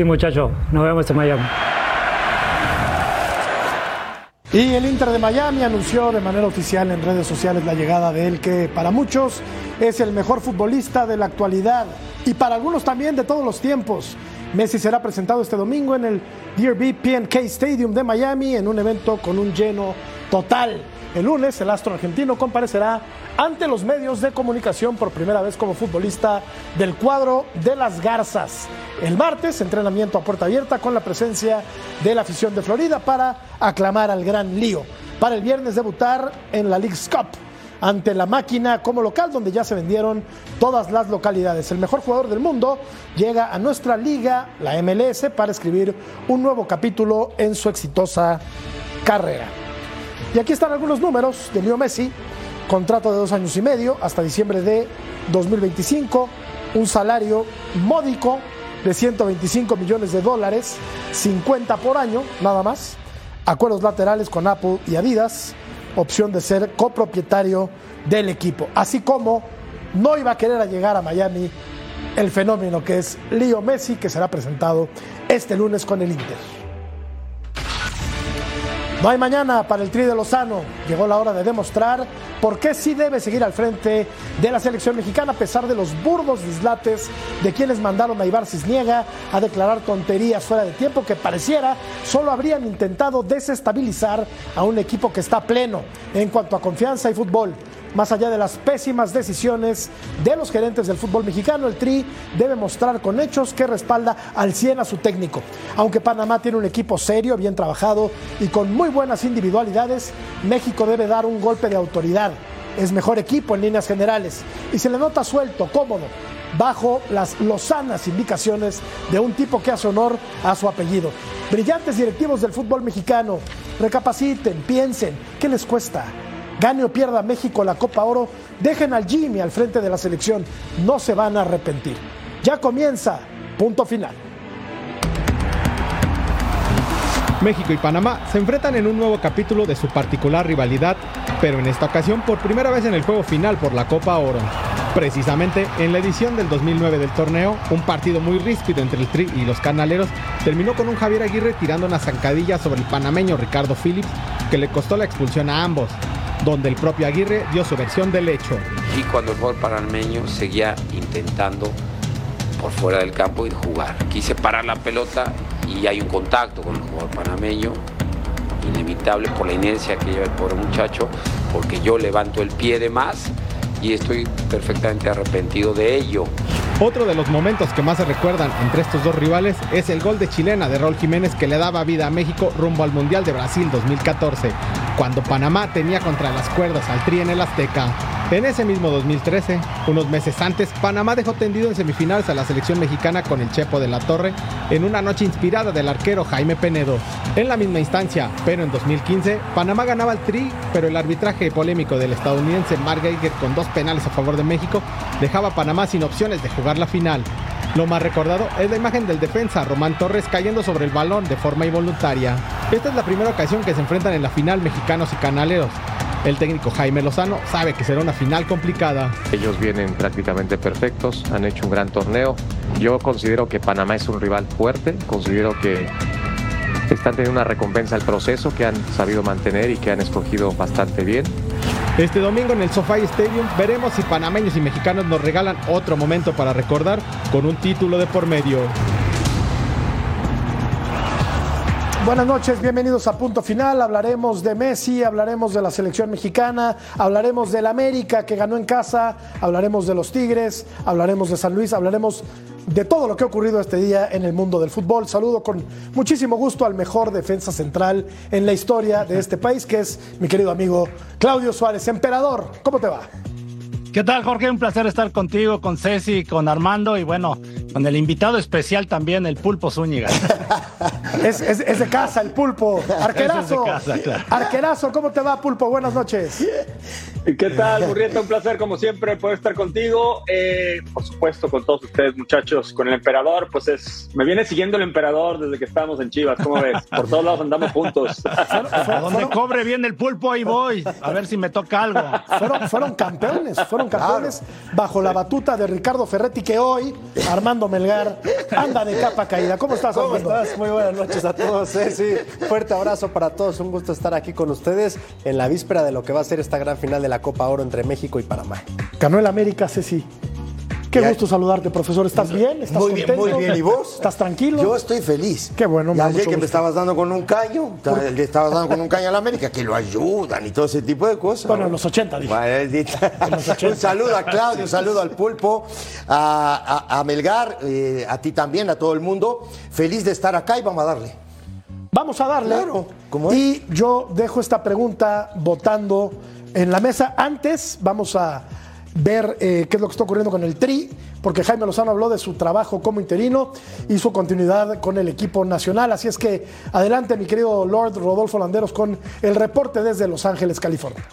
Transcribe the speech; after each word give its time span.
Sí, 0.00 0.04
muchachos, 0.04 0.50
nos 0.72 0.82
vemos 0.82 1.10
en 1.10 1.16
Miami. 1.18 1.42
Y 4.50 4.72
el 4.72 4.86
Inter 4.86 5.10
de 5.10 5.18
Miami 5.18 5.62
anunció 5.62 6.10
de 6.10 6.22
manera 6.22 6.46
oficial 6.46 6.90
en 6.90 7.02
redes 7.02 7.26
sociales 7.26 7.66
la 7.66 7.74
llegada 7.74 8.10
de 8.10 8.26
él, 8.26 8.40
que 8.40 8.70
para 8.74 8.90
muchos 8.90 9.42
es 9.78 10.00
el 10.00 10.12
mejor 10.12 10.40
futbolista 10.40 11.06
de 11.06 11.18
la 11.18 11.26
actualidad 11.26 11.84
y 12.24 12.32
para 12.32 12.54
algunos 12.54 12.82
también 12.82 13.14
de 13.14 13.24
todos 13.24 13.44
los 13.44 13.60
tiempos. 13.60 14.16
Messi 14.54 14.78
será 14.78 15.02
presentado 15.02 15.42
este 15.42 15.56
domingo 15.56 15.94
en 15.94 16.06
el 16.06 16.22
DRB 16.56 16.94
PNK 16.94 17.34
Stadium 17.44 17.92
de 17.92 18.02
Miami 18.02 18.56
en 18.56 18.68
un 18.68 18.78
evento 18.78 19.18
con 19.18 19.38
un 19.38 19.52
lleno 19.52 19.92
total. 20.30 20.80
El 21.14 21.24
lunes, 21.24 21.60
el 21.60 21.70
astro 21.70 21.94
argentino 21.94 22.38
comparecerá 22.38 23.00
ante 23.36 23.66
los 23.66 23.82
medios 23.82 24.20
de 24.20 24.30
comunicación 24.30 24.96
por 24.96 25.10
primera 25.10 25.42
vez 25.42 25.56
como 25.56 25.74
futbolista 25.74 26.40
del 26.78 26.94
cuadro 26.94 27.46
de 27.64 27.74
las 27.74 28.00
Garzas. 28.00 28.68
El 29.02 29.16
martes, 29.16 29.60
entrenamiento 29.60 30.18
a 30.18 30.20
puerta 30.22 30.44
abierta 30.44 30.78
con 30.78 30.94
la 30.94 31.00
presencia 31.00 31.62
de 32.04 32.14
la 32.14 32.20
afición 32.20 32.54
de 32.54 32.62
Florida 32.62 33.00
para 33.00 33.36
aclamar 33.58 34.10
al 34.12 34.24
gran 34.24 34.60
lío. 34.60 34.84
Para 35.18 35.34
el 35.34 35.42
viernes 35.42 35.74
debutar 35.74 36.30
en 36.52 36.70
la 36.70 36.78
League's 36.78 37.08
Cup 37.08 37.26
ante 37.80 38.14
la 38.14 38.26
máquina 38.26 38.80
como 38.80 39.02
local 39.02 39.32
donde 39.32 39.50
ya 39.50 39.64
se 39.64 39.74
vendieron 39.74 40.22
todas 40.60 40.92
las 40.92 41.08
localidades. 41.08 41.72
El 41.72 41.78
mejor 41.78 42.02
jugador 42.02 42.28
del 42.28 42.38
mundo 42.38 42.78
llega 43.16 43.52
a 43.52 43.58
nuestra 43.58 43.96
liga, 43.96 44.50
la 44.60 44.80
MLS, 44.80 45.26
para 45.34 45.50
escribir 45.50 45.92
un 46.28 46.42
nuevo 46.42 46.68
capítulo 46.68 47.32
en 47.36 47.56
su 47.56 47.68
exitosa 47.68 48.38
carrera. 49.04 49.59
Y 50.32 50.38
aquí 50.38 50.52
están 50.52 50.70
algunos 50.70 51.00
números 51.00 51.50
de 51.52 51.60
Leo 51.60 51.76
Messi. 51.76 52.10
Contrato 52.68 53.10
de 53.10 53.18
dos 53.18 53.32
años 53.32 53.56
y 53.56 53.62
medio 53.62 53.96
hasta 54.00 54.22
diciembre 54.22 54.62
de 54.62 54.86
2025. 55.32 56.28
Un 56.74 56.86
salario 56.86 57.44
módico 57.74 58.38
de 58.84 58.94
125 58.94 59.76
millones 59.76 60.12
de 60.12 60.22
dólares, 60.22 60.76
50 61.10 61.76
por 61.78 61.96
año, 61.96 62.22
nada 62.40 62.62
más. 62.62 62.96
Acuerdos 63.44 63.82
laterales 63.82 64.30
con 64.30 64.46
Apple 64.46 64.78
y 64.86 64.94
Adidas. 64.94 65.54
Opción 65.96 66.30
de 66.30 66.40
ser 66.40 66.74
copropietario 66.76 67.68
del 68.08 68.28
equipo. 68.28 68.68
Así 68.76 69.00
como 69.00 69.42
no 69.94 70.16
iba 70.16 70.30
a 70.30 70.38
querer 70.38 70.64
llegar 70.68 70.96
a 70.96 71.02
Miami 71.02 71.50
el 72.16 72.30
fenómeno 72.30 72.84
que 72.84 72.98
es 72.98 73.18
Leo 73.32 73.60
Messi, 73.60 73.96
que 73.96 74.08
será 74.08 74.30
presentado 74.30 74.88
este 75.28 75.56
lunes 75.56 75.84
con 75.84 76.00
el 76.02 76.12
Inter. 76.12 76.59
No 79.02 79.08
hay 79.08 79.16
mañana 79.16 79.66
para 79.66 79.82
el 79.82 79.90
Tri 79.90 80.02
de 80.02 80.14
Lozano. 80.14 80.60
Llegó 80.86 81.06
la 81.06 81.16
hora 81.16 81.32
de 81.32 81.42
demostrar 81.42 82.06
por 82.38 82.58
qué 82.58 82.74
sí 82.74 82.92
debe 82.92 83.18
seguir 83.18 83.42
al 83.42 83.54
frente 83.54 84.06
de 84.42 84.50
la 84.50 84.60
selección 84.60 84.94
mexicana 84.94 85.32
a 85.32 85.34
pesar 85.34 85.66
de 85.66 85.74
los 85.74 85.94
burdos 86.02 86.44
dislates 86.44 87.08
de 87.42 87.52
quienes 87.54 87.78
mandaron 87.78 88.20
a 88.20 88.26
Ibar 88.26 88.44
Cisniega 88.44 89.06
a 89.32 89.40
declarar 89.40 89.80
tonterías 89.80 90.44
fuera 90.44 90.64
de 90.64 90.72
tiempo 90.72 91.02
que 91.02 91.16
pareciera 91.16 91.76
solo 92.04 92.30
habrían 92.30 92.66
intentado 92.66 93.22
desestabilizar 93.22 94.26
a 94.54 94.64
un 94.64 94.78
equipo 94.78 95.10
que 95.10 95.20
está 95.20 95.40
pleno 95.40 95.80
en 96.12 96.28
cuanto 96.28 96.54
a 96.54 96.60
confianza 96.60 97.10
y 97.10 97.14
fútbol. 97.14 97.54
Más 97.94 98.12
allá 98.12 98.30
de 98.30 98.38
las 98.38 98.56
pésimas 98.56 99.12
decisiones 99.12 99.90
de 100.22 100.36
los 100.36 100.52
gerentes 100.52 100.86
del 100.86 100.96
fútbol 100.96 101.24
mexicano, 101.24 101.66
el 101.66 101.76
Tri 101.76 102.06
debe 102.38 102.54
mostrar 102.54 103.02
con 103.02 103.18
hechos 103.18 103.52
que 103.52 103.66
respalda 103.66 104.16
al 104.34 104.54
100 104.54 104.80
a 104.80 104.84
su 104.84 104.98
técnico. 104.98 105.42
Aunque 105.76 106.00
Panamá 106.00 106.40
tiene 106.40 106.58
un 106.58 106.64
equipo 106.64 106.96
serio, 106.98 107.36
bien 107.36 107.56
trabajado 107.56 108.12
y 108.38 108.46
con 108.46 108.72
muy 108.72 108.90
buenas 108.90 109.24
individualidades, 109.24 110.12
México 110.44 110.86
debe 110.86 111.08
dar 111.08 111.26
un 111.26 111.40
golpe 111.40 111.68
de 111.68 111.74
autoridad. 111.74 112.30
Es 112.78 112.92
mejor 112.92 113.18
equipo 113.18 113.56
en 113.56 113.62
líneas 113.62 113.88
generales 113.88 114.42
y 114.72 114.78
se 114.78 114.88
le 114.88 114.96
nota 114.96 115.24
suelto, 115.24 115.68
cómodo, 115.72 116.04
bajo 116.56 117.02
las 117.10 117.40
lozanas 117.40 118.06
indicaciones 118.06 118.80
de 119.10 119.18
un 119.18 119.32
tipo 119.32 119.60
que 119.60 119.72
hace 119.72 119.88
honor 119.88 120.16
a 120.44 120.54
su 120.54 120.68
apellido. 120.68 121.10
Brillantes 121.50 121.96
directivos 121.96 122.40
del 122.40 122.52
fútbol 122.52 122.82
mexicano, 122.82 123.40
recapaciten, 123.80 124.62
piensen, 124.62 125.18
¿qué 125.40 125.48
les 125.48 125.66
cuesta? 125.66 126.04
Gane 126.60 126.84
o 126.84 126.92
pierda 126.92 127.22
México 127.22 127.64
la 127.64 127.76
Copa 127.76 128.04
Oro, 128.04 128.28
dejen 128.60 128.92
al 128.92 129.06
Jimmy 129.06 129.40
al 129.40 129.50
frente 129.50 129.80
de 129.80 129.88
la 129.88 129.96
selección, 129.96 130.44
no 130.84 130.98
se 130.98 131.14
van 131.14 131.38
a 131.38 131.40
arrepentir. 131.40 131.96
Ya 132.42 132.58
comienza, 132.58 133.18
punto 133.56 133.86
final. 133.86 134.14
México 137.40 137.72
y 137.72 137.78
Panamá 137.78 138.20
se 138.30 138.36
enfrentan 138.36 138.76
en 138.76 138.86
un 138.86 138.98
nuevo 138.98 139.18
capítulo 139.18 139.64
de 139.64 139.74
su 139.74 139.88
particular 139.88 140.46
rivalidad, 140.46 140.98
pero 141.40 141.58
en 141.58 141.66
esta 141.66 141.86
ocasión 141.86 142.20
por 142.26 142.38
primera 142.38 142.70
vez 142.70 142.84
en 142.84 142.92
el 142.92 143.02
juego 143.02 143.22
final 143.22 143.56
por 143.56 143.72
la 143.72 143.88
Copa 143.88 144.18
Oro. 144.18 144.40
Precisamente 144.94 145.66
en 145.78 145.94
la 145.94 146.00
edición 146.00 146.36
del 146.36 146.50
2009 146.50 146.98
del 146.98 147.10
torneo, 147.14 147.56
un 147.70 147.80
partido 147.82 148.20
muy 148.20 148.38
ríspido 148.38 148.82
entre 148.82 149.00
el 149.00 149.06
Tri 149.06 149.30
y 149.34 149.46
los 149.46 149.58
canaleros 149.60 150.08
terminó 150.44 150.74
con 150.74 150.90
un 150.90 150.96
Javier 150.96 151.22
Aguirre 151.22 151.54
tirando 151.54 151.86
una 151.86 151.98
zancadilla 151.98 152.58
sobre 152.58 152.80
el 152.80 152.86
panameño 152.86 153.38
Ricardo 153.38 153.74
Phillips 153.74 154.08
que 154.50 154.58
le 154.58 154.68
costó 154.68 154.98
la 154.98 155.06
expulsión 155.06 155.48
a 155.48 155.64
ambos 155.64 155.88
donde 156.44 156.68
el 156.68 156.76
propio 156.76 157.06
Aguirre 157.06 157.44
dio 157.52 157.64
su 157.64 157.76
versión 157.76 158.10
del 158.12 158.28
hecho. 158.28 158.58
Y 158.98 159.02
cuando 159.04 159.32
el 159.32 159.38
jugador 159.38 159.60
panameño 159.60 160.26
seguía 160.26 160.74
intentando 160.92 161.70
por 162.60 162.70
fuera 162.70 162.98
del 162.98 163.12
campo 163.12 163.46
y 163.46 163.50
jugar. 163.50 163.96
Quise 164.08 164.34
parar 164.34 164.64
la 164.64 164.76
pelota 164.76 165.32
y 165.68 165.86
hay 165.86 166.00
un 166.00 166.08
contacto 166.08 166.62
con 166.62 166.76
el 166.76 166.82
jugador 166.82 167.10
panameño, 167.10 167.72
inevitable 168.68 169.28
por 169.30 169.46
la 169.46 169.54
inercia 169.54 169.96
que 169.96 170.12
lleva 170.12 170.24
el 170.24 170.30
pobre 170.32 170.54
muchacho, 170.54 171.08
porque 171.52 171.80
yo 171.80 171.98
levanto 171.98 172.42
el 172.42 172.48
pie 172.48 172.78
de 172.78 172.90
más 172.90 173.30
y 173.82 173.94
estoy 173.94 174.24
perfectamente 174.50 175.08
arrepentido 175.08 175.72
de 175.72 175.96
ello. 175.96 176.24
Otro 176.82 177.04
de 177.04 177.14
los 177.14 177.28
momentos 177.28 177.70
que 177.74 177.82
más 177.82 177.98
se 177.98 178.06
recuerdan 178.06 178.50
entre 178.62 178.80
estos 178.80 179.04
dos 179.04 179.14
rivales 179.14 179.54
es 179.70 179.90
el 179.90 180.00
gol 180.00 180.18
de 180.18 180.30
chilena 180.30 180.66
de 180.66 180.78
Raúl 180.78 180.96
Jiménez 180.96 181.34
que 181.34 181.46
le 181.46 181.58
daba 181.58 181.84
vida 181.84 182.06
a 182.06 182.10
México 182.10 182.50
rumbo 182.56 182.84
al 182.84 182.90
Mundial 182.90 183.22
de 183.22 183.34
Brasil 183.34 183.68
2014, 183.70 184.50
cuando 184.96 185.22
Panamá 185.22 185.70
tenía 185.74 186.00
contra 186.00 186.30
las 186.30 186.48
cuerdas 186.48 186.88
al 186.88 187.04
Tri 187.04 187.20
en 187.20 187.28
el 187.28 187.40
Azteca. 187.42 187.94
En 188.30 188.46
ese 188.46 188.64
mismo 188.64 188.90
2013, 188.90 189.58
unos 189.88 190.08
meses 190.08 190.40
antes, 190.40 190.70
Panamá 190.80 191.16
dejó 191.16 191.32
tendido 191.32 191.68
en 191.68 191.74
semifinales 191.74 192.28
a 192.28 192.34
la 192.34 192.44
selección 192.44 192.78
mexicana 192.78 193.24
con 193.24 193.40
el 193.40 193.50
Chepo 193.50 193.80
de 193.80 193.88
la 193.88 193.98
Torre 193.98 194.32
en 194.70 194.84
una 194.84 195.02
noche 195.02 195.24
inspirada 195.24 195.72
del 195.72 195.88
arquero 195.88 196.24
Jaime 196.24 196.54
Penedo. 196.54 196.96
En 197.34 197.48
la 197.48 197.56
misma 197.56 197.80
instancia, 197.80 198.30
pero 198.44 198.62
en 198.62 198.70
2015, 198.70 199.40
Panamá 199.54 199.84
ganaba 199.84 200.12
el 200.12 200.20
tri, 200.20 200.50
pero 200.72 200.86
el 200.86 200.96
arbitraje 200.96 201.50
polémico 201.50 201.98
del 201.98 202.12
estadounidense 202.12 202.76
Mark 202.76 203.02
Geiger 203.02 203.32
con 203.32 203.54
dos 203.56 203.66
penales 203.68 204.06
a 204.06 204.10
favor 204.10 204.36
de 204.36 204.44
México 204.44 204.80
dejaba 205.20 205.48
a 205.48 205.54
Panamá 205.54 205.88
sin 205.88 206.04
opciones 206.04 206.40
de 206.40 206.48
jugar 206.50 206.69
la 206.78 206.86
final. 206.86 207.22
Lo 207.76 207.86
más 207.86 208.02
recordado 208.02 208.48
es 208.58 208.68
la 208.68 208.76
imagen 208.76 209.06
del 209.06 209.20
defensa 209.20 209.64
Román 209.64 209.96
Torres 209.96 210.24
cayendo 210.30 210.62
sobre 210.62 210.84
el 210.84 210.90
balón 210.90 211.24
de 211.24 211.36
forma 211.36 211.66
involuntaria. 211.66 212.36
Esta 212.72 212.88
es 212.88 212.94
la 212.94 213.04
primera 213.04 213.30
ocasión 213.30 213.62
que 213.62 213.74
se 213.74 213.80
enfrentan 213.80 214.12
en 214.12 214.22
la 214.22 214.30
final 214.30 214.60
mexicanos 214.60 215.12
y 215.12 215.16
canaleros. 215.16 215.70
El 216.24 216.36
técnico 216.36 216.70
Jaime 216.70 217.00
Lozano 217.00 217.38
sabe 217.50 217.72
que 217.72 217.84
será 217.84 218.00
una 218.00 218.12
final 218.12 218.46
complicada. 218.46 219.10
Ellos 219.32 219.58
vienen 219.58 219.94
prácticamente 219.94 220.58
perfectos, 220.58 221.24
han 221.32 221.44
hecho 221.44 221.64
un 221.64 221.70
gran 221.70 221.88
torneo. 221.88 222.36
Yo 222.78 222.98
considero 222.98 223.48
que 223.48 223.60
Panamá 223.60 223.94
es 223.94 224.08
un 224.08 224.20
rival 224.20 224.46
fuerte, 224.46 224.96
considero 225.06 225.58
que 225.60 225.88
están 226.90 227.14
teniendo 227.14 227.40
una 227.40 227.44
recompensa 227.44 227.94
al 227.94 228.02
proceso 228.02 228.54
que 228.54 228.66
han 228.66 228.76
sabido 228.96 229.22
mantener 229.22 229.70
y 229.70 229.76
que 229.76 229.92
han 229.92 230.00
escogido 230.00 230.52
bastante 230.52 231.04
bien. 231.04 231.24
Este 232.00 232.18
domingo 232.18 232.54
en 232.54 232.62
el 232.62 232.70
SoFi 232.70 233.02
Stadium 233.02 233.46
veremos 233.58 233.92
si 233.92 234.00
panameños 234.00 234.56
y 234.56 234.60
mexicanos 234.62 235.04
nos 235.04 235.20
regalan 235.20 235.58
otro 235.68 235.98
momento 235.98 236.32
para 236.32 236.54
recordar 236.54 236.98
con 237.30 237.44
un 237.44 237.56
título 237.56 237.98
de 237.98 238.06
por 238.06 238.24
medio. 238.24 238.60
Buenas 242.06 242.26
noches, 242.26 242.58
bienvenidos 242.62 243.06
a 243.06 243.18
Punto 243.18 243.42
Final. 243.42 243.82
Hablaremos 243.82 244.42
de 244.42 244.54
Messi, 244.54 245.04
hablaremos 245.04 245.52
de 245.52 245.60
la 245.60 245.70
selección 245.70 246.10
mexicana, 246.10 246.74
hablaremos 246.96 247.52
del 247.52 247.66
América 247.66 248.24
que 248.24 248.34
ganó 248.34 248.56
en 248.56 248.64
casa, 248.64 249.18
hablaremos 249.38 249.86
de 249.86 249.94
los 249.94 250.10
Tigres, 250.10 250.64
hablaremos 250.86 251.28
de 251.28 251.36
San 251.36 251.54
Luis, 251.54 251.74
hablaremos 251.74 252.24
de 252.72 252.84
todo 252.84 253.08
lo 253.08 253.16
que 253.16 253.24
ha 253.24 253.26
ocurrido 253.26 253.60
este 253.60 253.76
día 253.76 254.08
en 254.10 254.24
el 254.24 254.32
mundo 254.32 254.60
del 254.60 254.70
fútbol. 254.70 255.08
Saludo 255.08 255.42
con 255.42 255.64
muchísimo 255.94 256.36
gusto 256.36 256.64
al 256.64 256.74
mejor 256.74 257.10
defensa 257.10 257.50
central 257.52 258.06
en 258.30 258.46
la 258.46 258.52
historia 258.52 259.04
de 259.04 259.18
este 259.18 259.36
país, 259.36 259.66
que 259.66 259.80
es 259.80 259.98
mi 260.20 260.28
querido 260.28 260.50
amigo 260.50 260.88
Claudio 261.18 261.52
Suárez. 261.52 261.88
Emperador, 261.88 262.52
¿cómo 262.62 262.78
te 262.78 262.86
va? 262.86 263.00
¿Qué 263.92 264.04
tal, 264.04 264.22
Jorge? 264.22 264.48
Un 264.48 264.58
placer 264.60 264.86
estar 264.86 265.10
contigo, 265.10 265.60
con 265.60 265.76
Ceci, 265.76 266.24
con 266.24 266.46
Armando 266.46 266.96
y 266.96 267.02
bueno, 267.02 267.36
con 267.72 267.86
el 267.86 267.96
invitado 267.96 268.38
especial 268.38 268.86
también, 268.86 269.26
el 269.26 269.36
Pulpo 269.36 269.70
Zúñiga. 269.70 270.08
es, 271.24 271.78
de 271.78 271.88
casa, 271.88 272.20
el 272.20 272.30
Pulpo. 272.30 272.82
Arquerazo. 273.00 273.64
Arquerazo, 274.30 274.92
¿cómo 274.92 275.10
te 275.10 275.20
va, 275.20 275.40
Pulpo? 275.40 275.68
Buenas 275.68 275.94
noches. 275.94 276.46
¿Qué 277.24 277.50
tal, 277.50 277.86
Murrieta? 277.86 278.20
Un 278.20 278.26
placer, 278.26 278.56
como 278.56 278.78
siempre, 278.78 279.16
poder 279.16 279.36
estar 279.36 279.54
contigo. 279.54 280.22
Eh, 280.26 280.80
por 280.92 281.04
supuesto, 281.04 281.48
con 281.48 281.64
todos 281.64 281.84
ustedes, 281.84 282.16
muchachos. 282.16 282.72
Con 282.72 282.88
el 282.88 282.94
emperador, 282.94 283.48
pues 283.52 283.68
es. 283.68 284.08
Me 284.14 284.24
viene 284.24 284.44
siguiendo 284.44 284.78
el 284.78 284.82
emperador 284.82 285.38
desde 285.38 285.58
que 285.58 285.66
estábamos 285.66 286.00
en 286.00 286.10
Chivas. 286.10 286.38
¿Cómo 286.42 286.60
ves? 286.60 286.82
Por 286.86 287.08
todos 287.08 287.24
lados 287.24 287.40
andamos 287.40 287.72
juntos. 287.72 288.22
A 288.24 289.00
donde 289.00 289.28
cobre 289.28 289.64
bien 289.64 289.84
el 289.84 289.94
pulpo, 289.94 290.32
ahí 290.32 290.44
voy. 290.44 290.82
A 291.02 291.10
ver 291.10 291.26
si 291.26 291.36
me 291.36 291.50
toca 291.50 291.82
algo. 291.82 292.00
Fueron, 292.38 292.68
fueron 292.68 292.94
campeones, 292.94 293.60
fueron 293.68 293.88
campeones 293.88 294.42
bajo 294.72 295.02
la 295.02 295.12
batuta 295.12 295.56
de 295.56 295.66
Ricardo 295.66 296.06
Ferretti, 296.06 296.42
que 296.42 296.58
hoy, 296.58 296.94
Armando 297.30 297.59
Melgar, 297.68 298.20
anda 298.56 298.84
de 298.84 298.98
capa 298.98 299.26
caída. 299.26 299.56
¿Cómo 299.58 299.74
estás, 299.74 299.94
¿Cómo 299.94 300.14
Armando? 300.14 300.42
estás? 300.42 300.58
Muy 300.58 300.70
buenas 300.70 300.94
noches 300.94 301.24
a 301.24 301.32
todos. 301.32 301.74
eh, 301.76 301.90
sí. 301.90 302.14
Fuerte 302.46 302.74
abrazo 302.74 303.08
para 303.08 303.30
todos. 303.30 303.60
Un 303.60 303.70
gusto 303.70 303.92
estar 303.92 304.14
aquí 304.14 304.32
con 304.32 304.50
ustedes 304.50 304.98
en 305.24 305.38
la 305.38 305.48
víspera 305.48 305.82
de 305.82 305.92
lo 305.92 306.02
que 306.02 306.12
va 306.12 306.20
a 306.20 306.24
ser 306.24 306.40
esta 306.40 306.58
gran 306.58 306.76
final 306.78 307.02
de 307.02 307.08
la 307.08 307.20
Copa 307.22 307.46
Oro 307.48 307.62
entre 307.62 307.84
México 307.84 308.18
y 308.20 308.22
Panamá. 308.22 308.62
Ganó 308.98 309.18
el 309.18 309.26
América, 309.26 309.68
Ceci. 309.68 310.04
Qué 310.90 311.00
Ya. 311.00 311.08
gusto 311.10 311.24
saludarte, 311.24 311.70
profesor. 311.70 312.04
¿Estás 312.04 312.32
bien? 312.32 312.64
¿Estás 312.64 312.82
Muy 312.82 312.94
bien, 312.94 313.14
muy 313.16 313.32
bien. 313.34 313.54
¿Y 313.54 313.62
vos? 313.62 313.94
¿Estás 313.94 314.16
tranquilo? 314.16 314.60
Yo 314.60 314.74
estoy 314.74 315.00
feliz. 315.00 315.52
Qué 315.54 315.64
bueno, 315.64 315.94
me 315.94 316.02
ayer 316.02 316.26
que 316.26 316.36
me 316.36 316.46
estabas 316.46 316.74
dando 316.74 316.96
con 316.96 317.12
un 317.12 317.22
caño, 317.22 317.76
le 318.12 318.22
estabas 318.24 318.52
dando 318.52 318.68
con 318.70 318.80
un 318.80 318.88
caño 318.88 319.08
a 319.08 319.12
la 319.12 319.18
América, 319.18 319.50
que 319.50 319.62
lo 319.62 319.72
ayudan 319.76 320.44
y 320.46 320.50
todo 320.50 320.64
ese 320.64 320.82
tipo 320.82 321.06
de 321.06 321.16
cosas. 321.16 321.46
Bueno, 321.46 321.60
¿no? 321.62 321.66
en 321.66 321.72
los 321.72 321.84
80, 321.84 322.18
dije. 322.18 322.32
Bueno, 322.34 322.46
él 322.46 322.72
dice- 322.72 323.66
un 323.68 323.76
saludo 323.76 324.16
a 324.16 324.24
Claudio, 324.24 324.64
un 324.64 324.68
saludo 324.68 325.00
al 325.00 325.10
Pulpo, 325.10 325.64
a, 326.08 326.86
a- 326.88 326.98
a 326.98 327.04
Melgar, 327.04 327.58
eh, 327.62 328.04
a 328.08 328.18
ti 328.20 328.32
también, 328.32 328.68
a 328.68 328.74
todo 328.74 328.92
el 328.92 328.98
mundo. 329.00 329.46
Feliz 329.70 330.04
de 330.04 330.10
estar 330.10 330.34
acá 330.34 330.58
y 330.58 330.62
vamos 330.62 330.82
a 330.82 330.86
darle. 330.86 331.14
Vamos 331.92 332.20
a 332.20 332.26
darle. 332.26 332.56
Claro, 332.56 332.86
¿cómo 333.10 333.30
es? 333.30 333.38
y 333.38 333.66
yo 333.70 334.08
dejo 334.12 334.40
esta 334.40 334.60
pregunta 334.62 335.30
votando 335.36 336.10
en 336.52 336.70
la 336.72 336.80
mesa. 336.80 337.14
Antes 337.16 337.78
vamos 337.80 338.16
a 338.16 338.42
ver 338.94 339.36
eh, 339.40 339.66
qué 339.68 339.76
es 339.76 339.80
lo 339.80 339.88
que 339.88 339.92
está 339.92 340.04
ocurriendo 340.04 340.30
con 340.30 340.42
el 340.42 340.56
Tri, 340.56 340.90
porque 341.22 341.44
Jaime 341.44 341.66
Lozano 341.66 341.90
habló 341.90 342.08
de 342.08 342.18
su 342.18 342.34
trabajo 342.34 342.80
como 342.80 343.00
interino 343.00 343.52
y 343.88 343.98
su 343.98 344.12
continuidad 344.12 344.80
con 344.80 344.98
el 344.98 345.08
equipo 345.08 345.44
nacional. 345.44 345.92
Así 345.92 346.08
es 346.08 346.18
que 346.18 346.46
adelante, 346.72 347.16
mi 347.16 347.26
querido 347.26 347.64
Lord 347.64 347.96
Rodolfo 347.96 348.38
Landeros, 348.38 348.72
con 348.72 348.98
el 349.22 349.34
reporte 349.34 349.82
desde 349.82 350.08
Los 350.08 350.26
Ángeles, 350.26 350.60
California. 350.60 351.04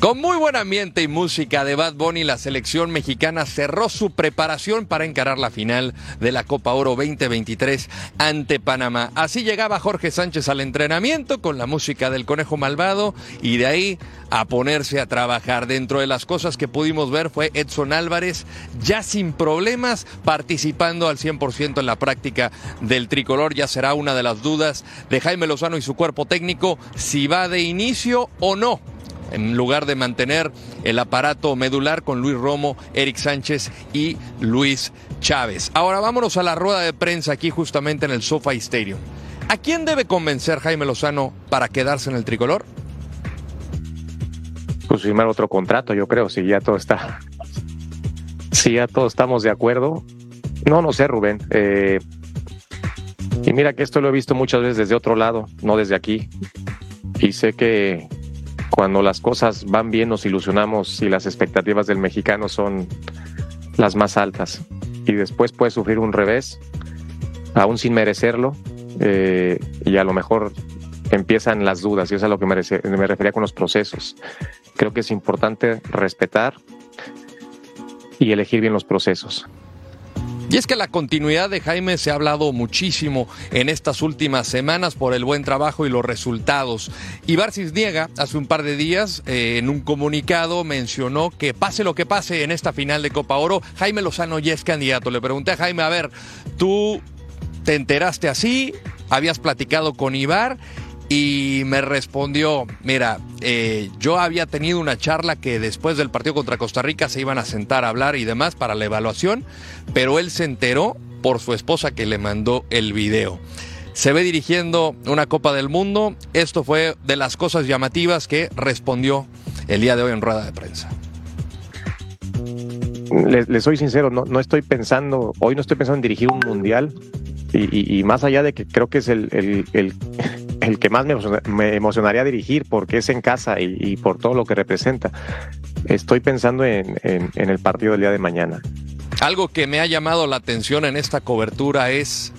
Con 0.00 0.20
muy 0.20 0.36
buen 0.36 0.54
ambiente 0.54 1.02
y 1.02 1.08
música 1.08 1.64
de 1.64 1.74
Bad 1.74 1.94
Bunny, 1.94 2.22
la 2.22 2.38
selección 2.38 2.92
mexicana 2.92 3.44
cerró 3.46 3.88
su 3.88 4.12
preparación 4.12 4.86
para 4.86 5.04
encarar 5.04 5.38
la 5.38 5.50
final 5.50 5.92
de 6.20 6.30
la 6.30 6.44
Copa 6.44 6.72
Oro 6.72 6.94
2023 6.94 7.90
ante 8.16 8.60
Panamá. 8.60 9.10
Así 9.16 9.42
llegaba 9.42 9.80
Jorge 9.80 10.12
Sánchez 10.12 10.48
al 10.48 10.60
entrenamiento 10.60 11.40
con 11.40 11.58
la 11.58 11.66
música 11.66 12.10
del 12.10 12.26
Conejo 12.26 12.56
Malvado 12.56 13.12
y 13.42 13.56
de 13.56 13.66
ahí 13.66 13.98
a 14.30 14.44
ponerse 14.44 15.00
a 15.00 15.06
trabajar. 15.06 15.66
Dentro 15.66 15.98
de 15.98 16.06
las 16.06 16.26
cosas 16.26 16.56
que 16.56 16.68
pudimos 16.68 17.10
ver 17.10 17.28
fue 17.28 17.50
Edson 17.54 17.92
Álvarez 17.92 18.46
ya 18.80 19.02
sin 19.02 19.32
problemas 19.32 20.06
participando 20.24 21.08
al 21.08 21.18
100% 21.18 21.80
en 21.80 21.86
la 21.86 21.96
práctica 21.96 22.52
del 22.80 23.08
tricolor. 23.08 23.52
Ya 23.52 23.66
será 23.66 23.94
una 23.94 24.14
de 24.14 24.22
las 24.22 24.42
dudas 24.42 24.84
de 25.10 25.20
Jaime 25.20 25.48
Lozano 25.48 25.76
y 25.76 25.82
su 25.82 25.94
cuerpo 25.94 26.24
técnico 26.24 26.78
si 26.94 27.26
va 27.26 27.48
de 27.48 27.62
inicio 27.62 28.30
o 28.38 28.54
no 28.54 28.80
en 29.30 29.56
lugar 29.56 29.86
de 29.86 29.94
mantener 29.94 30.50
el 30.84 30.98
aparato 30.98 31.56
medular 31.56 32.02
con 32.02 32.20
Luis 32.20 32.36
Romo, 32.36 32.76
Eric 32.94 33.16
Sánchez 33.16 33.70
y 33.92 34.16
Luis 34.40 34.92
Chávez. 35.20 35.70
Ahora 35.74 36.00
vámonos 36.00 36.36
a 36.36 36.42
la 36.42 36.54
rueda 36.54 36.80
de 36.80 36.92
prensa 36.92 37.32
aquí 37.32 37.50
justamente 37.50 38.06
en 38.06 38.12
el 38.12 38.22
SoFi 38.22 38.56
Stadium. 38.56 38.98
¿A 39.48 39.56
quién 39.56 39.84
debe 39.84 40.04
convencer 40.04 40.60
Jaime 40.60 40.84
Lozano 40.84 41.32
para 41.48 41.68
quedarse 41.68 42.10
en 42.10 42.16
el 42.16 42.24
tricolor? 42.24 42.64
pues 44.88 45.02
firmar 45.02 45.26
otro 45.26 45.48
contrato, 45.48 45.92
yo 45.94 46.08
creo, 46.08 46.28
si 46.30 46.44
ya 46.44 46.60
todo 46.60 46.76
está, 46.76 47.20
si 48.52 48.72
ya 48.72 48.88
todos 48.88 49.12
estamos 49.12 49.42
de 49.42 49.50
acuerdo. 49.50 50.02
No, 50.66 50.82
no 50.82 50.92
sé, 50.92 51.06
Rubén. 51.06 51.38
Eh, 51.50 52.00
y 53.44 53.52
mira 53.52 53.74
que 53.74 53.82
esto 53.82 54.00
lo 54.00 54.08
he 54.08 54.12
visto 54.12 54.34
muchas 54.34 54.62
veces 54.62 54.76
desde 54.78 54.94
otro 54.94 55.14
lado, 55.14 55.46
no 55.62 55.76
desde 55.76 55.94
aquí. 55.94 56.28
Y 57.20 57.32
sé 57.32 57.52
que 57.52 58.08
cuando 58.70 59.02
las 59.02 59.20
cosas 59.20 59.64
van 59.64 59.90
bien 59.90 60.08
nos 60.08 60.26
ilusionamos 60.26 61.00
y 61.02 61.08
las 61.08 61.26
expectativas 61.26 61.86
del 61.86 61.98
mexicano 61.98 62.48
son 62.48 62.86
las 63.76 63.96
más 63.96 64.16
altas. 64.16 64.62
Y 65.06 65.12
después 65.12 65.52
puede 65.52 65.70
sufrir 65.70 65.98
un 65.98 66.12
revés, 66.12 66.60
aún 67.54 67.78
sin 67.78 67.94
merecerlo, 67.94 68.54
eh, 69.00 69.58
y 69.84 69.96
a 69.96 70.04
lo 70.04 70.12
mejor 70.12 70.52
empiezan 71.10 71.64
las 71.64 71.80
dudas, 71.80 72.10
y 72.10 72.14
eso 72.14 72.24
es 72.24 72.24
a 72.24 72.28
lo 72.28 72.38
que 72.38 72.46
me, 72.46 72.54
refería 73.06 73.32
con 73.32 73.40
los 73.40 73.52
procesos. 73.52 74.16
Creo 74.76 74.92
que 74.92 75.00
es 75.00 75.10
importante 75.10 75.80
respetar 75.90 76.54
y 78.18 78.32
elegir 78.32 78.60
bien 78.60 78.72
los 78.72 78.84
procesos. 78.84 79.48
Y 80.50 80.56
es 80.56 80.66
que 80.66 80.76
la 80.76 80.88
continuidad 80.88 81.50
de 81.50 81.60
Jaime 81.60 81.98
se 81.98 82.10
ha 82.10 82.14
hablado 82.14 82.54
muchísimo 82.54 83.28
en 83.50 83.68
estas 83.68 84.00
últimas 84.00 84.48
semanas 84.48 84.94
por 84.94 85.12
el 85.12 85.22
buen 85.22 85.44
trabajo 85.44 85.84
y 85.84 85.90
los 85.90 86.02
resultados. 86.02 86.90
Ibar 87.26 87.52
Cisniega, 87.52 88.08
hace 88.16 88.38
un 88.38 88.46
par 88.46 88.62
de 88.62 88.74
días, 88.74 89.22
eh, 89.26 89.58
en 89.58 89.68
un 89.68 89.80
comunicado, 89.80 90.64
mencionó 90.64 91.30
que 91.30 91.52
pase 91.52 91.84
lo 91.84 91.94
que 91.94 92.06
pase 92.06 92.44
en 92.44 92.50
esta 92.50 92.72
final 92.72 93.02
de 93.02 93.10
Copa 93.10 93.36
Oro, 93.36 93.60
Jaime 93.76 94.00
Lozano 94.00 94.38
ya 94.38 94.54
es 94.54 94.64
candidato. 94.64 95.10
Le 95.10 95.20
pregunté 95.20 95.50
a 95.50 95.58
Jaime, 95.58 95.82
a 95.82 95.90
ver, 95.90 96.10
tú 96.56 97.02
te 97.64 97.74
enteraste 97.74 98.30
así, 98.30 98.72
habías 99.10 99.38
platicado 99.38 99.92
con 99.92 100.14
Ibar 100.14 100.56
y 101.08 101.62
me 101.64 101.80
respondió, 101.80 102.66
mira, 102.82 103.18
eh, 103.40 103.90
yo 103.98 104.18
había 104.18 104.46
tenido 104.46 104.78
una 104.78 104.98
charla 104.98 105.36
que 105.36 105.58
después 105.58 105.96
del 105.96 106.10
partido 106.10 106.34
contra 106.34 106.58
Costa 106.58 106.82
Rica 106.82 107.08
se 107.08 107.20
iban 107.20 107.38
a 107.38 107.44
sentar 107.44 107.84
a 107.84 107.88
hablar 107.88 108.16
y 108.16 108.24
demás 108.24 108.54
para 108.54 108.74
la 108.74 108.84
evaluación, 108.84 109.44
pero 109.94 110.18
él 110.18 110.30
se 110.30 110.44
enteró 110.44 110.96
por 111.22 111.40
su 111.40 111.54
esposa 111.54 111.92
que 111.92 112.04
le 112.06 112.18
mandó 112.18 112.64
el 112.70 112.92
video. 112.92 113.38
Se 113.94 114.12
ve 114.12 114.22
dirigiendo 114.22 114.94
una 115.06 115.26
Copa 115.26 115.52
del 115.52 115.68
Mundo, 115.68 116.14
esto 116.34 116.62
fue 116.62 116.94
de 117.04 117.16
las 117.16 117.36
cosas 117.36 117.66
llamativas 117.66 118.28
que 118.28 118.48
respondió 118.54 119.26
el 119.66 119.80
día 119.80 119.96
de 119.96 120.02
hoy 120.02 120.12
en 120.12 120.20
rueda 120.20 120.44
de 120.44 120.52
prensa. 120.52 120.90
Le, 123.10 123.44
le 123.44 123.60
soy 123.60 123.76
sincero, 123.76 124.10
no, 124.10 124.38
estoy 124.38 124.62
pensando, 124.62 125.32
hoy 125.40 125.54
no 125.54 125.62
estoy 125.62 125.76
pensando 125.78 125.96
en 125.96 126.02
dirigir 126.02 126.30
un 126.30 126.40
mundial 126.40 126.92
y, 127.52 128.04
más 128.04 128.24
allá 128.24 128.42
de 128.42 128.52
que 128.52 128.66
creo 128.66 128.88
que 128.88 128.98
es 128.98 129.08
el- 129.08 129.94
el 130.60 130.78
que 130.78 130.90
más 130.90 131.06
me, 131.06 131.14
me 131.46 131.74
emocionaría 131.76 132.24
dirigir 132.24 132.64
porque 132.68 132.98
es 132.98 133.08
en 133.08 133.20
casa 133.20 133.60
y, 133.60 133.96
por 133.96 134.18
todo 134.18 134.34
lo 134.34 134.44
que 134.44 134.54
representa, 134.54 135.10
estoy 135.86 136.20
pensando 136.20 136.64
en, 136.64 136.96
en- 137.02 137.30
en 137.34 137.50
el 137.50 137.58
partido 137.58 137.92
del 137.92 138.00
día 138.02 138.10
de 138.10 138.18
mañana. 138.18 138.60
Algo 139.20 139.48
que 139.48 139.66
me 139.66 139.80
ha 139.80 139.86
llamado 139.86 140.26
la 140.26 140.36
atención 140.36 140.84
en 140.84 140.96
esta 140.96 141.20
cobertura 141.20 141.90
es 141.90 142.32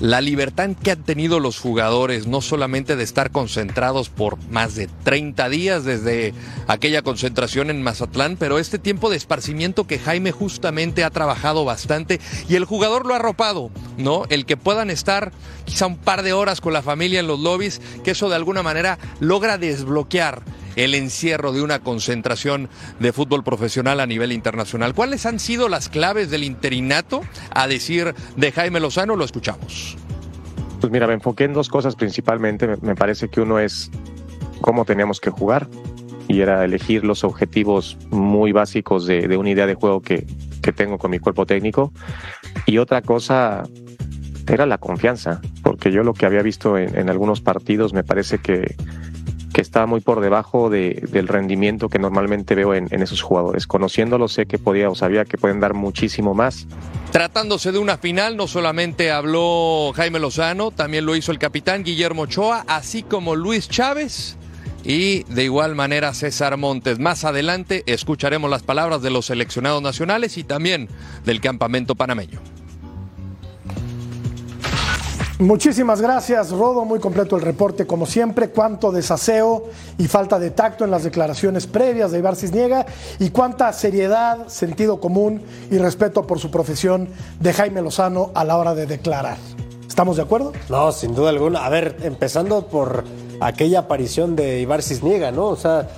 la 0.00 0.20
libertad 0.20 0.70
que 0.82 0.92
han 0.92 1.02
tenido 1.02 1.40
los 1.40 1.58
jugadores, 1.58 2.26
no 2.26 2.40
solamente 2.40 2.96
de 2.96 3.02
estar 3.02 3.30
concentrados 3.30 4.08
por 4.08 4.38
más 4.50 4.74
de 4.74 4.88
30 5.04 5.48
días 5.48 5.84
desde 5.84 6.34
aquella 6.66 7.02
concentración 7.02 7.70
en 7.70 7.82
Mazatlán, 7.82 8.36
pero 8.36 8.58
este 8.58 8.78
tiempo 8.78 9.10
de 9.10 9.16
esparcimiento 9.16 9.86
que 9.86 9.98
Jaime 9.98 10.32
justamente 10.32 11.04
ha 11.04 11.10
trabajado 11.10 11.64
bastante 11.64 12.20
y 12.48 12.54
el 12.54 12.64
jugador 12.64 13.06
lo 13.06 13.14
ha 13.14 13.18
arropado, 13.18 13.70
¿no? 13.96 14.24
El 14.28 14.46
que 14.46 14.56
puedan 14.56 14.90
estar 14.90 15.32
quizá 15.64 15.86
un 15.86 15.96
par 15.96 16.22
de 16.22 16.32
horas 16.32 16.60
con 16.60 16.72
la 16.72 16.82
familia 16.82 17.20
en 17.20 17.26
los 17.26 17.40
lobbies, 17.40 17.80
que 18.04 18.12
eso 18.12 18.28
de 18.28 18.36
alguna 18.36 18.62
manera 18.62 18.98
logra 19.20 19.58
desbloquear 19.58 20.42
el 20.78 20.94
encierro 20.94 21.52
de 21.52 21.60
una 21.60 21.80
concentración 21.80 22.68
de 23.00 23.12
fútbol 23.12 23.42
profesional 23.42 23.98
a 23.98 24.06
nivel 24.06 24.30
internacional. 24.30 24.94
¿Cuáles 24.94 25.26
han 25.26 25.40
sido 25.40 25.68
las 25.68 25.88
claves 25.88 26.30
del 26.30 26.44
interinato? 26.44 27.20
A 27.50 27.66
decir 27.66 28.14
de 28.36 28.52
Jaime 28.52 28.78
Lozano, 28.78 29.16
lo 29.16 29.24
escuchamos. 29.24 29.96
Pues 30.80 30.92
mira, 30.92 31.08
me 31.08 31.14
enfoqué 31.14 31.44
en 31.44 31.52
dos 31.52 31.68
cosas 31.68 31.96
principalmente. 31.96 32.68
Me, 32.80 32.94
parece 32.94 33.28
que 33.28 33.40
uno 33.40 33.58
es 33.58 33.90
cómo 34.60 34.84
teníamos 34.84 35.20
que 35.20 35.30
jugar 35.30 35.68
y 36.28 36.42
era 36.42 36.64
elegir 36.64 37.04
los 37.04 37.24
objetivos 37.24 37.98
muy 38.10 38.52
básicos 38.52 39.04
de, 39.04 39.26
de 39.26 39.36
una 39.36 39.50
idea 39.50 39.66
de 39.66 39.74
juego 39.74 40.00
que, 40.00 40.26
que 40.62 40.72
tengo 40.72 40.96
con 40.98 41.10
mi 41.10 41.18
cuerpo 41.18 41.44
técnico. 41.44 41.92
Y 42.66 42.78
otra 42.78 43.02
cosa 43.02 43.64
era 44.46 44.64
la 44.64 44.78
confianza, 44.78 45.40
porque 45.64 45.90
yo 45.90 46.04
lo 46.04 46.14
que 46.14 46.24
había 46.24 46.42
visto 46.42 46.78
en, 46.78 46.96
en 46.96 47.10
algunos 47.10 47.40
partidos 47.40 47.92
me 47.92 48.04
parece 48.04 48.38
que, 48.38 48.76
que 49.52 49.60
estaba 49.60 49.86
muy 49.86 50.00
por 50.00 50.20
debajo 50.20 50.70
de- 50.70 51.02
del 51.10 51.26
rendimiento 51.28 51.88
que 51.88 51.98
normalmente 51.98 52.54
veo 52.54 52.74
en, 52.74 52.88
en 52.90 53.02
esos 53.02 53.22
jugadores. 53.22 53.66
Conociéndolos 53.66 54.32
sé 54.32 54.46
que 54.46 54.58
podía 54.58 54.90
o 54.90 54.94
sabía 54.94 55.24
que 55.24 55.38
pueden 55.38 55.60
dar 55.60 55.74
muchísimo 55.74 56.34
más. 56.34 56.66
Tratándose 57.12 57.72
de 57.72 57.78
una 57.78 57.96
final, 57.98 58.36
no 58.36 58.46
solamente 58.46 59.10
habló 59.10 59.92
Jaime 59.96 60.18
Lozano, 60.18 60.70
también 60.70 61.06
lo 61.06 61.16
hizo 61.16 61.32
el 61.32 61.38
capitán 61.38 61.82
Guillermo 61.82 62.22
Ochoa, 62.22 62.64
así 62.68 63.02
como 63.02 63.34
Luis 63.36 63.68
Chávez 63.68 64.36
y 64.84 65.24
de 65.24 65.44
igual 65.44 65.74
manera 65.74 66.14
César 66.14 66.56
Montes. 66.56 66.98
Más 66.98 67.24
adelante 67.24 67.82
escucharemos 67.86 68.48
las 68.50 68.62
palabras 68.62 69.02
de 69.02 69.10
los 69.10 69.26
seleccionados 69.26 69.82
nacionales 69.82 70.38
y 70.38 70.44
también 70.44 70.88
del 71.24 71.40
campamento 71.40 71.94
panameño. 71.94 72.40
Muchísimas 75.38 76.00
gracias, 76.00 76.50
Rodo. 76.50 76.84
Muy 76.84 76.98
completo 76.98 77.36
el 77.36 77.42
reporte, 77.42 77.86
como 77.86 78.06
siempre. 78.06 78.48
Cuánto 78.48 78.90
desaseo 78.90 79.66
y 79.96 80.08
falta 80.08 80.40
de 80.40 80.50
tacto 80.50 80.84
en 80.84 80.90
las 80.90 81.04
declaraciones 81.04 81.68
previas 81.68 82.10
de 82.10 82.18
Ibar 82.18 82.34
Cisniega 82.34 82.86
y 83.20 83.30
cuánta 83.30 83.72
seriedad, 83.72 84.48
sentido 84.48 84.98
común 84.98 85.40
y 85.70 85.78
respeto 85.78 86.26
por 86.26 86.40
su 86.40 86.50
profesión 86.50 87.08
de 87.38 87.52
Jaime 87.52 87.82
Lozano 87.82 88.32
a 88.34 88.42
la 88.42 88.58
hora 88.58 88.74
de 88.74 88.86
declarar. 88.86 89.36
¿Estamos 89.86 90.16
de 90.16 90.22
acuerdo? 90.22 90.52
No, 90.68 90.90
sin 90.90 91.14
duda 91.14 91.30
alguna. 91.30 91.64
A 91.64 91.68
ver, 91.68 91.98
empezando 92.02 92.66
por 92.66 93.04
aquella 93.40 93.80
aparición 93.80 94.34
de 94.34 94.60
Ibar 94.60 94.82
Cisniega, 94.82 95.30
¿no? 95.30 95.46
O 95.46 95.56
sea, 95.56 95.88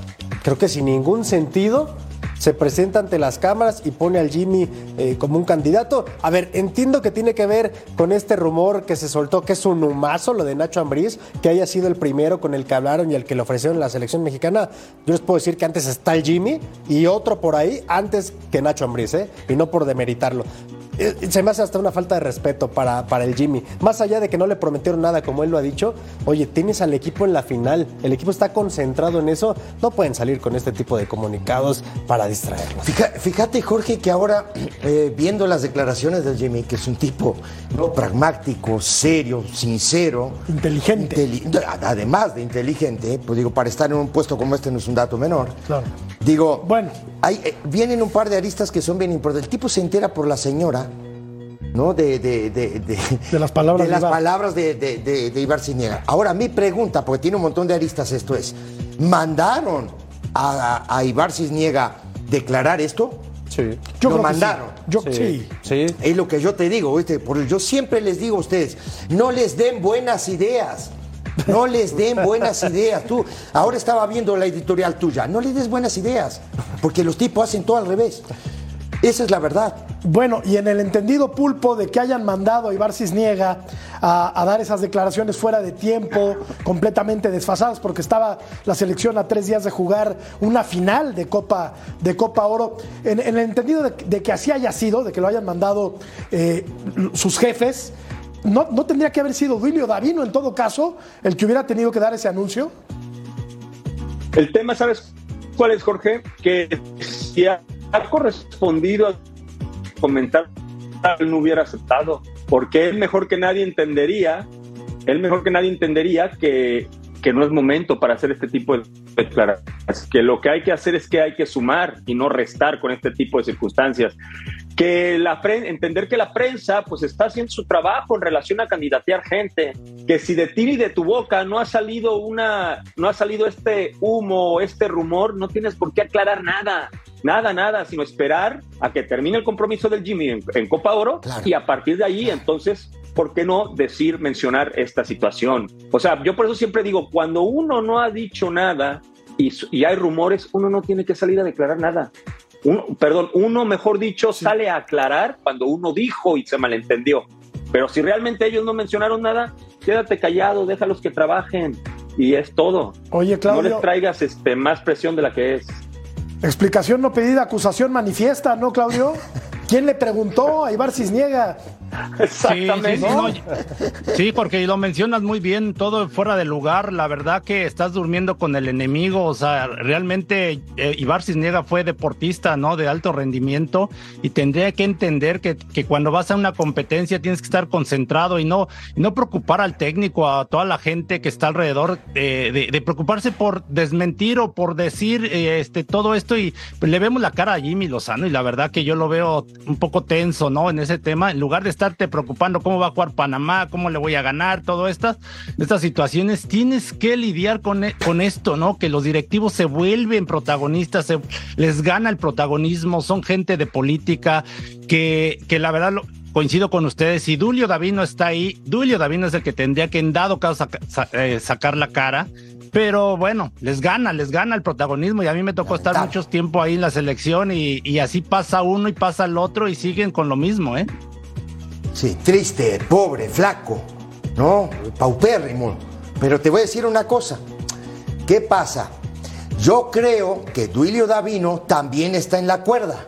creo 0.42 0.58
que 0.58 0.68
sin 0.68 0.84
ningún 0.84 1.24
sentido 1.24 1.96
se 2.40 2.54
presenta 2.54 2.98
ante 2.98 3.18
las 3.18 3.38
cámaras 3.38 3.82
y 3.84 3.90
pone 3.90 4.18
al 4.18 4.30
Jimmy 4.30 4.66
eh, 4.96 5.16
como 5.18 5.36
un 5.38 5.44
candidato. 5.44 6.06
A 6.22 6.30
ver, 6.30 6.48
entiendo 6.54 7.02
que 7.02 7.10
tiene 7.10 7.34
que 7.34 7.44
ver 7.44 7.72
con 7.96 8.12
este 8.12 8.34
rumor 8.34 8.86
que 8.86 8.96
se 8.96 9.08
soltó, 9.08 9.42
que 9.42 9.52
es 9.52 9.66
un 9.66 9.84
humazo, 9.84 10.32
lo 10.32 10.44
de 10.44 10.54
Nacho 10.54 10.80
Ambriz, 10.80 11.18
que 11.42 11.50
haya 11.50 11.66
sido 11.66 11.86
el 11.86 11.96
primero 11.96 12.40
con 12.40 12.54
el 12.54 12.64
que 12.64 12.74
hablaron 12.74 13.12
y 13.12 13.14
el 13.14 13.26
que 13.26 13.34
le 13.34 13.42
ofrecieron 13.42 13.78
la 13.78 13.90
selección 13.90 14.22
mexicana. 14.22 14.70
Yo 15.06 15.12
les 15.12 15.20
puedo 15.20 15.36
decir 15.36 15.58
que 15.58 15.66
antes 15.66 15.86
está 15.86 16.14
el 16.14 16.22
Jimmy 16.22 16.60
y 16.88 17.04
otro 17.04 17.42
por 17.42 17.56
ahí 17.56 17.84
antes 17.88 18.32
que 18.50 18.62
Nacho 18.62 18.86
Ambriz, 18.86 19.12
¿eh? 19.12 19.28
Y 19.46 19.54
no 19.54 19.70
por 19.70 19.84
demeritarlo. 19.84 20.44
Eh, 21.00 21.28
se 21.30 21.42
me 21.42 21.50
hace 21.50 21.62
hasta 21.62 21.78
una 21.78 21.90
falta 21.92 22.16
de 22.16 22.20
respeto 22.20 22.68
para, 22.68 23.06
para 23.06 23.24
el 23.24 23.34
Jimmy. 23.34 23.64
Más 23.80 24.00
allá 24.02 24.20
de 24.20 24.28
que 24.28 24.36
no 24.36 24.46
le 24.46 24.54
prometieron 24.56 25.00
nada, 25.00 25.22
como 25.22 25.42
él 25.44 25.50
lo 25.50 25.56
ha 25.56 25.62
dicho, 25.62 25.94
oye, 26.26 26.46
tienes 26.46 26.82
al 26.82 26.92
equipo 26.92 27.24
en 27.24 27.32
la 27.32 27.42
final, 27.42 27.86
el 28.02 28.12
equipo 28.12 28.30
está 28.30 28.52
concentrado 28.52 29.18
en 29.20 29.30
eso, 29.30 29.56
no 29.80 29.90
pueden 29.90 30.14
salir 30.14 30.40
con 30.40 30.54
este 30.54 30.72
tipo 30.72 30.98
de 30.98 31.08
comunicados 31.08 31.82
para 32.06 32.26
distraerlos. 32.26 32.84
Fíjate, 33.18 33.62
Jorge, 33.62 33.98
que 33.98 34.10
ahora, 34.10 34.52
eh, 34.82 35.12
viendo 35.16 35.46
las 35.46 35.62
declaraciones 35.62 36.24
del 36.24 36.36
Jimmy, 36.36 36.64
que 36.64 36.76
es 36.76 36.86
un 36.86 36.96
tipo 36.96 37.34
¿no? 37.76 37.92
pragmático, 37.92 38.80
serio, 38.80 39.42
sincero. 39.54 40.32
Inteligente. 40.48 41.16
inteli- 41.26 41.64
además 41.82 42.34
de 42.34 42.42
inteligente, 42.42 43.18
pues 43.24 43.36
digo, 43.38 43.50
para 43.50 43.68
estar 43.70 43.90
en 43.90 43.96
un 43.96 44.08
puesto 44.08 44.36
como 44.36 44.54
este 44.54 44.70
no 44.70 44.76
es 44.78 44.86
un 44.88 44.94
dato 44.94 45.16
menor. 45.16 45.48
Claro. 45.66 45.84
Digo, 46.20 46.62
Bueno. 46.68 46.90
hay, 47.22 47.36
eh, 47.42 47.54
vienen 47.64 48.02
un 48.02 48.10
par 48.10 48.28
de 48.28 48.36
aristas 48.36 48.70
que 48.70 48.82
son 48.82 48.98
bien 48.98 49.10
importantes. 49.10 49.44
El 49.46 49.50
tipo 49.50 49.70
se 49.70 49.80
entera 49.80 50.12
por 50.12 50.26
la 50.26 50.36
señora, 50.36 50.86
¿no? 51.74 51.94
De, 51.94 52.18
de, 52.18 52.50
de, 52.50 52.80
de- 52.80 52.98
De 53.30 53.38
las 53.38 53.52
palabras 53.52 53.80
de 53.82 53.86
de 53.86 53.92
las 53.92 54.00
Ibar. 54.00 54.12
palabras 54.12 54.54
de, 54.54 54.74
de, 54.74 54.98
de- 54.98 55.30
de 55.30 55.40
Ibar 55.40 55.60
Cisniega. 55.60 56.02
Ahora, 56.06 56.34
mi 56.34 56.48
pregunta, 56.48 57.04
porque 57.04 57.22
tiene 57.22 57.36
un 57.36 57.42
montón 57.42 57.66
de 57.66 57.74
aristas 57.74 58.10
esto 58.12 58.34
es, 58.34 58.54
¿mandaron 58.98 59.88
a, 60.34 60.84
a, 60.88 60.96
a 60.98 61.04
Ibar 61.04 61.32
Cisniega 61.32 61.96
declarar 62.30 62.80
esto? 62.80 63.10
Sí. 63.48 63.76
Yo 64.00 64.10
Lo 64.10 64.16
creo 64.16 64.22
que 64.28 64.34
sí. 64.34 64.40
mandaron. 64.40 64.66
Yo, 64.86 65.02
sí. 65.10 65.48
Sí. 65.62 65.86
Es 66.00 66.16
lo 66.16 66.28
que 66.28 66.40
yo 66.40 66.54
te 66.54 66.68
digo, 66.68 66.94
¿viste? 66.94 67.18
Porque 67.18 67.46
yo 67.48 67.58
siempre 67.58 68.00
les 68.00 68.20
digo 68.20 68.36
a 68.36 68.40
ustedes, 68.40 68.76
no 69.08 69.32
les 69.32 69.56
den 69.56 69.82
buenas 69.82 70.28
ideas. 70.28 70.90
No 71.46 71.66
les 71.66 71.96
den 71.96 72.22
buenas 72.24 72.62
ideas. 72.70 73.04
Tú, 73.04 73.24
ahora 73.52 73.76
estaba 73.76 74.06
viendo 74.06 74.36
la 74.36 74.46
editorial 74.46 74.96
tuya, 74.98 75.26
no 75.26 75.40
les 75.40 75.54
des 75.54 75.68
buenas 75.68 75.96
ideas, 75.96 76.40
porque 76.82 77.02
los 77.02 77.16
tipos 77.16 77.48
hacen 77.48 77.64
todo 77.64 77.76
al 77.78 77.86
revés. 77.86 78.22
Esa 79.02 79.24
es 79.24 79.30
la 79.30 79.38
verdad. 79.38 79.74
Bueno, 80.04 80.42
y 80.44 80.58
en 80.58 80.68
el 80.68 80.78
entendido 80.78 81.30
pulpo 81.30 81.74
de 81.74 81.88
que 81.88 82.00
hayan 82.00 82.22
mandado 82.22 82.68
a 82.68 82.74
Ibar 82.74 82.92
Cisniega 82.92 83.64
a, 84.00 84.38
a 84.38 84.44
dar 84.44 84.60
esas 84.60 84.82
declaraciones 84.82 85.38
fuera 85.38 85.62
de 85.62 85.72
tiempo, 85.72 86.36
completamente 86.64 87.30
desfasadas, 87.30 87.80
porque 87.80 88.02
estaba 88.02 88.38
la 88.66 88.74
selección 88.74 89.16
a 89.16 89.26
tres 89.26 89.46
días 89.46 89.64
de 89.64 89.70
jugar 89.70 90.16
una 90.40 90.64
final 90.64 91.14
de 91.14 91.28
Copa, 91.28 91.74
de 92.00 92.14
Copa 92.14 92.46
Oro. 92.46 92.76
En, 93.02 93.20
en 93.20 93.28
el 93.28 93.38
entendido 93.38 93.82
de, 93.82 93.90
de 93.90 94.22
que 94.22 94.32
así 94.32 94.50
haya 94.50 94.70
sido, 94.70 95.02
de 95.02 95.12
que 95.12 95.20
lo 95.20 95.28
hayan 95.28 95.46
mandado 95.46 95.94
eh, 96.30 96.66
sus 97.14 97.38
jefes, 97.38 97.94
¿no, 98.44 98.68
¿no 98.70 98.84
tendría 98.84 99.10
que 99.10 99.20
haber 99.20 99.32
sido 99.32 99.56
Duilio 99.56 99.86
Davino 99.86 100.22
en 100.22 100.30
todo 100.30 100.54
caso 100.54 100.98
el 101.22 101.36
que 101.36 101.46
hubiera 101.46 101.66
tenido 101.66 101.90
que 101.90 102.00
dar 102.00 102.12
ese 102.12 102.28
anuncio? 102.28 102.70
El 104.36 104.52
tema, 104.52 104.74
¿sabes 104.74 105.12
cuál 105.56 105.70
es, 105.70 105.82
Jorge? 105.82 106.22
Que 106.42 106.80
si 107.00 107.46
ha, 107.92 108.10
correspondido 108.10 109.08
a 109.08 109.18
comentar, 110.00 110.48
él 111.18 111.30
no 111.30 111.38
hubiera 111.38 111.62
aceptado, 111.62 112.22
porque 112.48 112.88
él 112.88 112.98
mejor 112.98 113.28
que 113.28 113.36
nadie 113.36 113.62
entendería, 113.62 114.46
él 115.06 115.18
mejor 115.20 115.42
que 115.42 115.50
nadie 115.50 115.70
entendería 115.70 116.30
que, 116.30 116.88
que 117.20 117.32
no 117.32 117.44
es 117.44 117.50
momento 117.50 118.00
para 118.00 118.14
hacer 118.14 118.30
este 118.30 118.48
tipo 118.48 118.76
de 118.76 118.84
declaraciones, 119.16 120.08
que 120.10 120.22
lo 120.22 120.40
que 120.40 120.50
hay 120.50 120.62
que 120.62 120.72
hacer 120.72 120.94
es 120.94 121.08
que 121.08 121.20
hay 121.20 121.34
que 121.34 121.46
sumar 121.46 121.96
y 122.06 122.14
no 122.14 122.28
restar 122.28 122.80
con 122.80 122.90
este 122.90 123.10
tipo 123.10 123.38
de 123.38 123.44
circunstancias. 123.44 124.16
Que 124.76 125.18
la 125.18 125.40
entender 125.44 126.08
que 126.08 126.16
la 126.16 126.32
prensa 126.32 126.82
pues 126.82 127.02
está 127.02 127.26
haciendo 127.26 127.50
su 127.50 127.66
trabajo 127.66 128.16
en 128.16 128.22
relación 128.22 128.60
a 128.60 128.66
candidatear 128.66 129.22
gente, 129.22 129.72
que 130.06 130.18
si 130.18 130.34
de 130.34 130.46
ti 130.46 130.70
y 130.70 130.76
de 130.76 130.88
tu 130.88 131.04
boca 131.04 131.44
no 131.44 131.58
ha 131.58 131.66
salido 131.66 132.16
una, 132.16 132.82
no 132.96 133.08
ha 133.08 133.12
salido 133.12 133.46
este 133.46 133.92
humo, 134.00 134.60
este 134.60 134.88
rumor, 134.88 135.36
no 135.36 135.48
tienes 135.48 135.74
por 135.74 135.92
qué 135.92 136.02
aclarar 136.02 136.42
nada, 136.42 136.88
nada, 137.22 137.52
nada, 137.52 137.84
sino 137.84 138.02
esperar 138.02 138.62
a 138.80 138.92
que 138.92 139.02
termine 139.02 139.38
el 139.38 139.44
compromiso 139.44 139.88
del 139.88 140.02
Jimmy 140.04 140.30
en, 140.30 140.40
en 140.54 140.68
Copa 140.68 140.92
Oro 140.94 141.20
Claro. 141.20 141.42
y 141.44 141.52
a 141.54 141.66
partir 141.66 141.96
de 141.98 142.04
ahí 142.04 142.30
entonces, 142.30 142.90
¿por 143.14 143.34
qué 143.34 143.44
no 143.44 143.74
decir, 143.74 144.18
mencionar 144.18 144.72
esta 144.76 145.04
situación? 145.04 145.66
O 145.90 145.98
sea, 146.00 146.22
yo 146.22 146.34
por 146.36 146.46
eso 146.46 146.54
siempre 146.54 146.82
digo, 146.82 147.10
cuando 147.10 147.42
uno 147.42 147.82
no 147.82 148.00
ha 148.00 148.10
dicho 148.10 148.50
nada 148.50 149.00
y, 149.38 149.52
y 149.70 149.84
hay 149.84 149.96
rumores, 149.96 150.48
uno 150.52 150.68
no 150.70 150.82
tiene 150.82 151.04
que 151.04 151.14
salir 151.14 151.38
a 151.40 151.44
declarar 151.44 151.78
nada. 151.80 152.10
Uno, 152.64 152.86
perdón, 152.98 153.30
uno, 153.32 153.64
mejor 153.64 153.98
dicho, 153.98 154.32
sale 154.34 154.68
a 154.68 154.76
aclarar 154.76 155.38
cuando 155.42 155.64
uno 155.66 155.92
dijo 155.94 156.36
y 156.36 156.44
se 156.44 156.58
malentendió. 156.58 157.24
Pero 157.72 157.88
si 157.88 158.02
realmente 158.02 158.44
ellos 158.46 158.64
no 158.64 158.74
mencionaron 158.74 159.22
nada, 159.22 159.54
quédate 159.84 160.18
callado, 160.18 160.66
déjalos 160.66 161.00
que 161.00 161.10
trabajen 161.10 161.78
y 162.18 162.34
es 162.34 162.52
todo. 162.54 162.92
Oye, 163.12 163.34
No 163.34 163.40
Claudio. 163.40 163.62
les 163.70 163.80
traigas 163.80 164.20
este, 164.20 164.56
más 164.56 164.80
presión 164.82 165.16
de 165.16 165.22
la 165.22 165.32
que 165.32 165.54
es. 165.54 165.68
Explicación 166.42 167.02
no 167.02 167.12
pedida, 167.12 167.42
acusación 167.42 167.92
manifiesta, 167.92 168.56
¿no, 168.56 168.72
Claudio? 168.72 169.12
¿Quién 169.68 169.84
le 169.84 169.94
preguntó 169.94 170.64
a 170.64 170.72
Ibar 170.72 170.90
Cisniega? 170.90 171.58
Exactamente. 172.18 172.96
Sí, 172.96 173.02
sí, 173.02 173.08
sí, 173.08 173.92
no, 174.06 174.14
sí, 174.14 174.32
porque 174.32 174.66
lo 174.66 174.76
mencionas 174.76 175.22
muy 175.22 175.40
bien, 175.40 175.74
todo 175.74 176.08
fuera 176.08 176.36
de 176.36 176.44
lugar. 176.44 176.92
La 176.92 177.06
verdad 177.06 177.42
que 177.42 177.64
estás 177.66 177.92
durmiendo 177.92 178.38
con 178.38 178.54
el 178.56 178.68
enemigo. 178.68 179.24
O 179.24 179.34
sea, 179.34 179.66
realmente 179.66 180.60
eh, 180.76 180.94
Ibar 180.98 181.22
Cisniega 181.22 181.62
fue 181.62 181.84
deportista, 181.84 182.56
¿no? 182.56 182.76
De 182.76 182.88
alto 182.88 183.12
rendimiento 183.12 183.90
y 184.22 184.30
tendría 184.30 184.72
que 184.72 184.84
entender 184.84 185.40
que, 185.40 185.56
que 185.56 185.84
cuando 185.84 186.10
vas 186.10 186.30
a 186.30 186.36
una 186.36 186.52
competencia 186.52 187.20
tienes 187.20 187.40
que 187.40 187.46
estar 187.46 187.68
concentrado 187.68 188.38
y 188.38 188.44
no, 188.44 188.68
y 188.94 189.00
no 189.00 189.14
preocupar 189.14 189.60
al 189.60 189.76
técnico, 189.76 190.28
a 190.28 190.44
toda 190.44 190.64
la 190.64 190.78
gente 190.78 191.20
que 191.20 191.28
está 191.28 191.48
alrededor, 191.48 191.98
eh, 192.14 192.50
de, 192.52 192.68
de 192.70 192.80
preocuparse 192.80 193.32
por 193.32 193.64
desmentir 193.66 194.38
o 194.38 194.52
por 194.52 194.74
decir 194.74 195.24
eh, 195.24 195.60
este, 195.60 195.84
todo 195.84 196.14
esto. 196.14 196.36
Y 196.36 196.54
pues, 196.78 196.90
le 196.90 196.98
vemos 196.98 197.22
la 197.22 197.30
cara 197.32 197.54
a 197.54 197.60
Jimmy 197.60 197.88
Lozano 197.88 198.26
y 198.26 198.30
la 198.30 198.42
verdad 198.42 198.70
que 198.70 198.84
yo 198.84 198.94
lo 198.94 199.08
veo 199.08 199.46
un 199.66 199.76
poco 199.76 200.04
tenso, 200.04 200.50
¿no? 200.50 200.70
En 200.70 200.78
ese 200.78 200.98
tema, 200.98 201.30
en 201.30 201.40
lugar 201.40 201.64
de 201.64 201.70
estarte 201.80 202.08
preocupando 202.08 202.60
cómo 202.60 202.78
va 202.78 202.88
a 202.88 202.90
jugar 202.90 203.12
Panamá, 203.12 203.68
cómo 203.70 203.88
le 203.88 203.98
voy 203.98 204.14
a 204.14 204.20
ganar, 204.20 204.60
todas 204.60 204.90
estas, 204.90 205.16
estas 205.58 205.80
situaciones, 205.80 206.46
tienes 206.46 206.92
que 206.92 207.16
lidiar 207.16 207.62
con, 207.62 207.84
e- 207.84 207.94
con 208.04 208.20
esto, 208.20 208.58
¿no? 208.58 208.76
Que 208.76 208.90
los 208.90 209.02
directivos 209.02 209.54
se 209.54 209.64
vuelven 209.64 210.26
protagonistas, 210.26 211.06
se- 211.06 211.20
les 211.56 211.80
gana 211.80 212.10
el 212.10 212.18
protagonismo, 212.18 213.00
son 213.00 213.22
gente 213.22 213.56
de 213.56 213.64
política 213.66 214.44
que, 214.88 215.38
que 215.48 215.58
la 215.58 215.70
verdad 215.70 215.92
lo- 215.92 216.06
coincido 216.34 216.68
con 216.68 216.84
ustedes, 216.84 217.22
si 217.22 217.36
Dulio 217.36 217.66
Davino 217.66 218.02
está 218.02 218.26
ahí, 218.26 218.60
Dulio 218.66 218.98
Davino 218.98 219.26
es 219.26 219.32
el 219.34 219.42
que 219.42 219.54
tendría 219.54 219.88
que 219.88 220.00
en 220.00 220.12
dado 220.12 220.38
caso 220.38 220.56
saca- 220.56 220.80
sa- 220.86 221.08
eh, 221.14 221.40
sacar 221.40 221.78
la 221.78 221.88
cara. 221.88 222.26
Pero 222.72 223.16
bueno, 223.16 223.50
les 223.60 223.80
gana, 223.80 224.12
les 224.12 224.30
gana 224.30 224.54
el 224.54 224.62
protagonismo 224.62 225.24
y 225.24 225.26
a 225.26 225.34
mí 225.34 225.42
me 225.42 225.52
tocó 225.52 225.74
estar 225.74 225.92
mucho 226.06 226.22
tiempo 226.22 226.62
ahí 226.62 226.74
en 226.74 226.80
la 226.82 226.92
selección 226.92 227.50
y, 227.50 227.80
y 227.82 227.98
así 227.98 228.20
pasa 228.20 228.62
uno 228.62 228.88
y 228.88 228.92
pasa 228.92 229.24
el 229.24 229.38
otro 229.38 229.66
y 229.66 229.74
siguen 229.74 230.12
con 230.12 230.28
lo 230.28 230.36
mismo, 230.36 230.76
¿eh? 230.76 230.86
Sí, 231.92 232.16
triste, 232.22 232.78
pobre, 232.88 233.28
flaco, 233.28 233.78
¿no? 234.36 234.70
Paupérrimo. 234.98 235.76
Pero 236.20 236.40
te 236.40 236.50
voy 236.50 236.60
a 236.60 236.62
decir 236.62 236.86
una 236.86 237.06
cosa. 237.06 237.38
¿Qué 238.26 238.40
pasa? 238.40 238.90
Yo 239.60 239.90
creo 239.90 240.44
que 240.54 240.68
Duilio 240.68 241.06
Davino 241.06 241.60
también 241.66 242.14
está 242.14 242.38
en 242.38 242.46
la 242.46 242.62
cuerda. 242.62 243.06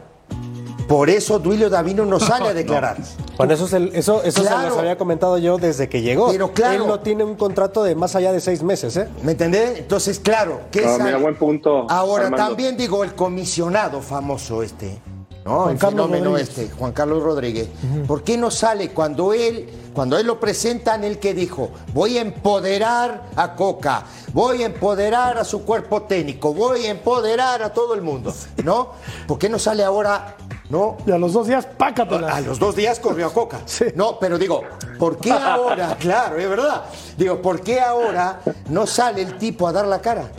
Por 0.88 1.08
eso 1.08 1.38
Duilio 1.38 1.70
Davino 1.70 2.04
no 2.04 2.18
sale 2.20 2.48
a 2.48 2.54
declarar. 2.54 2.98
Bueno, 3.38 3.54
eso, 3.54 3.64
es 3.66 3.72
el- 3.72 3.94
eso, 3.94 4.22
eso 4.22 4.42
se 4.42 4.50
les 4.50 4.76
había 4.76 4.98
comentado 4.98 5.38
yo 5.38 5.56
desde 5.56 5.88
que 5.88 6.02
llegó. 6.02 6.30
Pero 6.30 6.52
claro. 6.52 6.82
Él 6.82 6.86
no 6.88 7.00
tiene 7.00 7.24
un 7.24 7.36
contrato 7.36 7.82
de 7.82 7.94
más 7.94 8.14
allá 8.14 8.32
de 8.32 8.40
seis 8.40 8.62
meses, 8.62 8.96
¿eh? 8.96 9.08
¿Me 9.22 9.32
entendés? 9.32 9.78
Entonces, 9.78 10.18
claro, 10.18 10.60
¿qué 10.70 10.82
No, 10.82 10.92
sale? 10.92 11.04
mira, 11.04 11.16
buen 11.18 11.36
punto, 11.38 11.86
Ahora, 11.88 12.26
Armando. 12.26 12.46
también 12.48 12.76
digo, 12.76 13.04
el 13.04 13.14
comisionado 13.14 14.02
famoso 14.02 14.62
este, 14.62 14.98
¿no? 15.44 15.60
Juan 15.62 15.72
el 15.72 15.78
Carlos 15.78 16.06
fenómeno 16.06 16.30
Rodríguez. 16.30 16.48
este, 16.58 16.76
Juan 16.76 16.92
Carlos 16.92 17.22
Rodríguez. 17.22 17.68
¿Por 18.06 18.22
qué 18.22 18.36
no 18.36 18.50
sale 18.50 18.90
cuando 18.90 19.32
él, 19.32 19.68
cuando 19.92 20.18
él 20.18 20.26
lo 20.26 20.38
presentan, 20.38 21.04
él 21.04 21.18
que 21.18 21.34
dijo, 21.34 21.70
voy 21.92 22.18
a 22.18 22.22
empoderar 22.22 23.30
a 23.36 23.54
Coca, 23.54 24.04
voy 24.32 24.62
a 24.62 24.66
empoderar 24.66 25.38
a 25.38 25.44
su 25.44 25.64
cuerpo 25.64 26.02
técnico, 26.02 26.54
voy 26.54 26.86
a 26.86 26.90
empoderar 26.90 27.62
a 27.62 27.72
todo 27.72 27.94
el 27.94 28.02
mundo, 28.02 28.34
¿no? 28.64 28.90
¿Por 29.26 29.38
qué 29.38 29.48
no 29.48 29.58
sale 29.58 29.84
ahora 29.84 30.36
¿no? 30.72 30.96
Y 31.06 31.10
a 31.10 31.18
los 31.18 31.34
dos 31.34 31.46
días, 31.46 31.66
pácatelas. 31.66 32.32
A 32.34 32.40
los 32.40 32.58
dos 32.58 32.74
días 32.74 32.98
corrió 32.98 33.26
a 33.26 33.32
Coca. 33.32 33.60
No, 33.94 34.18
pero 34.18 34.38
digo, 34.38 34.62
¿por 34.98 35.18
qué 35.18 35.30
ahora? 35.30 35.96
claro, 36.00 36.38
es 36.38 36.48
verdad. 36.48 36.84
Digo, 37.18 37.42
¿por 37.42 37.60
qué 37.60 37.78
ahora 37.78 38.40
no 38.70 38.86
sale 38.86 39.20
el 39.20 39.36
tipo 39.36 39.68
a 39.68 39.72
dar 39.72 39.86
la 39.86 40.00
cara? 40.00 40.30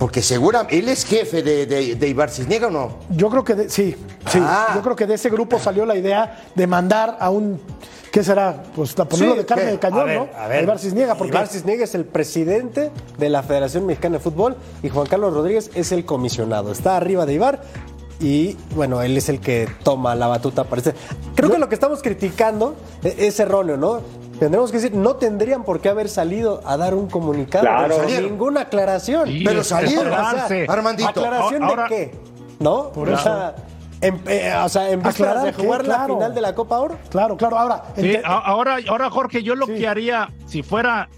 Porque 0.00 0.22
seguramente, 0.22 0.78
él 0.78 0.88
es 0.88 1.04
jefe 1.04 1.42
de, 1.42 1.66
de, 1.66 1.94
de 1.94 2.08
Ibar 2.08 2.30
Cisniega 2.30 2.68
o 2.68 2.70
no? 2.70 2.96
Yo 3.10 3.28
creo 3.28 3.44
que 3.44 3.54
de- 3.54 3.68
sí, 3.70 3.94
sí. 4.30 4.38
Ah. 4.42 4.72
Yo 4.74 4.80
creo 4.80 4.96
que 4.96 5.06
de 5.06 5.14
ese 5.14 5.28
grupo 5.28 5.58
salió 5.58 5.84
la 5.84 5.94
idea 5.94 6.42
de 6.54 6.66
mandar 6.66 7.18
a 7.20 7.28
un. 7.30 7.60
¿Qué 8.10 8.24
será? 8.24 8.62
Pues 8.74 8.98
a 8.98 9.04
ponerlo 9.04 9.34
Sí, 9.34 9.38
de 9.40 9.46
carne 9.46 9.64
¿qué? 9.66 9.70
de 9.72 9.78
cañón, 9.78 10.00
A 10.00 10.04
ver, 10.04 10.18
¿no? 10.18 10.28
A 10.36 10.48
ver, 10.48 10.62
Ibar 10.64 10.78
Cisniega, 10.78 11.14
porque 11.16 11.32
Ibar 11.32 11.46
Cisniega 11.48 11.84
es 11.84 11.94
el 11.94 12.06
presidente 12.06 12.90
de 13.18 13.28
la 13.28 13.42
Federación 13.42 13.84
Mexicana 13.86 14.16
de 14.16 14.20
Fútbol 14.24 14.56
y 14.82 14.88
Juan 14.88 15.06
Carlos 15.06 15.32
Rodríguez 15.34 15.70
es 15.74 15.92
el 15.92 16.04
comisionado. 16.06 16.72
Está 16.72 16.96
arriba 16.96 17.26
de 17.26 17.34
Ibar 17.34 17.60
y, 18.20 18.56
bueno, 18.74 19.02
él 19.02 19.16
es 19.18 19.28
el 19.28 19.38
que 19.38 19.68
toma 19.84 20.14
la 20.16 20.26
batuta. 20.28 20.64
Parece. 20.64 20.94
Creo 21.36 21.52
que 21.52 21.58
lo 21.58 21.68
que 21.68 21.74
estamos 21.74 22.02
criticando 22.02 22.74
e- 23.04 23.14
es 23.28 23.38
erróneo, 23.38 23.76
¿no? 23.76 24.00
Tendremos 24.40 24.72
que 24.72 24.78
decir, 24.78 24.94
no 24.96 25.14
tendrían 25.16 25.62
por 25.64 25.80
qué 25.80 25.90
haber 25.90 26.08
salido 26.08 26.62
a 26.64 26.76
dar 26.78 26.94
un 26.94 27.08
comunicado. 27.08 27.62
Claro. 27.64 27.94
Salieron. 27.96 28.24
ninguna 28.30 28.62
aclaración. 28.62 29.28
Sí, 29.28 29.42
Pero 29.44 29.62
salieron. 29.62 30.12
Armandito. 30.68 31.08
¿Aclaración 31.10 31.62
Ahora- 31.62 31.82
de 31.84 31.88
qué? 31.90 32.14
¿No? 32.58 32.88
Por 32.90 33.10
o 33.10 33.12
eso. 33.14 33.22
sea, 33.22 33.54
en, 34.00 34.18
eh, 34.26 34.52
o 34.64 34.68
sea, 34.70 34.90
en 34.90 35.06
Aclarar 35.06 35.44
de 35.44 35.52
jugar 35.52 35.86
la 35.86 35.94
claro. 35.96 36.14
final 36.16 36.34
de 36.34 36.40
la 36.40 36.54
Copa 36.54 36.78
Oro. 36.80 36.96
Claro, 37.10 37.36
claro. 37.36 37.58
Ahora, 37.58 37.84
Sí, 37.96 38.16
ahora, 38.24 38.78
ahora, 38.88 39.10
Jorge, 39.10 39.42
yo 39.42 39.54
lo 39.54 39.66
Sí. 39.66 39.74
que 39.74 39.86
haría, 39.88 40.30
si 40.46 40.62
fuera, 40.62 41.10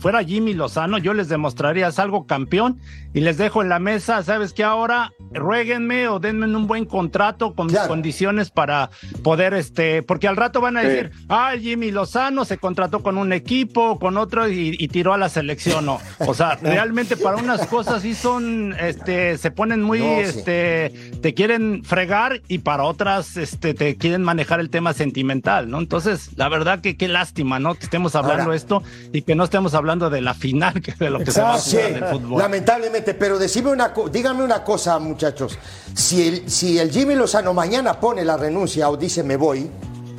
fuera 0.00 0.24
Jimmy 0.24 0.54
Lozano, 0.54 0.96
yo 0.96 1.12
les 1.12 1.28
demostraría 1.28 1.92
salgo 1.92 2.26
campeón 2.26 2.80
y 3.14 3.20
les 3.20 3.36
dejo 3.38 3.62
en 3.62 3.68
la 3.68 3.78
mesa, 3.78 4.22
¿sabes 4.22 4.52
qué? 4.52 4.64
Ahora 4.64 5.12
ruéguenme 5.32 6.08
o 6.08 6.18
denme 6.18 6.46
un 6.46 6.66
buen 6.66 6.84
contrato 6.84 7.54
con 7.54 7.66
mis 7.68 7.78
condiciones 7.80 8.50
para 8.50 8.90
poder, 9.22 9.54
este, 9.54 10.02
porque 10.02 10.28
al 10.28 10.36
rato 10.36 10.60
van 10.60 10.76
a 10.76 10.82
Sí. 10.82 10.88
decir, 10.88 11.10
ah, 11.28 11.52
Jimmy 11.58 11.90
Lozano 11.90 12.44
se 12.44 12.58
contrató 12.58 13.02
con 13.02 13.18
un 13.18 13.32
equipo, 13.32 13.98
con 13.98 14.16
otro 14.16 14.48
y, 14.48 14.76
y 14.78 14.88
tiró 14.88 15.12
a 15.14 15.18
la 15.18 15.28
selección, 15.28 15.86
no. 15.86 16.00
O 16.20 16.34
sea, 16.34 16.56
realmente 16.62 17.16
para 17.16 17.36
unas 17.36 17.66
cosas 17.66 18.02
sí 18.02 18.14
son, 18.14 18.74
este, 18.78 19.38
se 19.38 19.50
ponen 19.50 19.82
muy, 19.82 20.00
No, 20.00 20.04
sí. 20.06 20.20
este, 20.38 20.90
te 21.20 21.34
quieren 21.34 21.82
fregar 21.84 22.42
y 22.48 22.58
para 22.58 22.84
otras, 22.84 23.36
este, 23.36 23.74
te 23.74 23.96
quieren 23.96 24.22
manejar 24.22 24.60
el 24.60 24.70
tema 24.70 24.92
sentimental, 24.92 25.70
¿no? 25.70 25.78
Entonces, 25.78 26.30
la 26.36 26.48
verdad 26.48 26.80
que 26.80 26.96
qué 26.96 27.08
lástima, 27.08 27.58
¿no? 27.58 27.74
Que 27.74 27.84
estemos 27.84 28.14
hablando 28.14 28.44
Ahora. 28.44 28.56
esto 28.56 28.82
y 29.12 29.22
que 29.22 29.34
no 29.34 29.44
estemos 29.44 29.74
hablando 29.74 30.10
de 30.10 30.20
la 30.20 30.34
final, 30.34 30.74
que 30.82 30.92
de 30.92 31.10
lo 31.10 31.18
que 31.20 31.30
se 31.30 31.40
va 31.42 31.54
a 31.54 31.58
jugar 31.58 31.62
Sí, 31.62 31.76
en 31.78 31.96
el 31.96 32.04
fútbol. 32.04 32.38
lamentablemente, 32.38 33.01
pero 33.02 33.38
decime 33.38 33.70
una 33.70 33.92
díganme 34.10 34.42
una 34.44 34.62
cosa, 34.64 34.98
muchachos. 34.98 35.58
Si 35.94 36.26
el, 36.28 36.50
si 36.50 36.78
el 36.78 36.90
Jimmy 36.90 37.14
Lozano 37.14 37.52
mañana 37.52 37.98
pone 38.00 38.24
la 38.24 38.36
renuncia 38.36 38.88
o 38.88 38.96
dice 38.96 39.22
me 39.22 39.36
voy, 39.36 39.70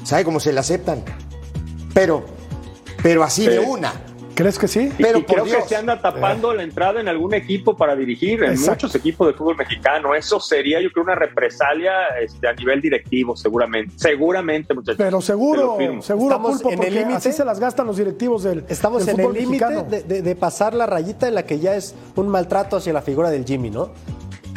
¿sabe 0.04 0.24
cómo 0.24 0.40
se 0.40 0.52
la 0.54 0.62
aceptan? 0.62 1.04
Pero, 1.94 2.26
pero 3.02 3.24
así 3.24 3.46
de 3.48 3.60
Sí. 3.60 3.66
una. 3.68 3.94
¿Crees 4.36 4.58
que 4.60 4.68
sí? 4.68 4.92
Pero 4.98 5.20
y 5.20 5.24
creo 5.24 5.46
Dios. 5.46 5.64
que 5.64 5.70
se 5.70 5.76
anda 5.76 6.00
tapando 6.02 6.54
la 6.54 6.64
entrada 6.64 7.00
en 7.02 7.08
algún 7.08 7.34
equipo 7.34 7.76
para 7.78 7.96
dirigir, 7.96 8.44
en 8.44 8.52
Exacto. 8.52 8.88
muchos 8.88 8.96
equipos 8.96 9.28
de 9.28 9.34
fútbol 9.34 9.56
mexicano. 9.58 10.16
Eso 10.16 10.40
sería, 10.40 10.82
yo 10.82 10.92
creo, 10.92 11.04
una 11.04 11.16
represalia 11.16 12.08
este, 12.22 12.48
a 12.48 12.54
nivel 12.54 12.82
directivo, 12.82 13.36
seguramente. 13.36 13.94
Seguramente, 13.98 14.74
muchachos. 14.74 14.98
Pero 14.98 15.22
seguro, 15.22 15.78
seguro, 16.02 16.36
Estamos 16.36 16.52
Pulpo, 16.62 16.68
en 16.70 16.74
el 16.74 16.78
porque 16.80 16.92
límite. 16.92 17.14
así 17.18 17.32
se 17.34 17.46
las 17.46 17.60
gastan 17.60 17.88
los 17.88 17.98
directivos 17.98 18.44
del 18.44 18.64
Estamos 18.70 19.06
del 19.06 19.16
en 19.16 19.20
el 19.22 19.26
fútbol 19.28 19.42
límite 19.42 20.04
de- 20.04 20.22
de 20.22 20.36
pasar 20.36 20.74
la 20.74 20.86
rayita 20.86 21.28
en 21.28 21.36
la 21.36 21.44
que 21.46 21.60
ya 21.60 21.76
es 21.76 21.96
un 22.16 22.28
maltrato 22.28 22.78
hacia 22.78 22.94
la 22.94 23.02
figura 23.02 23.30
del 23.30 23.46
Jimmy, 23.46 23.70
¿no? 23.70 23.92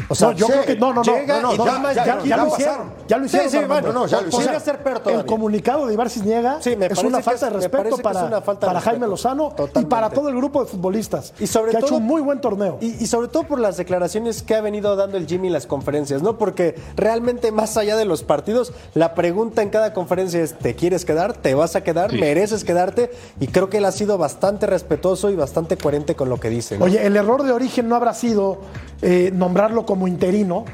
O 0.08 0.14
No, 0.20 0.32
yo 0.32 0.46
sí, 0.46 0.52
creo 0.52 0.64
que 0.66 0.76
no, 0.76 0.92
no, 0.92 1.02
no, 1.02 1.16
llega 1.16 1.40
no, 1.40 1.54
no, 1.56 1.64
ya, 1.64 1.92
ya- 1.94 2.04
ya 2.04 2.24
ya 2.24 2.36
lo 2.36 2.46
hicieron, 2.48 2.90
ya 3.08 3.16
lo 3.18 3.22
Sí, 3.24 3.26
hicieron. 3.28 3.50
sí, 3.50 3.56
Armando. 3.56 3.82
bueno, 3.92 4.00
no, 4.00 4.06
ya 4.06 4.20
lo 4.20 4.30
sea, 4.30 4.40
hicieron. 4.40 4.60
ser. 4.62 5.12
El 5.12 5.26
comunicado 5.26 5.86
de 5.86 5.94
Ibar 5.94 6.10
Cisniega 6.10 6.58
Sí, 6.62 6.76
me 6.76 6.86
es 6.86 6.98
una 7.02 7.20
falta 7.22 7.34
es- 7.34 7.40
de 7.40 7.50
me 7.50 7.56
respeto 7.82 7.98
para, 7.98 8.20
es 8.20 8.26
una 8.26 8.40
falta 8.40 8.66
de 8.66 8.70
para 8.70 8.80
Jaime. 8.80 9.06
Lozano 9.06 9.52
y 9.74 9.84
para 9.86 10.10
todo 10.10 10.28
el 10.28 10.36
grupo 10.36 10.62
de 10.64 10.70
futbolistas 10.70 11.32
Y 11.40 11.46
sobre 11.46 11.70
que 11.72 11.78
ha 11.78 11.80
todo- 11.80 11.88
hecho 11.88 11.96
un 11.96 12.04
muy 12.04 12.22
buen 12.22 12.40
torneo. 12.40 12.78
Y, 12.80 13.02
y 13.02 13.06
sobre 13.06 13.28
todo 13.28 13.44
por 13.44 13.58
las 13.58 13.76
declaraciones 13.76 14.42
que 14.42 14.54
ha 14.54 14.60
venido 14.60 14.94
dando 14.96 15.16
el 15.16 15.26
Jimmy 15.26 15.48
en 15.48 15.52
las 15.54 15.66
conferencias, 15.66 16.22
¿no? 16.22 16.38
Porque 16.38 16.76
realmente 16.96 17.50
más 17.52 17.76
allá 17.76 17.96
de 17.96 18.04
los 18.04 18.22
partidos, 18.22 18.72
la 18.94 19.14
pregunta 19.14 19.62
en 19.62 19.70
cada 19.70 19.92
conferencia 19.92 20.40
es, 20.42 20.56
¿te 20.58 20.74
quieres 20.76 21.04
quedar? 21.04 21.32
¿Te 21.34 21.54
vas 21.54 21.74
a 21.76 21.82
quedar? 21.82 22.12
¿Mereces 22.12 22.64
quedarte? 22.64 23.10
Y 23.40 23.48
creo 23.48 23.70
que 23.70 23.78
él 23.78 23.84
ha 23.84 23.92
sido 23.92 24.18
bastante 24.18 24.66
respetuoso 24.66 25.30
y 25.30 25.36
bastante 25.36 25.76
coherente 25.76 26.14
con 26.14 26.28
lo 26.28 26.38
que 26.38 26.48
dice. 26.50 26.78
¿no? 26.78 26.84
Oye, 26.84 27.04
el 27.06 27.16
error 27.16 27.42
de 27.42 27.52
origen 27.52 27.88
no 27.88 27.96
habrá 27.96 28.12
sido 28.14 28.58
eh, 29.02 29.30
nombrarlo 29.34 29.84
como 29.86 29.95
interino 30.06 30.64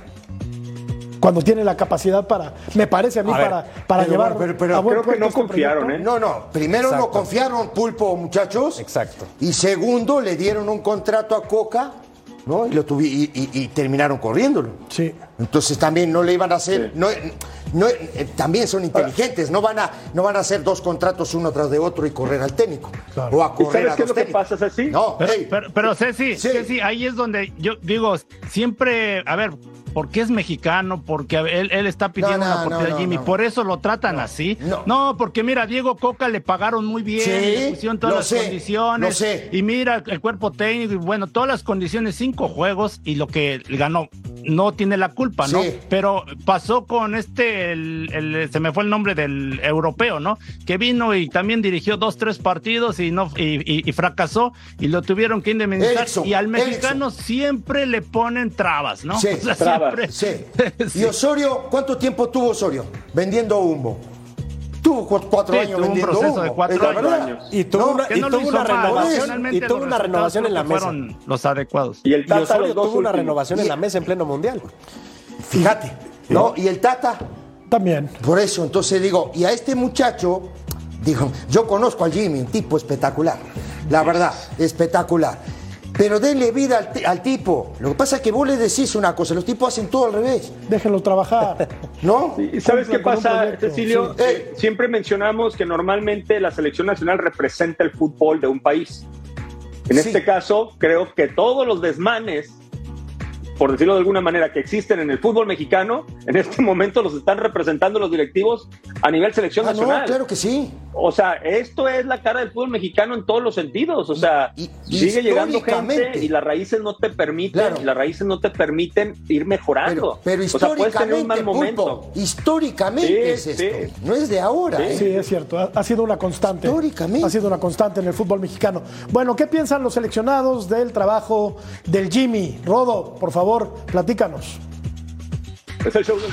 cuando 1.21 1.41
tiene 1.43 1.63
la 1.63 1.77
capacidad 1.77 2.27
para, 2.27 2.53
me 2.75 2.87
parece 2.89 3.21
a 3.21 3.23
mí, 3.23 3.31
A 3.33 3.37
ver, 3.39 3.49
para, 3.51 3.65
para 3.87 4.03
pero 4.03 4.13
llevar 4.13 4.37
pero- 4.37 4.57
pero 4.57 4.77
a 4.77 4.81
buen 4.81 5.01
creo 5.01 5.13
que 5.15 5.21
no 5.21 5.27
este 5.27 5.41
confiaron, 5.41 5.85
proyecto. 5.85 6.03
¿eh? 6.03 6.05
No, 6.05 6.19
no. 6.19 6.51
Primero 6.51 6.97
no 6.97 7.11
confiaron 7.11 7.71
pulpo, 7.71 8.17
muchachos. 8.17 8.81
Exacto. 8.81 9.25
Y 9.39 9.53
segundo, 9.53 10.21
le 10.21 10.37
dieron 10.37 10.69
un 10.69 10.81
contrato 10.81 11.37
a 11.37 11.45
Coca, 11.45 11.93
¿no? 12.47 12.67
Y, 12.67 12.71
lo 12.71 12.85
tuvi- 12.85 13.05
y, 13.07 13.31
y- 13.35 13.51
y 13.63 13.69
terminaron 13.69 14.19
corriéndolo. 14.19 14.71
Sí. 14.89 15.15
Entonces 15.39 15.79
también 15.79 16.11
no 16.11 16.25
le 16.25 16.33
iban 16.33 16.51
a 16.51 16.57
hacer, 16.57 16.91
no, 16.97 17.07
no, 17.73 17.89
eh, 17.89 18.29
también 18.37 18.69
son 18.69 18.85
inteligentes, 18.85 19.51
no 19.51 19.61
van 19.61 19.79
a, 19.79 19.91
no 20.15 20.23
van 20.23 20.37
a 20.37 20.41
hacer 20.41 20.63
dos 20.63 20.81
contratos 20.81 21.35
uno 21.35 21.53
tras 21.53 21.71
de 21.71 21.79
otro 21.79 22.07
y 22.07 22.11
correr 22.11 22.41
al 22.43 22.55
técnico. 22.55 22.91
O 23.31 23.43
a 23.43 23.55
¿Y 23.59 23.65
correr 23.65 23.73
sabes 23.89 23.93
a 23.93 23.97
qué 23.97 24.03
es 24.03 24.09
lo 24.09 24.15
que 24.15 24.21
técnicos. 24.23 24.49
pasa, 24.49 24.57
Ceci? 24.71 24.91
No, 24.91 25.17
Pero, 25.19 25.33
hey, 25.35 25.47
pero, 25.49 25.73
pero 25.73 25.95
Ceci, 25.95 26.37
Sí. 26.37 26.49
Ceci, 26.51 26.81
ahí 26.81 27.07
es 27.07 27.15
donde 27.15 27.53
yo 27.59 27.75
digo, 27.83 28.15
siempre, 28.49 29.23
a 29.27 29.37
ver, 29.37 29.53
porque 29.93 30.21
es 30.21 30.31
mexicano, 30.31 31.03
porque 31.05 31.37
él, 31.37 31.71
él 31.73 31.87
está 31.87 32.13
pidiendo 32.13 32.39
No, 32.39 32.45
no, 32.45 32.51
una 32.53 32.61
oportunidad 32.63 32.91
no, 32.91 32.97
a 32.97 32.99
Jimmy, 33.01 33.19
por 33.19 33.41
eso 33.43 33.65
lo 33.65 33.79
tratan 33.79 34.19
así. 34.21 34.59
no. 34.87 35.17
porque 35.19 35.43
mira, 35.43 35.67
Diego 35.67 35.97
Coca 35.97 36.29
le 36.29 36.41
pagaron 36.41 36.85
muy 36.85 37.03
bien, 37.03 37.21
Sí, 37.25 37.31
le 37.31 37.71
pusieron 37.71 37.99
todas 37.99 38.17
las 38.17 38.27
sé, 38.27 38.37
condiciones. 38.43 39.17
sé. 39.19 39.49
Y 39.53 39.63
mira, 39.63 40.03
el 40.07 40.21
cuerpo 40.21 40.51
técnico, 40.53 40.95
y 40.95 40.97
bueno, 40.97 41.27
todas 41.27 41.49
las 41.49 41.63
condiciones, 41.63 42.15
cinco 42.17 42.49
juegos, 42.49 43.01
y 43.05 43.17
lo 43.17 43.27
que 43.27 43.63
ganó, 43.69 44.09
no 44.45 44.73
tiene 44.73 44.97
la 44.97 45.11
culpa, 45.11 45.47
¿no? 45.49 45.63
Sí. 45.63 45.79
Pero 45.89 46.25
pasó 46.45 46.85
con 46.87 47.15
este, 47.15 47.73
el, 47.73 48.09
el- 48.13 48.51
se 48.51 48.61
me 48.61 48.73
fue 48.73 48.85
el 48.85 48.91
nombre 48.91 49.15
del 49.15 49.61
europeo, 49.63 50.19
¿no? 50.21 50.39
Que 50.67 50.79
vino 50.79 51.15
y 51.15 51.29
también 51.29 51.63
dirigió 51.63 51.97
dos, 51.97 52.17
tres 52.17 52.39
partidos 52.39 52.99
y 53.01 53.11
no 53.11 53.31
y, 53.37 53.61
y- 53.71 53.83
y 53.89 53.93
fracasó 53.93 54.53
y 54.81 54.89
lo 54.89 55.03
tuvieron 55.03 55.43
que 55.43 55.51
indemnizar. 55.53 55.93
Erickson, 55.93 56.27
y 56.27 56.35
al 56.35 56.49
mexicano 56.49 57.11
siempre 57.11 57.87
le 57.87 58.03
ponen 58.03 58.51
trabas, 58.51 59.05
¿no? 59.05 59.19
Sí, 59.19 59.29
O 59.43 59.45
sea, 59.45 59.55
trabas, 59.57 59.82
siempre- 59.91 60.89
sí. 60.89 60.99
¿Y 61.01 61.05
Osorio, 61.05 61.65
cuánto 61.71 61.97
tiempo 61.99 62.29
tuvo 62.29 62.51
Osorio 62.51 62.85
vendiendo 63.13 63.59
humo? 63.59 63.99
Tuvo 64.83 65.07
cu- 65.07 65.21
cuatro 65.31 65.55
Sí, 65.55 65.61
años 65.61 65.77
tuvo 65.77 65.81
un 65.83 65.95
vendiendo 65.95 66.11
proceso 66.13 66.33
humo. 66.33 66.43
de 66.43 66.51
cuatro 66.51 67.11
años. 67.13 67.49
Y 67.53 67.65
tuvo 67.65 67.87
No, 67.87 67.93
una, 67.93 68.07
y 68.17 68.21
no 68.21 68.29
tuvo 68.31 68.51
renovación, 68.65 69.55
y 69.55 69.61
tuvo 69.61 69.83
una 69.85 69.99
en 70.49 70.55
la 70.55 70.63
mesa. 70.65 70.81
fueron 70.81 71.17
los 71.27 71.47
adecuados. 71.47 72.01
Y 72.03 72.15
el 72.15 72.23
Y 72.23 72.27
Tata, 72.27 72.43
Osorio 72.43 72.67
los 72.69 72.75
dos 72.77 72.87
tuvo 72.89 72.99
una 72.99 73.13
renovación 73.13 73.61
en 73.61 73.69
la 73.69 73.77
mesa 73.77 73.99
en 73.99 74.05
pleno 74.05 74.25
mundial. 74.25 74.61
Fíjate, 75.49 75.93
¿no? 76.29 76.55
Y 76.57 76.67
el 76.67 76.81
Tata, 76.81 77.17
También. 77.69 78.09
por 78.25 78.39
eso, 78.41 78.65
entonces 78.65 79.01
digo, 79.01 79.31
y 79.35 79.45
a 79.45 79.53
este 79.53 79.75
muchacho, 79.77 80.49
digo, 81.05 81.31
yo 81.49 81.67
conozco 81.67 82.05
al 82.05 82.13
Jimmy, 82.13 82.41
un 82.41 82.47
tipo 82.47 82.77
espectacular, 82.77 83.37
la 83.89 84.03
verdad, 84.03 84.33
espectacular. 84.59 85.39
Pero 85.97 86.19
denle 86.21 86.53
vida 86.53 86.79
al, 86.79 86.93
ti- 86.93 87.05
al 87.05 87.23
tipo. 87.23 87.75
Lo 87.81 87.91
que 87.91 87.95
pasa 87.97 88.17
es 88.17 88.23
que 88.23 88.33
vos 88.33 88.47
le 88.49 88.57
decís 88.57 88.95
una 88.95 89.15
cosa, 89.15 89.35
los 89.35 89.45
tipos 89.45 89.69
hacen 89.69 89.89
todo 89.89 90.07
al 90.07 90.13
revés, 90.15 90.53
Déjenlo 90.69 91.03
trabajar. 91.03 91.69
¿no? 92.03 92.35
¿Y 92.39 92.61
sabes 92.61 92.89
qué 92.89 92.99
pasa, 92.99 93.57
Cecilio? 93.61 94.15
sí. 94.17 94.25
Eh, 94.27 94.53
siempre 94.57 94.89
mencionamos 94.89 95.55
que 95.57 95.67
normalmente 95.67 96.41
la 96.41 96.51
selección 96.51 96.87
nacional 96.87 97.19
representa 97.19 97.85
el 97.85 97.91
fútbol 97.91 98.41
de 98.41 98.47
un 98.49 98.61
país. 98.61 99.07
En 99.89 99.99
Sí. 99.99 100.09
este 100.09 100.25
caso, 100.25 100.71
creo 100.79 101.13
que 101.15 101.29
todos 101.29 101.67
los 101.67 101.83
desmanes, 101.83 102.51
por 103.59 103.73
decirlo 103.73 103.93
de 103.95 103.99
alguna 104.01 104.21
manera, 104.23 104.53
que 104.53 104.61
existen 104.61 104.99
en 105.01 105.11
el 105.11 105.19
fútbol 105.19 105.47
mexicano, 105.47 106.07
en 106.27 106.37
este 106.37 106.63
momento 106.63 107.03
los 107.03 107.15
están 107.15 107.37
representando 107.39 107.99
los 107.99 108.11
directivos 108.11 108.69
a 109.03 109.11
nivel 109.11 109.35
selección 109.35 109.67
Ah, 109.67 109.73
no, 109.73 109.81
nacional. 109.81 110.05
claro 110.07 110.27
que 110.27 110.37
sí. 110.37 110.71
O 110.95 111.11
sea, 111.11 111.33
esto 111.33 111.89
es 111.89 112.05
la 112.07 112.21
cara 112.23 112.41
del 112.41 112.51
fútbol 112.53 112.69
mexicano 112.71 113.15
en 113.15 113.25
todos 113.27 113.43
los 113.43 113.55
sentidos. 113.55 114.09
O 114.11 114.15
sea, 114.15 114.53
Y- 114.57 114.71
y 114.89 114.99
sigue 114.99 115.23
llegando 115.23 115.57
históricamente- 115.59 116.05
gente 116.05 116.25
y 116.25 116.29
las 116.29 116.45
raíces 116.45 116.81
no 116.83 116.95
te 116.97 117.09
permiten, 117.11 117.61
Claro. 117.61 117.81
y 117.81 117.85
las 117.85 117.97
raíces 117.97 118.27
no 118.27 118.39
te 118.41 118.51
permiten 118.51 119.15
ir 119.29 119.45
mejorando. 119.47 120.21
Pero, 120.23 120.43
pero 120.43 120.45
o 120.45 120.49
sea, 120.49 120.59
tener 120.69 120.79
un 120.81 120.87
históricamente, 120.89 121.25
mal 121.27 121.45
momento. 121.45 122.01
Pulpo, 122.03 122.11
históricamente 122.15 123.37
Sí, 123.37 123.51
es 123.51 123.57
sí. 123.57 123.65
esto. 123.65 123.99
No 124.05 124.15
es 124.15 124.29
de 124.29 124.39
ahora. 124.41 124.87
¿eh? 124.87 124.97
Sí, 124.97 125.07
es 125.07 125.27
cierto. 125.27 125.59
Ha, 125.59 125.71
ha 125.75 125.83
sido 125.83 126.03
una 126.03 126.17
constante. 126.19 126.69
Históricamente. 126.69 127.27
Ha 127.27 127.31
sido 127.31 127.49
una 127.49 127.59
constante 127.59 128.01
en 128.01 128.07
el 128.07 128.13
fútbol 128.13 128.41
mexicano. 128.41 128.83
Bueno, 129.11 129.35
¿qué 129.35 129.47
piensan 129.47 129.83
los 129.83 129.95
seleccionados 129.95 130.69
del 130.69 130.93
trabajo 130.93 131.57
del 131.87 132.11
Jimmy? 132.11 132.61
Rodo, 132.65 133.15
por 133.17 133.33
favor, 133.33 133.75
platícanos. 133.87 134.59
Es 135.85 135.97
el 135.97 136.05
show 136.05 136.17
del- 136.19 136.31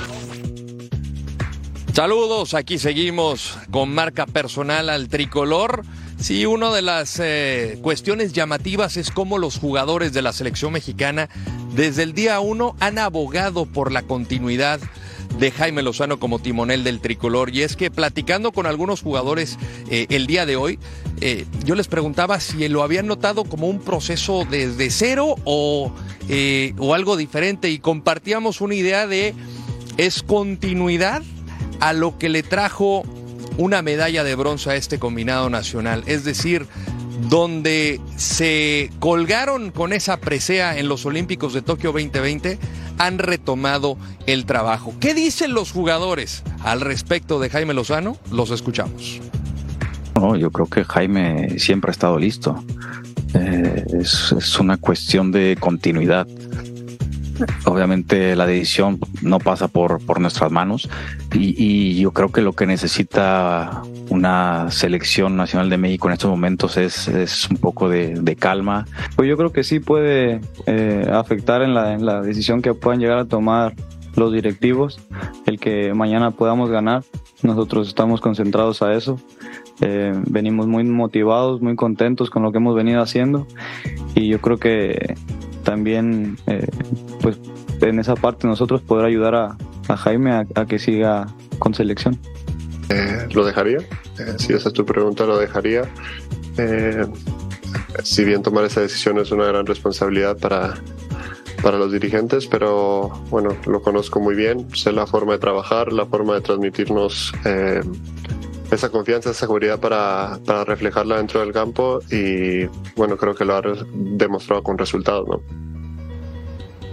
Saludos, 1.94 2.54
aquí 2.54 2.78
seguimos 2.78 3.58
con 3.72 3.92
marca 3.92 4.24
personal 4.24 4.90
al 4.90 5.08
tricolor. 5.08 5.82
Sí, 6.20 6.46
una 6.46 6.70
de 6.70 6.82
las 6.82 7.18
eh, 7.20 7.78
cuestiones 7.82 8.32
llamativas 8.32 8.96
es 8.96 9.10
cómo 9.10 9.38
los 9.38 9.58
jugadores 9.58 10.12
de 10.12 10.22
la 10.22 10.32
selección 10.32 10.72
mexicana 10.72 11.28
desde 11.74 12.04
el 12.04 12.12
día 12.12 12.38
uno 12.38 12.76
han 12.78 12.98
abogado 12.98 13.66
por 13.66 13.90
la 13.90 14.02
continuidad 14.02 14.78
de 15.38 15.50
Jaime 15.50 15.82
Lozano 15.82 16.20
como 16.20 16.38
timonel 16.38 16.84
del 16.84 17.00
tricolor. 17.00 17.52
Y 17.52 17.62
es 17.62 17.74
que 17.74 17.90
platicando 17.90 18.52
con 18.52 18.66
algunos 18.66 19.02
jugadores 19.02 19.58
eh, 19.90 20.06
el 20.10 20.28
día 20.28 20.46
de 20.46 20.54
hoy, 20.54 20.78
eh, 21.20 21.44
yo 21.64 21.74
les 21.74 21.88
preguntaba 21.88 22.38
si 22.38 22.68
lo 22.68 22.84
habían 22.84 23.08
notado 23.08 23.42
como 23.42 23.68
un 23.68 23.80
proceso 23.80 24.46
desde 24.48 24.90
cero 24.90 25.34
o, 25.44 25.92
o 26.78 26.94
algo 26.94 27.16
diferente 27.16 27.68
y 27.68 27.80
compartíamos 27.80 28.60
una 28.60 28.76
idea 28.76 29.08
de 29.08 29.34
es 29.96 30.22
continuidad 30.22 31.22
a 31.80 31.92
lo 31.92 32.18
que 32.18 32.28
le 32.28 32.42
trajo 32.42 33.02
una 33.58 33.82
medalla 33.82 34.24
de 34.24 34.34
bronce 34.34 34.70
a 34.70 34.76
este 34.76 34.98
combinado 34.98 35.50
nacional. 35.50 36.02
Es 36.06 36.24
decir, 36.24 36.66
donde 37.28 38.00
se 38.16 38.90
colgaron 38.98 39.70
con 39.70 39.92
esa 39.92 40.18
presea 40.18 40.78
en 40.78 40.88
los 40.88 41.04
Olímpicos 41.04 41.52
de 41.52 41.62
Tokio 41.62 41.92
2020, 41.92 42.58
han 42.98 43.18
retomado 43.18 43.96
el 44.26 44.46
trabajo. 44.46 44.94
¿Qué 45.00 45.14
dicen 45.14 45.52
los 45.52 45.72
jugadores 45.72 46.42
al 46.62 46.80
respecto 46.80 47.40
de 47.40 47.50
Jaime 47.50 47.74
Lozano? 47.74 48.16
Los 48.30 48.50
escuchamos. 48.50 49.20
No, 50.14 50.36
yo 50.36 50.50
creo 50.50 50.66
que 50.66 50.84
Jaime 50.84 51.58
siempre 51.58 51.90
ha 51.90 51.92
estado 51.92 52.18
listo. 52.18 52.62
Eh, 53.34 53.84
es, 54.00 54.34
es 54.36 54.58
una 54.58 54.76
cuestión 54.76 55.32
de 55.32 55.56
continuidad. 55.58 56.26
Obviamente 57.64 58.36
la 58.36 58.46
decisión 58.46 58.98
no 59.22 59.38
pasa 59.38 59.68
por, 59.68 60.04
por 60.04 60.20
nuestras 60.20 60.50
manos 60.50 60.88
y, 61.32 61.54
y, 61.56 62.00
yo 62.00 62.12
creo 62.12 62.30
que 62.32 62.40
lo 62.40 62.52
que 62.52 62.66
necesita 62.66 63.82
una 64.08 64.70
selección 64.70 65.36
nacional 65.36 65.70
de 65.70 65.78
México 65.78 66.08
en 66.08 66.14
estos 66.14 66.30
momentos 66.30 66.76
es, 66.76 67.08
es 67.08 67.48
un 67.50 67.56
poco 67.56 67.88
de, 67.88 68.14
de, 68.14 68.36
calma. 68.36 68.86
Pues 69.16 69.28
yo 69.28 69.36
creo 69.36 69.52
que 69.52 69.64
sí 69.64 69.80
puede 69.80 70.40
eh, 70.66 71.08
afectar 71.12 71.62
en 71.62 71.74
la, 71.74 71.92
en 71.94 72.04
la 72.04 72.20
decisión 72.22 72.62
que 72.62 72.74
puedan 72.74 73.00
llegar 73.00 73.18
a 73.18 73.24
tomar 73.26 73.74
los 74.16 74.32
directivos, 74.32 75.00
el 75.46 75.58
que 75.58 75.94
mañana 75.94 76.32
podamos 76.32 76.70
ganar. 76.70 77.04
Nosotros 77.42 77.88
estamos 77.88 78.20
concentrados 78.20 78.82
a 78.82 78.92
eso. 78.92 79.18
Eh, 79.80 80.12
venimos 80.26 80.66
muy 80.66 80.84
motivados, 80.84 81.62
muy 81.62 81.74
contentos 81.74 82.28
con 82.28 82.42
lo 82.42 82.52
que 82.52 82.58
hemos 82.58 82.74
venido 82.74 83.00
haciendo 83.00 83.46
y 84.14 84.28
yo 84.28 84.38
creo 84.40 84.58
que 84.58 85.14
también 85.62 86.36
eh, 86.46 86.66
pues 87.20 87.38
en 87.80 87.98
esa 87.98 88.14
parte 88.14 88.46
nosotros 88.46 88.80
poder 88.82 89.06
ayudar 89.06 89.34
a, 89.34 89.56
Jaime 89.96 90.46
a, 90.54 90.66
que 90.66 90.78
siga 90.78 91.26
con 91.58 91.74
selección. 91.74 92.18
Eh, 92.88 93.26
lo 93.32 93.44
dejaría, 93.44 93.78
eh, 93.78 94.34
si 94.36 94.52
esa 94.52 94.68
es 94.68 94.74
tu 94.74 94.84
pregunta, 94.84 95.24
lo 95.24 95.38
dejaría. 95.38 95.82
Eh, 96.58 97.06
si 98.02 98.24
bien 98.24 98.42
tomar 98.42 98.64
esa 98.64 98.80
decisión 98.80 99.18
es 99.18 99.30
una 99.32 99.46
gran 99.46 99.66
responsabilidad 99.66 100.36
para, 100.38 100.74
para 101.62 101.78
los 101.78 101.92
dirigentes, 101.92 102.46
pero 102.46 103.08
bueno, 103.30 103.56
lo 103.66 103.82
conozco 103.82 104.20
muy 104.20 104.34
bien, 104.34 104.68
sé 104.74 104.92
la 104.92 105.06
forma 105.06 105.32
de 105.32 105.38
trabajar, 105.38 105.92
la 105.92 106.06
forma 106.06 106.34
de 106.34 106.40
transmitirnos 106.40 107.32
esa 108.70 108.90
confianza, 108.90 109.30
esa 109.30 109.40
seguridad 109.40 109.80
para, 109.80 110.38
para, 110.46 110.64
reflejarla 110.64 111.16
dentro 111.16 111.40
del 111.40 111.52
campo 111.52 112.00
y 112.10 112.66
bueno, 112.94 113.16
creo 113.16 113.34
que 113.34 113.44
lo 113.44 113.56
ha 113.56 113.62
demostrado 113.92 114.62
con 114.62 114.78
resultados, 114.78 115.26
¿no? 115.28 115.69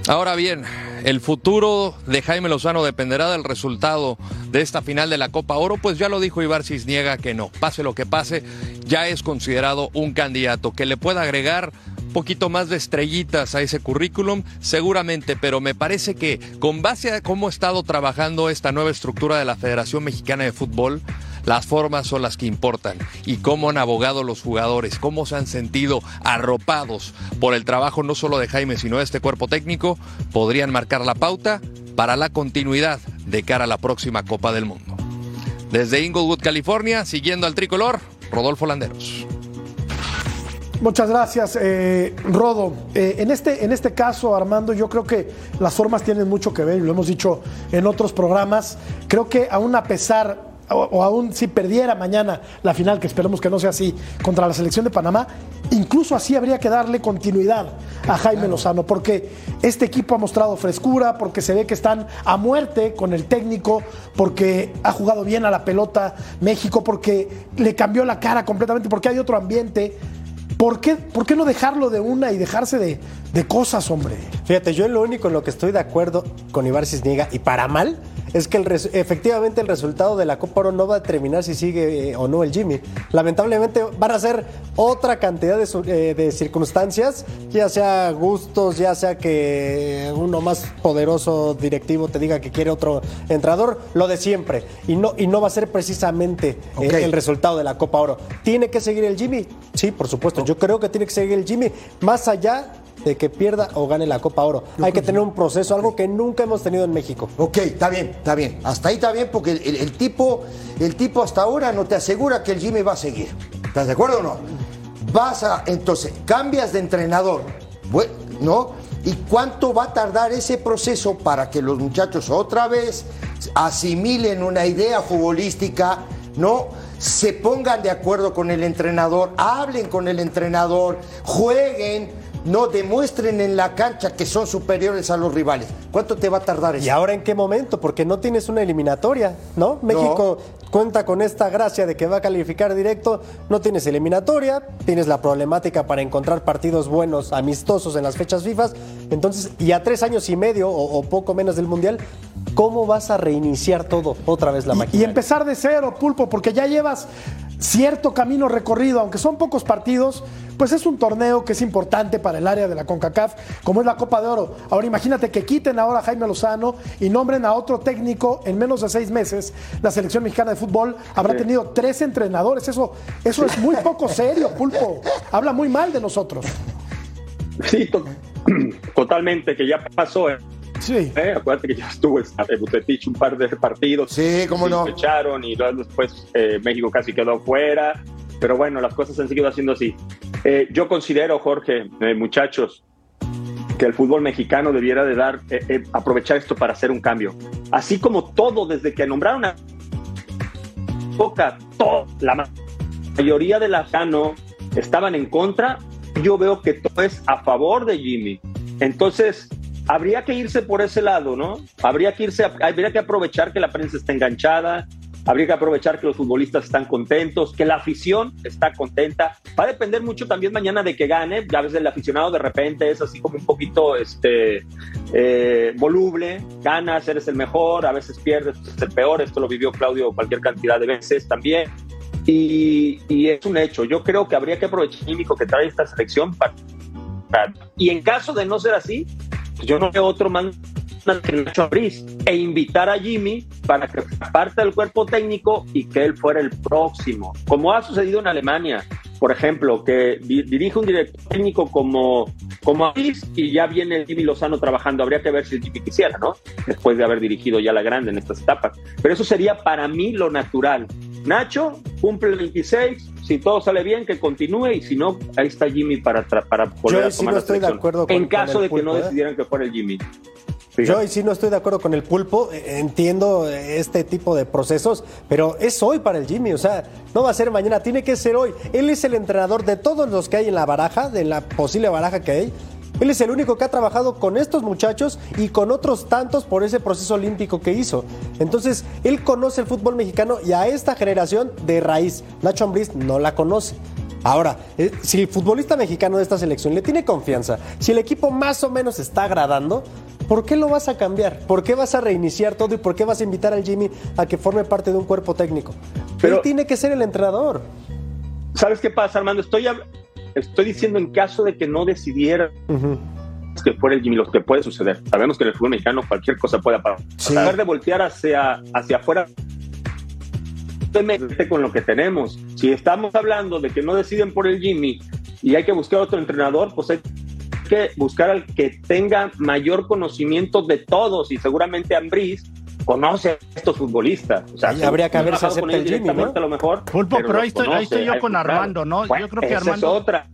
Ahora 0.07 0.35
bien, 0.35 0.63
el 1.03 1.19
futuro 1.19 1.93
de 2.07 2.21
Jaime 2.21 2.47
Lozano 2.47 2.81
dependerá 2.81 3.29
del 3.29 3.43
resultado 3.43 4.17
de 4.51 4.61
esta 4.61 4.81
final 4.81 5.09
de 5.09 5.17
la 5.17 5.29
Copa 5.29 5.57
Oro, 5.57 5.75
pues 5.75 5.97
ya 5.97 6.07
lo 6.07 6.21
dijo 6.21 6.41
Ibar 6.41 6.63
Cisniega 6.63 7.17
que 7.17 7.33
no, 7.33 7.51
pase 7.59 7.83
lo 7.83 7.93
que 7.93 8.05
pase, 8.05 8.41
ya 8.85 9.09
es 9.09 9.21
considerado 9.21 9.89
un 9.93 10.13
candidato. 10.13 10.71
Que 10.71 10.85
le 10.85 10.95
pueda 10.95 11.23
agregar 11.23 11.73
poquito 12.13 12.49
más 12.49 12.69
de 12.69 12.77
estrellitas 12.77 13.53
a 13.53 13.61
ese 13.61 13.81
currículum, 13.81 14.43
seguramente, 14.61 15.35
pero 15.35 15.59
me 15.59 15.75
parece 15.75 16.15
que 16.15 16.39
con 16.59 16.81
base 16.81 17.11
a 17.11 17.21
cómo 17.21 17.47
ha 17.47 17.49
estado 17.49 17.83
trabajando 17.83 18.49
esta 18.49 18.71
nueva 18.71 18.91
estructura 18.91 19.37
de 19.37 19.45
la 19.45 19.57
Federación 19.57 20.05
Mexicana 20.05 20.45
de 20.45 20.53
Fútbol, 20.53 21.01
las 21.47 21.65
formas 21.65 22.05
son 22.05 22.21
las 22.21 22.35
que 22.35 22.45
importan 22.45 22.97
y 23.25 23.37
cómo 23.37 23.69
han 23.69 23.77
abogado 23.77 24.21
los 24.21 24.41
jugadores, 24.41 24.99
cómo 24.99 25.25
se 25.25 25.37
han 25.37 25.47
sentido 25.47 26.01
arropados 26.25 27.13
por 27.39 27.53
el 27.53 27.63
trabajo 27.63 28.03
no 28.03 28.15
solo 28.15 28.37
de 28.37 28.49
Jaime, 28.49 28.77
sino 28.77 28.97
de 28.97 29.05
este 29.05 29.21
cuerpo 29.21 29.47
técnico, 29.47 29.97
podrían 30.33 30.71
marcar 30.71 31.05
la 31.05 31.15
pauta 31.15 31.61
para 31.95 32.17
la 32.17 32.27
continuidad 32.29 32.99
de 33.25 33.43
cara 33.43 33.63
a 33.63 33.67
la 33.67 33.77
próxima 33.77 34.23
Copa 34.23 34.51
del 34.51 34.65
Mundo. 34.65 34.97
Desde 35.71 36.01
Inglewood, 36.03 36.39
California, 36.41 37.05
siguiendo 37.05 37.47
al 37.47 37.55
tricolor, 37.55 38.01
Rodolfo 38.29 38.65
Landeros. 38.65 39.25
Muchas 40.81 41.09
gracias, 41.09 41.57
eh, 41.59 42.13
Rodo. 42.25 42.73
Eh, 42.93 43.15
en, 43.19 43.31
este, 43.31 43.63
en 43.63 43.71
este 43.71 43.93
caso, 43.93 44.35
Armando, 44.35 44.73
yo 44.73 44.89
creo 44.89 45.05
que 45.05 45.31
las 45.59 45.73
formas 45.73 46.03
tienen 46.03 46.27
mucho 46.27 46.53
que 46.53 46.65
ver, 46.65 46.77
y 46.77 46.81
lo 46.81 46.91
hemos 46.91 47.07
dicho 47.07 47.41
en 47.71 47.87
otros 47.87 48.11
programas. 48.11 48.77
Creo 49.07 49.27
que 49.27 49.47
aún 49.49 49.75
a 49.75 49.83
pesar 49.83 50.46
o, 50.69 50.83
o, 50.83 51.03
aún 51.03 51.33
si 51.33 51.47
perdiera 51.47 51.95
mañana 51.95 52.41
la 52.63 52.73
final, 52.73 52.99
que 52.99 53.07
esperemos 53.07 53.39
que 53.41 53.49
no 53.49 53.59
sea 53.59 53.69
así, 53.69 53.95
contra 54.21 54.47
la 54.47 54.53
selección 54.53 54.85
de 54.85 54.91
Panamá, 54.91 55.27
incluso 55.71 56.15
así 56.15 56.35
habría 56.35 56.59
que 56.59 56.69
darle 56.69 57.01
continuidad 57.01 57.67
a 58.07 58.17
Jaime 58.17 58.47
Lozano, 58.47 58.85
porque 58.85 59.29
este 59.61 59.85
equipo 59.85 60.15
ha 60.15 60.17
mostrado 60.17 60.55
frescura, 60.57 61.17
porque 61.17 61.41
se 61.41 61.53
ve 61.53 61.65
que 61.65 61.73
están 61.73 62.07
a 62.25 62.37
muerte 62.37 62.93
con 62.93 63.13
el 63.13 63.25
técnico, 63.25 63.83
porque 64.15 64.73
ha 64.83 64.91
jugado 64.91 65.23
bien 65.23 65.45
a 65.45 65.51
la 65.51 65.65
pelota 65.65 66.15
México, 66.41 66.83
porque 66.83 67.27
le 67.57 67.75
cambió 67.75 68.05
la 68.05 68.19
cara 68.19 68.45
completamente, 68.45 68.89
porque 68.89 69.09
hay 69.09 69.19
otro 69.19 69.37
ambiente. 69.37 69.97
¿Por 70.57 70.79
qué, 70.79 70.95
¿Por 70.95 71.25
qué 71.25 71.35
no 71.35 71.45
dejarlo 71.45 71.89
de 71.89 71.99
una 71.99 72.31
y 72.31 72.37
dejarse 72.37 72.79
de, 72.79 72.99
de 73.33 73.47
cosas, 73.47 73.89
hombre? 73.91 74.15
Fíjate, 74.45 74.73
yo 74.73 74.87
lo 74.87 75.01
único 75.01 75.27
en 75.27 75.33
lo 75.33 75.43
que 75.43 75.49
estoy 75.49 75.71
de 75.71 75.79
acuerdo 75.79 76.23
con 76.51 76.65
Ibar 76.65 76.85
Cisniega, 76.85 77.27
y 77.31 77.39
para 77.39 77.67
mal, 77.67 77.97
es 78.33 78.47
que 78.47 78.57
el 78.57 78.71
efectivamente 78.71 79.61
el 79.61 79.67
resultado 79.67 80.17
de 80.17 80.25
la 80.25 80.37
Copa 80.37 80.61
Oro 80.61 80.71
no 80.71 80.87
va 80.87 80.97
a 80.97 80.99
determinar 80.99 81.43
si 81.43 81.55
sigue 81.55 82.09
eh, 82.09 82.15
o 82.15 82.27
no 82.27 82.43
el 82.43 82.51
Jimmy. 82.51 82.79
Lamentablemente 83.11 83.83
van 83.97 84.11
a 84.11 84.19
ser 84.19 84.45
otra 84.75 85.19
cantidad 85.19 85.57
de, 85.57 85.67
eh, 85.85 86.13
de, 86.13 86.31
circunstancias, 86.31 87.25
ya 87.49 87.69
sea 87.69 88.11
gustos, 88.11 88.77
ya 88.77 88.95
sea 88.95 89.17
que 89.17 90.11
uno 90.15 90.41
más 90.41 90.65
poderoso 90.81 91.53
directivo 91.53 92.07
te 92.07 92.19
diga 92.19 92.39
que 92.39 92.51
quiere 92.51 92.69
otro 92.69 93.01
entrenador, 93.29 93.79
lo 93.93 94.07
de 94.07 94.17
siempre. 94.17 94.63
Y 94.87 94.95
no, 94.95 95.13
y 95.17 95.27
no 95.27 95.41
va 95.41 95.47
a 95.47 95.51
ser 95.51 95.71
precisamente 95.71 96.57
okay. 96.75 96.89
eh, 96.89 97.05
el 97.05 97.11
resultado 97.11 97.57
de 97.57 97.63
la 97.63 97.77
Copa 97.77 97.99
Oro. 97.99 98.17
¿Tiene 98.43 98.69
que 98.69 98.81
seguir 98.81 99.03
el 99.05 99.17
Jimmy? 99.17 99.47
Sí, 99.73 99.91
por 99.91 100.07
supuesto. 100.07 100.43
Yo 100.43 100.57
creo 100.57 100.79
que 100.79 100.89
tiene 100.89 101.05
que 101.05 101.13
seguir 101.13 101.37
el 101.37 101.45
Jimmy, 101.45 101.71
más 102.01 102.27
allá 102.27 102.73
de 103.03 103.17
que 103.17 103.29
pierda 103.29 103.69
o 103.75 103.87
gane 103.87 104.05
la 104.05 104.19
Copa 104.19 104.43
Oro. 104.43 104.63
Hay 104.81 104.91
que 104.91 105.01
tener 105.01 105.21
un 105.21 105.33
proceso, 105.33 105.75
algo 105.75 105.95
que 105.95 106.07
nunca 106.07 106.43
hemos 106.43 106.63
tenido 106.63 106.83
en 106.83 106.91
México. 106.91 107.29
Ok, 107.37 107.57
está 107.57 107.89
bien, 107.89 108.09
está 108.09 108.35
bien. 108.35 108.59
Hasta 108.63 108.89
ahí 108.89 108.95
está 108.95 109.11
bien 109.11 109.29
porque 109.31 109.51
el, 109.51 109.61
el, 109.63 109.75
el, 109.77 109.91
tipo, 109.93 110.43
el 110.79 110.95
tipo 110.95 111.23
hasta 111.23 111.41
ahora 111.41 111.71
no 111.71 111.85
te 111.85 111.95
asegura 111.95 112.43
que 112.43 112.51
el 112.53 112.59
Jimmy 112.59 112.81
va 112.81 112.93
a 112.93 112.97
seguir. 112.97 113.29
¿Estás 113.65 113.87
de 113.87 113.93
acuerdo 113.93 114.19
o 114.19 114.23
no? 114.23 114.37
Vas 115.11 115.43
a, 115.43 115.63
entonces, 115.67 116.13
cambias 116.25 116.73
de 116.73 116.79
entrenador, 116.79 117.41
¿no? 118.41 118.71
¿Y 119.05 119.13
cuánto 119.29 119.73
va 119.73 119.85
a 119.85 119.93
tardar 119.93 120.33
ese 120.33 120.57
proceso 120.57 121.17
para 121.17 121.49
que 121.49 121.61
los 121.61 121.79
muchachos 121.79 122.29
otra 122.29 122.67
vez 122.67 123.05
asimilen 123.55 124.43
una 124.43 124.65
idea 124.65 125.01
futbolística, 125.01 125.99
¿no? 126.35 126.67
Se 126.97 127.31
pongan 127.33 127.83
de 127.83 127.91
acuerdo 127.91 128.33
con 128.33 128.51
el 128.51 128.63
entrenador, 128.63 129.31
hablen 129.37 129.87
con 129.87 130.07
el 130.07 130.19
entrenador, 130.19 130.97
jueguen, 131.23 132.11
no 132.47 132.67
demuestren 132.67 133.41
en 133.41 133.55
la 133.55 133.75
cancha 133.75 134.15
que 134.15 134.25
son 134.25 134.47
superiores 134.47 135.09
a 135.09 135.17
los 135.17 135.33
rivales. 135.33 135.67
¿Cuánto 135.91 136.15
te 136.15 136.29
va 136.29 136.37
a 136.37 136.41
tardar 136.41 136.75
eso? 136.75 136.85
¿Y 136.85 136.89
ahora 136.89 137.13
en 137.13 137.23
qué 137.23 137.35
momento? 137.35 137.79
Porque 137.79 138.05
no 138.05 138.19
tienes 138.19 138.49
una 138.49 138.61
eliminatoria, 138.61 139.35
¿no? 139.55 139.79
México 139.81 140.39
no. 140.39 140.69
cuenta 140.71 141.05
con 141.05 141.21
esta 141.21 141.49
gracia 141.49 141.85
de 141.85 141.95
que 141.95 142.07
va 142.07 142.17
a 142.17 142.21
calificar 142.21 142.73
directo, 142.73 143.21
no 143.49 143.61
tienes 143.61 143.85
eliminatoria, 143.85 144.63
tienes 144.85 145.07
la 145.07 145.21
problemática 145.21 145.85
para 145.85 146.01
encontrar 146.01 146.43
partidos 146.43 146.87
buenos, 146.87 147.33
amistosos 147.33 147.95
en 147.95 148.03
las 148.03 148.15
fechas 148.15 148.43
FIFA, 148.43 148.69
entonces, 149.09 149.51
y 149.59 149.71
a 149.73 149.83
tres 149.83 150.03
años 150.03 150.29
y 150.29 150.35
medio 150.35 150.69
o, 150.69 150.99
o 150.99 151.03
poco 151.03 151.33
menos 151.33 151.57
del 151.57 151.67
Mundial, 151.67 151.97
¿cómo 152.55 152.85
vas 152.85 153.11
a 153.11 153.17
reiniciar 153.17 153.83
todo 153.83 154.15
otra 154.25 154.51
vez 154.51 154.65
la 154.65 154.73
máquina? 154.73 155.01
Y 155.01 155.05
empezar 155.05 155.45
de 155.45 155.55
cero, 155.55 155.95
Pulpo, 155.99 156.29
porque 156.29 156.53
ya 156.53 156.65
llevas 156.65 157.07
cierto 157.59 158.13
camino 158.13 158.47
recorrido, 158.47 158.99
aunque 158.99 159.17
son 159.17 159.37
pocos 159.37 159.63
partidos, 159.63 160.23
pues 160.57 160.71
es 160.71 160.85
un 160.85 160.97
torneo 160.97 161.45
que 161.45 161.53
es 161.53 161.61
importante 161.61 162.19
para 162.19 162.39
el 162.39 162.47
área 162.47 162.67
de 162.67 162.75
la 162.75 162.85
CONCACAF, 162.85 163.35
como 163.63 163.81
es 163.81 163.85
la 163.85 163.95
Copa 163.95 164.21
de 164.21 164.27
Oro. 164.27 164.55
Ahora 164.69 164.87
imagínate 164.87 165.29
que 165.29 165.45
quiten 165.45 165.79
ahora 165.79 165.99
a 165.99 166.01
Jaime 166.01 166.27
Lozano 166.27 166.75
y 166.99 167.09
nombren 167.09 167.45
a 167.45 167.53
otro 167.53 167.79
técnico 167.79 168.41
en 168.45 168.57
menos 168.57 168.81
de 168.81 168.89
seis 168.89 169.11
meses. 169.11 169.53
La 169.81 169.91
selección 169.91 170.23
mexicana 170.23 170.51
de 170.51 170.57
fútbol 170.57 170.95
habrá 171.15 171.33
sí. 171.33 171.39
tenido 171.39 171.69
tres 171.69 172.01
entrenadores. 172.01 172.67
Eso, 172.67 172.93
eso 173.23 173.45
es 173.45 173.57
muy 173.59 173.75
poco 173.77 174.09
serio, 174.09 174.49
Pulpo. 174.49 175.01
Habla 175.31 175.53
muy 175.53 175.69
mal 175.69 175.93
de 175.93 176.01
nosotros. 176.01 176.45
Sí, 177.65 177.89
to 177.89 178.05
totalmente, 178.95 179.55
que 179.55 179.67
ya 179.67 179.83
pasó. 179.95 180.29
¿eh? 180.29 180.37
Sí. 180.79 181.11
Eh, 181.15 181.33
acuérdate 181.35 181.67
que 181.69 181.75
ya 181.75 181.89
estuvo 181.89 182.19
Bucetich 182.59 183.07
un 183.07 183.13
par 183.13 183.37
de 183.37 183.49
partidos. 183.49 184.11
Sí, 184.11 184.45
cómo 184.47 184.69
no. 184.69 184.87
Echaron 184.87 185.43
y 185.43 185.55
después 185.55 186.27
eh, 186.33 186.59
México 186.63 186.89
casi 186.91 187.13
quedó 187.13 187.39
fuera. 187.39 188.03
Pero 188.39 188.57
bueno, 188.57 188.79
las 188.81 188.93
cosas 188.93 189.19
han 189.19 189.27
seguido 189.27 189.47
haciendo 189.47 189.73
así. 189.73 189.95
Eh, 190.43 190.67
yo 190.71 190.87
considero, 190.87 191.39
Jorge, 191.39 191.89
eh, 191.99 192.13
muchachos, 192.13 192.83
que 193.77 193.85
el 193.85 193.93
fútbol 193.93 194.21
mexicano 194.21 194.71
debiera 194.71 195.03
de 195.05 195.15
dar, 195.15 195.41
eh, 195.49 195.83
aprovechar 195.93 196.37
esto 196.37 196.55
para 196.55 196.73
hacer 196.73 196.91
un 196.91 197.01
cambio. 197.01 197.35
Así 197.71 197.99
como 197.99 198.33
todo, 198.33 198.65
desde 198.65 198.93
que 198.93 199.05
nombraron 199.07 199.45
a 199.45 199.55
Boca, 201.15 201.57
todo, 201.77 202.05
la 202.19 202.47
mayoría 203.15 203.59
de 203.59 203.67
la 203.67 203.85
Cano 203.87 204.35
estaban 204.75 205.15
en 205.15 205.25
contra, 205.25 205.79
yo 206.21 206.37
veo 206.37 206.61
que 206.61 206.73
todo 206.73 207.03
es 207.03 207.23
a 207.25 207.43
favor 207.43 207.85
de 207.85 207.97
Jimmy. 207.97 208.39
Entonces, 208.79 209.49
habría 209.87 210.23
que 210.25 210.33
irse 210.33 210.61
por 210.61 210.81
ese 210.81 211.01
lado, 211.01 211.35
¿no? 211.35 211.59
Habría 211.81 212.13
que 212.15 212.25
irse, 212.25 212.43
habría 212.43 212.91
que 212.91 212.99
aprovechar 212.99 213.53
que 213.53 213.59
la 213.59 213.71
prensa 213.71 213.97
está 213.97 214.13
enganchada, 214.13 214.87
habría 215.25 215.45
que 215.45 215.53
aprovechar 215.53 215.99
que 215.99 216.07
los 216.07 216.15
futbolistas 216.15 216.65
están 216.65 216.85
contentos, 216.85 217.53
que 217.53 217.65
la 217.65 217.75
afición 217.75 218.33
está 218.43 218.73
contenta. 218.73 219.37
Va 219.59 219.65
a 219.65 219.67
depender 219.67 220.01
mucho 220.01 220.27
también 220.27 220.53
mañana 220.53 220.83
de 220.83 220.95
que 220.95 221.07
gane. 221.07 221.45
Ya 221.51 221.59
a 221.59 221.61
veces 221.61 221.79
el 221.79 221.87
aficionado 221.87 222.31
de 222.31 222.39
repente 222.39 222.89
es 222.89 223.01
así 223.01 223.19
como 223.19 223.37
un 223.37 223.45
poquito 223.45 223.95
este, 223.95 224.65
eh, 225.13 225.73
voluble, 225.77 226.41
ganas, 226.61 227.07
eres 227.07 227.27
el 227.27 227.35
mejor, 227.35 227.85
a 227.85 227.91
veces 227.91 228.19
pierdes, 228.19 228.57
es 228.59 228.81
el 228.81 228.89
peor. 228.89 229.21
Esto 229.21 229.39
lo 229.39 229.47
vivió 229.47 229.71
Claudio 229.71 230.13
cualquier 230.13 230.39
cantidad 230.39 230.79
de 230.79 230.87
veces 230.87 231.27
también. 231.27 231.69
Y, 232.25 232.99
y 233.07 233.29
es 233.29 233.45
un 233.45 233.57
hecho. 233.57 233.83
Yo 233.83 234.03
creo 234.03 234.27
que 234.27 234.35
habría 234.35 234.59
que 234.59 234.65
aprovechar 234.65 235.01
el 235.01 235.05
químico 235.07 235.35
que 235.35 235.45
trae 235.45 235.67
esta 235.67 235.85
selección 235.87 236.33
para, 236.35 236.53
y 237.75 237.89
en 237.89 238.01
caso 238.01 238.33
de 238.33 238.45
no 238.45 238.59
ser 238.59 238.73
así, 238.73 239.05
pues 239.26 239.26
yo 239.63 239.79
no 239.79 239.91
veo 239.91 240.05
otro 240.05 240.29
más 240.29 240.45
que 241.23 241.31
Nacho 241.37 241.63
Ambriz 241.63 242.03
e 242.25 242.35
invitar 242.35 242.89
a 242.89 242.99
Jimmy 242.99 243.47
para 243.65 243.87
que 243.87 244.01
parte 244.33 244.61
del 244.61 244.73
cuerpo 244.73 245.05
técnico 245.05 245.65
y 245.73 245.85
que 245.85 246.03
él 246.03 246.17
fuera 246.17 246.41
el 246.41 246.49
próximo, 246.49 247.31
como 247.47 247.71
ha 247.71 247.81
sucedido 247.81 248.19
en 248.19 248.27
Alemania, 248.27 248.83
por 249.17 249.31
ejemplo, 249.31 249.83
que 249.85 250.19
di- 250.21 250.43
dirige 250.43 250.77
un 250.79 250.85
director 250.85 251.23
técnico 251.29 251.71
como 251.71 252.25
como 252.63 252.87
Ambriz 252.87 253.25
y 253.37 253.53
ya 253.53 253.65
viene 253.67 254.05
Jimmy 254.05 254.23
Lozano 254.23 254.59
trabajando, 254.59 255.01
habría 255.01 255.21
que 255.21 255.31
ver 255.31 255.45
si 255.45 255.61
Jimmy 255.61 255.79
quisiera, 255.79 256.17
¿no? 256.17 256.35
Después 256.65 256.97
de 256.97 257.05
haber 257.05 257.21
dirigido 257.21 257.61
ya 257.61 257.71
la 257.71 257.81
grande 257.81 258.11
en 258.11 258.17
estas 258.17 258.41
etapas, 258.41 258.77
pero 259.01 259.13
eso 259.13 259.23
sería 259.23 259.57
para 259.59 259.87
mí 259.87 260.11
lo 260.11 260.29
natural. 260.29 260.85
Nacho 261.25 261.81
cumple 262.01 262.31
el 262.31 262.35
26, 262.35 263.11
si 263.27 263.37
todo 263.39 263.59
sale 263.61 263.83
bien, 263.83 264.05
que 264.05 264.19
continúe 264.19 264.67
y 264.71 264.81
si 264.81 264.95
no, 264.95 265.19
ahí 265.35 265.47
está 265.47 265.69
Jimmy 265.69 265.97
para, 265.97 266.25
para 266.25 266.65
volver 266.81 267.03
a 267.03 267.11
sí 267.11 267.17
tomar 267.19 267.33
no 267.33 267.37
la 267.37 267.41
estoy 267.41 267.59
de 267.59 267.67
acuerdo 267.67 268.07
con- 268.07 268.15
en 268.15 268.23
con 268.23 268.29
caso 268.29 268.63
el 268.63 268.69
de 268.69 268.75
que 268.75 268.83
no 268.83 268.97
¿eh? 268.97 269.01
decidieran 269.03 269.35
que 269.35 269.43
fuera 269.45 269.65
el 269.65 269.71
Jimmy. 269.71 269.97
Yo 270.77 270.99
ahí 270.99 271.07
sí 271.07 271.23
no 271.23 271.31
estoy 271.31 271.49
de 271.49 271.55
acuerdo 271.55 271.79
con 271.79 271.95
el 271.95 272.03
pulpo, 272.03 272.49
eh, 272.53 272.77
entiendo 272.77 273.49
eh, 273.49 273.79
este 273.79 274.03
tipo 274.03 274.35
de 274.35 274.45
procesos, 274.45 275.03
pero 275.27 275.57
es 275.59 275.81
hoy 275.81 275.97
para 275.97 276.19
el 276.19 276.27
Jimmy, 276.27 276.53
o 276.53 276.57
sea, 276.59 276.83
no 277.15 277.23
va 277.23 277.31
a 277.31 277.33
ser 277.33 277.49
mañana, 277.49 277.79
tiene 277.81 278.03
que 278.03 278.15
ser 278.15 278.35
hoy. 278.35 278.53
Él 278.73 278.87
es 278.91 279.03
el 279.03 279.15
entrenador 279.15 279.65
de 279.65 279.75
todos 279.75 280.07
los 280.07 280.29
que 280.29 280.37
hay 280.37 280.47
en 280.49 280.53
la 280.53 280.67
baraja, 280.67 281.09
de 281.09 281.23
la 281.25 281.41
posible 281.41 281.89
baraja 281.89 282.21
que 282.21 282.31
hay. 282.31 282.53
Él 282.99 283.09
es 283.09 283.21
el 283.21 283.29
único 283.29 283.57
que 283.57 283.63
ha 283.63 283.69
trabajado 283.69 284.15
con 284.15 284.37
estos 284.37 284.63
muchachos 284.63 285.19
y 285.37 285.49
con 285.49 285.71
otros 285.71 286.09
tantos 286.09 286.45
por 286.45 286.63
ese 286.63 286.79
proceso 286.79 287.13
olímpico 287.13 287.61
que 287.61 287.73
hizo. 287.73 288.05
Entonces, 288.39 288.83
él 289.03 289.23
conoce 289.23 289.61
el 289.61 289.67
fútbol 289.67 289.95
mexicano 289.95 290.37
y 290.43 290.53
a 290.53 290.67
esta 290.67 290.95
generación 290.95 291.51
de 291.65 291.79
raíz. 291.79 292.23
Nacho 292.41 292.65
Ambriz 292.65 292.95
no 292.95 293.19
la 293.19 293.35
conoce. 293.35 293.75
Ahora, 294.23 294.57
eh, 294.77 294.91
si 295.03 295.21
el 295.21 295.27
futbolista 295.27 295.77
mexicano 295.77 296.17
de 296.17 296.23
esta 296.23 296.37
selección 296.37 296.73
le 296.73 296.81
tiene 296.81 297.05
confianza, 297.05 297.59
si 297.79 297.91
el 297.91 297.99
equipo 297.99 298.31
más 298.31 298.63
o 298.63 298.69
menos 298.69 298.99
está 298.99 299.23
agradando, 299.23 299.83
¿por 300.27 300.43
qué 300.43 300.55
lo 300.55 300.67
vas 300.67 300.89
a 300.89 300.97
cambiar? 300.97 301.39
¿Por 301.41 301.63
qué 301.63 301.75
vas 301.75 301.95
a 301.95 302.01
reiniciar 302.01 302.55
todo 302.55 302.73
y 302.73 302.77
por 302.77 302.95
qué 302.95 303.05
vas 303.05 303.21
a 303.21 303.23
invitar 303.23 303.53
al 303.53 303.63
Jimmy 303.63 303.89
a 304.17 304.25
que 304.25 304.37
forme 304.37 304.63
parte 304.63 304.91
de 304.91 304.97
un 304.97 305.05
cuerpo 305.05 305.35
técnico? 305.35 305.73
Él 306.23 306.39
tiene 306.41 306.65
que 306.65 306.75
ser 306.75 306.91
el 306.91 307.03
entrenador. 307.03 307.61
¿Sabes 308.55 308.79
qué 308.79 308.89
pasa, 308.89 309.19
Armando? 309.19 309.41
Estoy, 309.41 309.67
estoy 310.37 310.65
diciendo 310.65 310.99
en 310.99 311.11
caso 311.11 311.43
de 311.43 311.57
que 311.57 311.67
no 311.67 311.85
decidiera 311.85 312.51
que 313.63 313.73
fuera 313.73 313.95
el 313.95 314.01
Jimmy, 314.01 314.15
lo 314.15 314.31
que 314.31 314.39
puede 314.39 314.63
suceder. 314.63 315.01
Sabemos 315.09 315.37
que 315.37 315.43
en 315.43 315.49
el 315.49 315.53
fútbol 315.55 315.71
mexicano 315.71 316.01
cualquier 316.07 316.37
cosa 316.37 316.59
puede 316.59 316.79
pasar. 316.79 317.05
Tratar 317.17 317.57
de 317.57 317.63
voltear 317.63 318.01
hacia, 318.01 318.61
hacia 318.73 318.97
afuera 318.97 319.25
con 321.49 321.61
lo 321.61 321.71
que 321.71 321.81
tenemos. 321.81 322.39
Si 322.55 322.71
estamos 322.71 323.13
hablando 323.15 323.59
de 323.59 323.69
que 323.69 323.81
no 323.81 323.93
deciden 323.93 324.33
por 324.33 324.47
el 324.47 324.59
Jimmy 324.59 324.99
y 325.41 325.55
hay 325.55 325.63
que 325.63 325.71
buscar 325.71 325.99
otro 325.99 326.17
entrenador, 326.17 326.73
pues 326.73 326.89
hay 326.89 326.99
que 327.69 327.91
buscar 327.97 328.29
al 328.29 328.45
que 328.45 328.79
tenga 328.87 329.31
mayor 329.37 329.87
conocimiento 329.87 330.61
de 330.63 330.77
todos 330.77 331.31
y 331.31 331.37
seguramente 331.37 331.95
Ambriz 331.95 332.43
conoce 332.87 333.31
a 333.31 333.37
estos 333.55 333.77
futbolistas. 333.77 334.51
O 334.51 334.57
sea, 334.57 334.69
Ahí 334.69 334.81
habría 334.81 335.09
que 335.09 335.17
no 335.17 335.23
he 335.23 335.25
ver 335.25 335.33
si 335.35 335.39
trabajado 335.41 335.61
con 335.61 335.69
acepta 335.69 335.85
ellos 335.87 335.91
el 335.91 336.07
Jimmy, 336.15 336.23
¿no? 336.23 336.31
a 336.35 336.39
lo 336.39 336.49
mejor. 336.49 336.83
Pulpo, 336.85 337.17
pero, 337.17 337.41
ahí, 337.41 337.49
estoy, 337.49 337.67
ahí 337.67 337.83
estoy 337.83 338.05
yo 338.05 338.17
con. 338.19 338.35
Armando, 338.35 338.85
¿no? 338.85 339.05
Bueno, 339.05 339.25
yo 339.25 339.29
creo 339.29 339.41
que 339.41 339.47
esa 339.47 339.55
es 339.57 339.61
Armando. 339.67 339.91
otra. 339.91 340.25